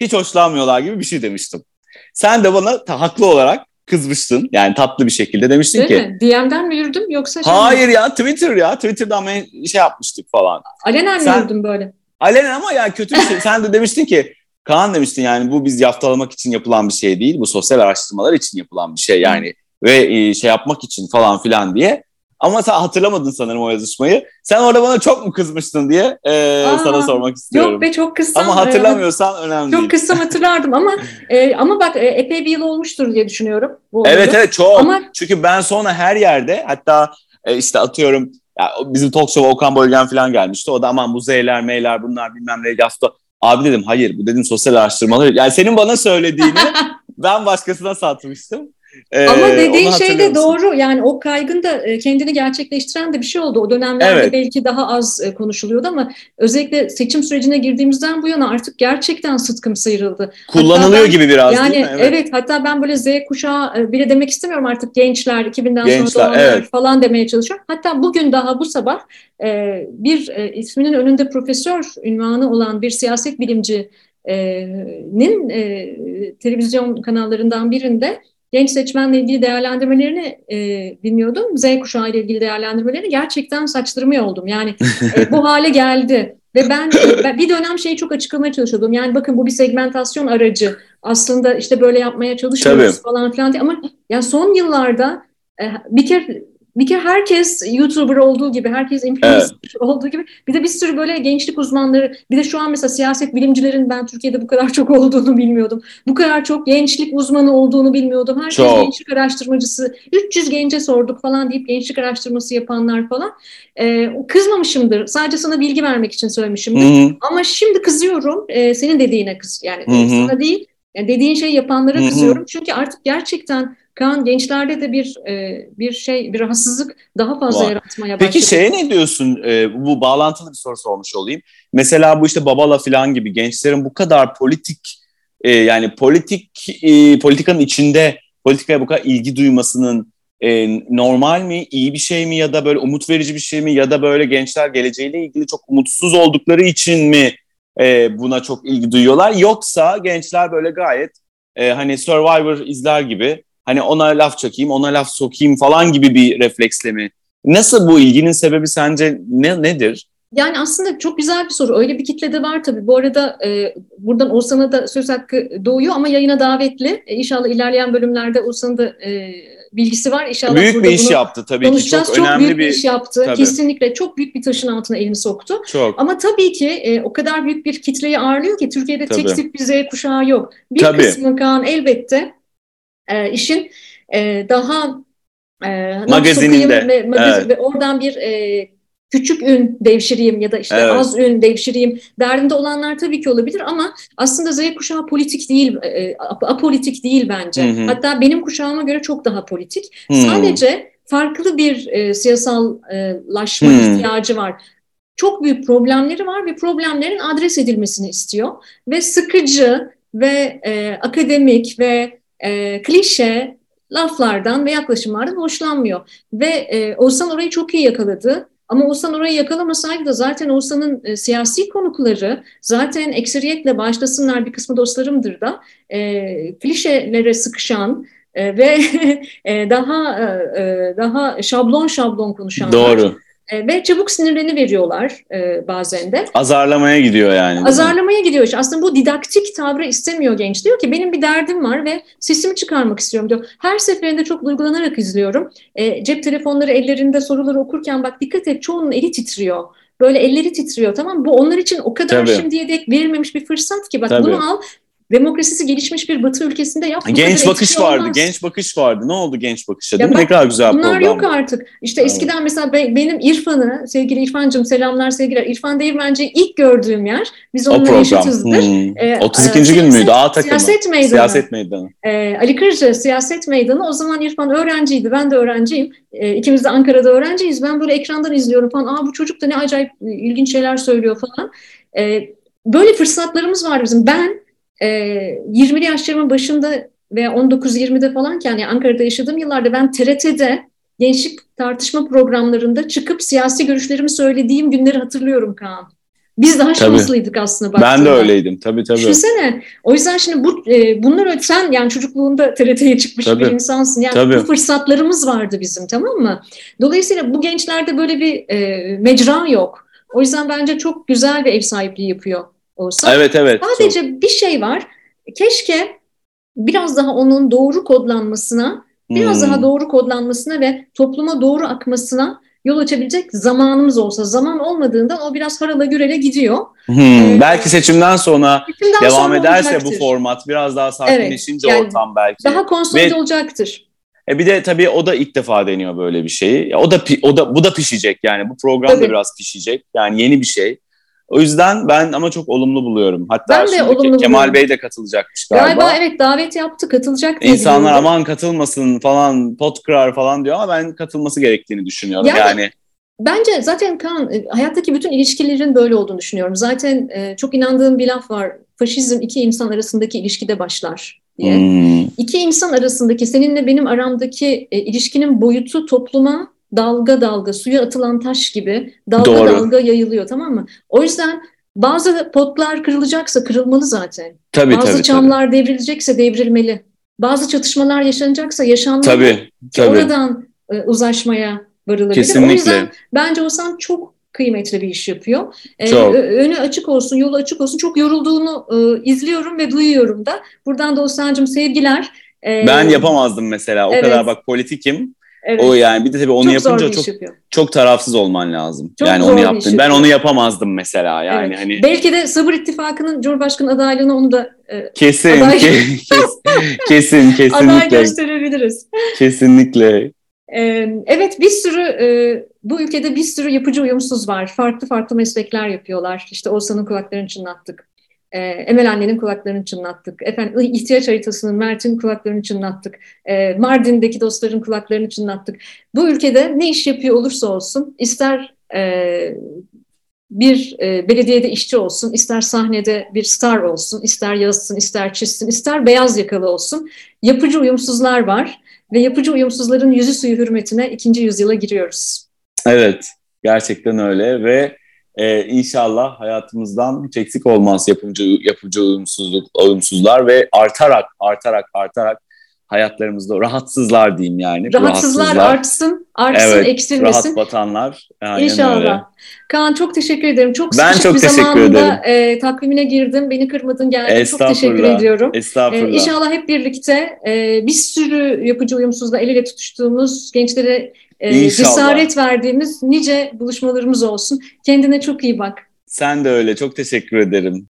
[0.00, 1.64] hiç hoşlanmıyorlar gibi bir şey demiştim.
[2.14, 4.48] Sen de bana ta, haklı olarak kızmıştın.
[4.52, 6.06] Yani tatlı bir şekilde demiştin Değil ki.
[6.06, 6.20] Mi?
[6.20, 7.42] DM'den mi yürüdüm yoksa?
[7.42, 7.94] Şey Hayır mi?
[7.94, 8.74] ya Twitter ya.
[8.74, 9.26] Twitter'dan
[9.66, 10.62] şey yapmıştık falan.
[10.84, 11.92] Alenen mi yürüdüm böyle?
[12.20, 13.40] Alenen ama yani kötü bir şey.
[13.40, 14.34] Sen de demiştin ki
[14.64, 17.40] Kaan demiştin yani bu biz yaftalamak için yapılan bir şey değil.
[17.40, 19.54] Bu sosyal araştırmalar için yapılan bir şey yani.
[19.82, 22.04] Ve e, şey yapmak için falan filan diye.
[22.40, 24.24] Ama sen hatırlamadın sanırım o yazışmayı.
[24.42, 27.72] Sen orada bana çok mu kızmıştın diye e, Aa, sana sormak istiyorum.
[27.72, 28.44] Yok be çok kızsam.
[28.44, 29.82] Ama hatırlamıyorsan önemli çok değil.
[29.82, 30.92] Çok kızsam hatırlardım ama
[31.28, 33.72] e, ama bak e, epey bir yıl olmuştur diye düşünüyorum.
[33.92, 34.80] Bu evet evet çok.
[34.80, 35.00] Ama...
[35.14, 37.10] Çünkü ben sonra her yerde hatta
[37.44, 40.70] e, işte atıyorum ya, bizim talk show Okan Bölgen falan gelmişti.
[40.70, 43.10] O da aman bu Z'ler, M'ler bunlar bilmem ne yafta.
[43.40, 45.32] Abi dedim hayır bu dedim sosyal araştırmalar.
[45.32, 46.54] Yani senin bana söylediğini
[47.18, 48.68] ben başkasına satmıştım.
[49.12, 50.74] Ee, Ama dediğin şey de doğru.
[50.74, 53.60] Yani o kaygın da e, kendini gerçekleştiren de bir şey oldu.
[53.60, 54.32] O dönemlerde evet.
[54.32, 59.76] belki daha az e, konuşuluyordu ama özellikle seçim sürecine girdiğimizden bu yana artık gerçekten sıtkım
[59.76, 60.32] sıyrıldı.
[60.48, 61.90] Kullanılıyor ben, gibi biraz yani, değil mi?
[61.92, 62.06] Evet.
[62.08, 62.28] evet.
[62.32, 66.52] Hatta ben böyle Z kuşağı e, bile demek istemiyorum artık gençler, 2000'den gençler, sonra doğanlar
[66.52, 66.70] evet.
[66.70, 67.64] falan demeye çalışıyorum.
[67.68, 69.00] Hatta bugün daha bu sabah
[69.88, 75.48] bir isminin önünde profesör ünvanı olan bir siyaset bilimcinin
[76.40, 78.20] televizyon kanallarından birinde
[78.52, 80.56] genç seçmenle ilgili değerlendirmelerini e,
[81.02, 81.58] dinliyordum.
[81.58, 84.46] Z kuşağı ile ilgili değerlendirmelerini gerçekten saçtırmıyor oldum.
[84.46, 84.74] Yani
[85.16, 86.36] e, bu hale geldi.
[86.54, 86.90] Ve ben,
[87.24, 88.92] ben bir dönem şeyi çok açıklamaya çalışıyordum.
[88.92, 90.76] Yani bakın bu bir segmentasyon aracı.
[91.02, 93.02] Aslında işte böyle yapmaya çalışıyoruz Tabii.
[93.02, 93.62] falan filan diye.
[93.62, 95.22] Ama yani son yıllarda
[95.62, 96.42] e, bir kere
[96.76, 99.80] bir kere herkes YouTuber olduğu gibi, herkes influencer evet.
[99.80, 103.34] olduğu gibi bir de bir sürü böyle gençlik uzmanları, bir de şu an mesela siyaset
[103.34, 105.82] bilimcilerin ben Türkiye'de bu kadar çok olduğunu bilmiyordum.
[106.06, 108.38] Bu kadar çok gençlik uzmanı olduğunu bilmiyordum.
[108.40, 108.82] Herkes çok.
[108.82, 113.32] gençlik araştırmacısı, 300 gence sorduk falan deyip gençlik araştırması yapanlar falan.
[113.80, 115.06] Ee, kızmamışımdır.
[115.06, 116.80] Sadece sana bilgi vermek için söylemişimdir.
[116.80, 117.16] Hı-hı.
[117.20, 118.44] Ama şimdi kızıyorum.
[118.48, 120.08] Ee, senin dediğine kız yani Hı-hı.
[120.08, 120.66] sana değil.
[120.94, 122.08] Yani dediğin şey yapanlara Hı-hı.
[122.08, 122.44] kızıyorum.
[122.48, 127.70] Çünkü artık gerçekten Kaan gençlerde de bir e, bir şey bir rahatsızlık daha fazla Var.
[127.70, 128.30] yaratmaya başladı.
[128.32, 129.42] Peki şeye ne diyorsun?
[129.44, 131.40] E, bu bağlantılı bir soru sormuş olayım.
[131.72, 135.00] Mesela bu işte Babala falan gibi gençlerin bu kadar politik
[135.40, 141.92] e, yani politik e, politikanın içinde politikaya bu kadar ilgi duymasının e, normal mi, iyi
[141.92, 144.68] bir şey mi ya da böyle umut verici bir şey mi ya da böyle gençler
[144.68, 147.34] geleceğiyle ilgili çok umutsuz oldukları için mi
[147.80, 151.10] e, buna çok ilgi duyuyorlar yoksa gençler böyle gayet
[151.56, 156.40] e, hani Survivor izler gibi hani ona laf çakayım, ona laf sokayım falan gibi bir
[156.40, 157.10] refleksle mi?
[157.44, 160.06] Nasıl bu ilginin sebebi sence ne nedir?
[160.34, 161.78] Yani aslında çok güzel bir soru.
[161.78, 162.86] Öyle bir kitle de var tabii.
[162.86, 167.02] Bu arada e, buradan Oğuzhan'a da söz hakkı doğuyor ama yayına davetli.
[167.06, 169.32] E, inşallah ilerleyen bölümlerde Oğuzhan'ın da e,
[169.72, 170.26] bilgisi var.
[170.26, 171.90] İnşallah büyük bir iş yaptı tabii ki.
[171.90, 173.22] Çok, çok önemli büyük bir iş yaptı.
[173.24, 173.36] Tabii.
[173.36, 175.54] Kesinlikle çok büyük bir taşın altına elini soktu.
[175.66, 176.00] Çok.
[176.00, 179.26] Ama tabii ki e, o kadar büyük bir kitleyi ağırlıyor ki Türkiye'de tabii.
[179.26, 180.52] tek tip bir Z kuşağı yok.
[180.72, 181.02] Bir tabii.
[181.02, 182.34] kısmı Kaan elbette
[183.10, 183.70] e, işin
[184.14, 185.00] e, daha
[185.64, 187.48] e, magazininde ve, magazin, evet.
[187.48, 188.68] ve oradan bir e,
[189.10, 190.92] küçük ün devşireyim ya da işte evet.
[190.92, 196.16] az ün devşireyim derdinde olanlar tabii ki olabilir ama aslında Z kuşağı politik değil, e,
[196.42, 197.64] apolitik değil bence.
[197.64, 197.86] Hı hı.
[197.86, 199.84] Hatta benim kuşağıma göre çok daha politik.
[200.10, 200.14] Hı.
[200.14, 203.94] Sadece farklı bir e, siyasallaşma hı.
[203.94, 204.62] ihtiyacı var.
[205.16, 208.52] Çok büyük problemleri var ve problemlerin adres edilmesini istiyor.
[208.88, 213.56] Ve sıkıcı ve e, akademik ve e, klişe
[213.92, 216.00] laflardan ve yaklaşımlardan hoşlanmıyor.
[216.32, 218.48] Ve e, Oğuzhan orayı çok iyi yakaladı.
[218.68, 224.76] Ama Oğuzhan orayı yakalamasaydı da zaten Oğuzhan'ın e, siyasi konukları zaten ekseriyetle başlasınlar bir kısmı
[224.76, 228.78] dostlarımdır da e, klişelere sıkışan e, ve
[229.44, 230.24] e, daha e,
[230.62, 232.72] e, daha şablon şablon konuşanlar.
[232.72, 233.14] Doğru.
[233.50, 236.24] E, ve çabuk sinirlerini veriyorlar e, bazen de.
[236.34, 237.68] Azarlamaya gidiyor yani.
[237.68, 238.44] Azarlamaya gidiyor.
[238.44, 240.64] İşte aslında bu didaktik tavrı istemiyor genç.
[240.64, 243.46] Diyor ki benim bir derdim var ve sesimi çıkarmak istiyorum diyor.
[243.58, 245.50] Her seferinde çok duygulanarak izliyorum.
[245.74, 249.64] E, cep telefonları ellerinde soruları okurken bak dikkat et çoğunun eli titriyor.
[250.00, 252.36] Böyle elleri titriyor tamam Bu onlar için o kadar Tabii.
[252.36, 254.24] şimdiye dek verilmemiş bir fırsat ki bak Tabii.
[254.24, 254.60] bunu al
[255.12, 257.02] demokrasisi gelişmiş bir batı ülkesinde yap.
[257.12, 258.16] Genç bakış vardı, olmaz.
[258.16, 259.08] genç bakış vardı.
[259.08, 260.14] Ne oldu genç bakışa değil ya mi?
[260.14, 261.02] Bak, ne kadar güzel bunlar program.
[261.02, 261.66] yok artık.
[261.82, 262.10] İşte evet.
[262.10, 265.46] eskiden mesela be, benim İrfan'ı, sevgili İrfan'cığım selamlar sevgiler.
[265.46, 267.28] İrfan Değirmenci ilk gördüğüm yer.
[267.54, 268.62] Biz onunla yaşıtızdır.
[268.62, 268.98] Hmm.
[268.98, 269.58] Ee, 32.
[269.58, 270.10] E, gün müydü?
[270.10, 270.60] A takımı.
[270.60, 271.08] Siyaset meydanı.
[271.08, 271.88] Siyaset meydanı.
[272.02, 273.88] Ee, Ali Kırcı siyaset meydanı.
[273.88, 275.10] O zaman İrfan öğrenciydi.
[275.10, 275.92] Ben de öğrenciyim.
[276.12, 277.62] Ee, ikimiz de Ankara'da öğrenciyiz.
[277.62, 278.96] Ben böyle ekrandan izliyorum falan.
[278.96, 281.50] Aa bu çocuk da ne acayip ilginç şeyler söylüyor falan.
[281.98, 282.28] Ee,
[282.66, 284.06] böyle fırsatlarımız var bizim.
[284.06, 284.40] Ben
[284.80, 290.62] e, ee, 20'li yaşlarımın başında ve 19-20'de falanken yani Ankara'da yaşadığım yıllarda ben TRT'de
[290.98, 295.92] gençlik tartışma programlarında çıkıp siyasi görüşlerimi söylediğim günleri hatırlıyorum Kaan.
[296.38, 297.72] Biz daha şanslıydık aslında.
[297.72, 297.90] Baktığında.
[297.90, 298.98] Ben de öyleydim tabii tabii.
[298.98, 299.62] Düşünsene.
[299.84, 303.44] O yüzden şimdi bu e, bunlar sen yani çocukluğunda TRT'ye çıkmış tabii.
[303.44, 304.00] bir insansın.
[304.00, 304.36] Yani tabii.
[304.36, 306.40] bu fırsatlarımız vardı bizim tamam mı?
[306.80, 309.86] Dolayısıyla bu gençlerde böyle bir e, mecra yok.
[310.14, 312.44] O yüzden bence çok güzel bir ev sahipliği yapıyor
[312.80, 313.14] olsa.
[313.14, 313.62] Evet evet.
[313.78, 314.22] Sadece çok.
[314.22, 314.86] bir şey var.
[315.38, 316.00] Keşke
[316.56, 319.48] biraz daha onun doğru kodlanmasına, biraz hmm.
[319.48, 324.24] daha doğru kodlanmasına ve topluma doğru akmasına yol açabilecek zamanımız olsa.
[324.24, 326.58] Zaman olmadığında o biraz harala gürele gidiyor.
[326.86, 329.92] Hmm, ee, belki seçimden sonra seçimden devam sonra ederse olacaktır.
[329.92, 332.44] bu format biraz daha sakinleşince evet, yani ortam belki.
[332.44, 333.86] Daha konsolide olacaktır.
[334.28, 336.76] E bir de tabii o da ilk defa deniyor böyle bir şeyi.
[336.76, 339.04] O da o da bu da pişecek yani bu program tabii.
[339.04, 339.84] da biraz pişecek.
[339.94, 340.78] Yani yeni bir şey.
[341.30, 343.26] O yüzden ben ama çok olumlu buluyorum.
[343.28, 344.54] Hatta ben de olumlu Kemal buluyorum.
[344.54, 345.66] Bey de katılacakmış galiba.
[345.66, 348.06] Galiba evet davet yaptı katılacak diye İnsanlar biliyorum.
[348.06, 352.26] aman katılmasın falan pot kırar falan diyor ama ben katılması gerektiğini düşünüyorum.
[352.26, 352.70] Yani, yani
[353.20, 356.56] Bence zaten Kaan e, hayattaki bütün ilişkilerin böyle olduğunu düşünüyorum.
[356.56, 358.52] Zaten e, çok inandığım bir laf var.
[358.76, 361.56] Faşizm iki insan arasındaki ilişkide başlar diye.
[361.56, 362.00] Hmm.
[362.18, 368.50] İki insan arasındaki seninle benim aramdaki e, ilişkinin boyutu topluma dalga dalga suya atılan taş
[368.50, 369.48] gibi dalga Doğru.
[369.48, 370.66] dalga yayılıyor tamam mı?
[370.88, 371.42] O yüzden
[371.76, 374.32] bazı potlar kırılacaksa kırılmalı zaten.
[374.52, 375.56] Tabii, bazı tabii, çamlar tabii.
[375.56, 376.82] devrilecekse devrilmeli.
[377.18, 379.02] Bazı çatışmalar yaşanacaksa yaşanmalı.
[379.02, 379.88] Tabii, tabii.
[379.88, 382.14] Oradan e, uzlaşmaya varılabilir.
[382.14, 382.48] Kesinlikle.
[382.48, 385.54] O yüzden bence Oğuzhan çok kıymetli bir iş yapıyor.
[385.90, 386.14] Çok.
[386.14, 387.78] Önü açık olsun, yolu açık olsun.
[387.78, 388.66] Çok yorulduğunu
[389.04, 390.40] izliyorum ve duyuyorum da.
[390.66, 392.12] Buradan da Oğuzhan'cığım sevgiler.
[392.44, 393.88] Ben yapamazdım mesela.
[393.88, 394.04] O evet.
[394.04, 395.14] kadar bak politikim.
[395.42, 395.64] Evet.
[395.64, 397.14] O yani bir de tabii onu çok yapınca çok
[397.50, 398.94] çok tarafsız olman lazım.
[398.98, 399.78] Çok yani onu yaptım.
[399.78, 401.58] Ben onu yapamazdım mesela yani evet.
[401.58, 401.82] hani.
[401.82, 405.58] Belki de Sabır İttifakı'nın Cumhurbaşkanı adaylığını onu da e, kesin aday...
[406.08, 406.40] kes,
[406.88, 407.56] kesin kesinlikle.
[407.56, 408.86] Aday gösterebiliriz.
[409.18, 410.12] Kesinlikle.
[411.06, 414.46] Evet bir sürü bu ülkede bir sürü yapıcı uyumsuz var.
[414.46, 416.28] Farklı farklı meslekler yapıyorlar.
[416.30, 417.89] İşte Oğuzhan'ın kulaklarını çınlattık.
[418.32, 420.22] Emel annenin kulaklarını çınlattık.
[420.22, 422.98] Efendim ihtiyaç haritasının Mert'in kulaklarını çınlattık.
[423.58, 425.56] Mardin'deki dostların kulaklarını çınlattık.
[425.94, 428.54] Bu ülkede ne iş yapıyor olursa olsun ister
[430.30, 436.18] bir belediyede işçi olsun, ister sahnede bir star olsun, ister yazsın, ister çizsin, ister beyaz
[436.18, 436.90] yakalı olsun.
[437.22, 438.60] Yapıcı uyumsuzlar var
[438.92, 442.26] ve yapıcı uyumsuzların yüzü suyu hürmetine ikinci yüzyıla giriyoruz.
[442.66, 443.08] Evet,
[443.42, 444.76] gerçekten öyle ve
[445.16, 452.22] e, inşallah hayatımızdan hiç eksik olmaz yapımcı, yapıcı uyumsuzluk, uyumsuzlar ve artarak, artarak, artarak
[452.70, 454.72] hayatlarımızda rahatsızlar diyeyim yani.
[454.74, 455.54] Rahatsızlar, rahatsızlar.
[455.54, 457.28] artsın, artsın, evet, eksilmesin.
[457.28, 458.08] Rahat batanlar.
[458.38, 458.76] İnşallah.
[458.76, 459.00] Öyle.
[459.48, 460.52] Kaan çok teşekkür ederim.
[460.52, 463.30] Çok ben çok bir teşekkür zamanda e, takvimine girdim.
[463.30, 464.24] Beni kırmadın geldin.
[464.24, 465.30] Çok teşekkür ediyorum.
[465.34, 465.88] Estağfurullah.
[465.88, 472.16] E, inşallah hep birlikte e, bir sürü yapıcı uyumsuzla el ele tutuştuğumuz gençlere e, cesaret
[472.16, 474.40] verdiğimiz nice buluşmalarımız olsun.
[474.66, 475.58] Kendine çok iyi bak.
[475.86, 476.56] Sen de öyle.
[476.56, 477.68] Çok teşekkür ederim.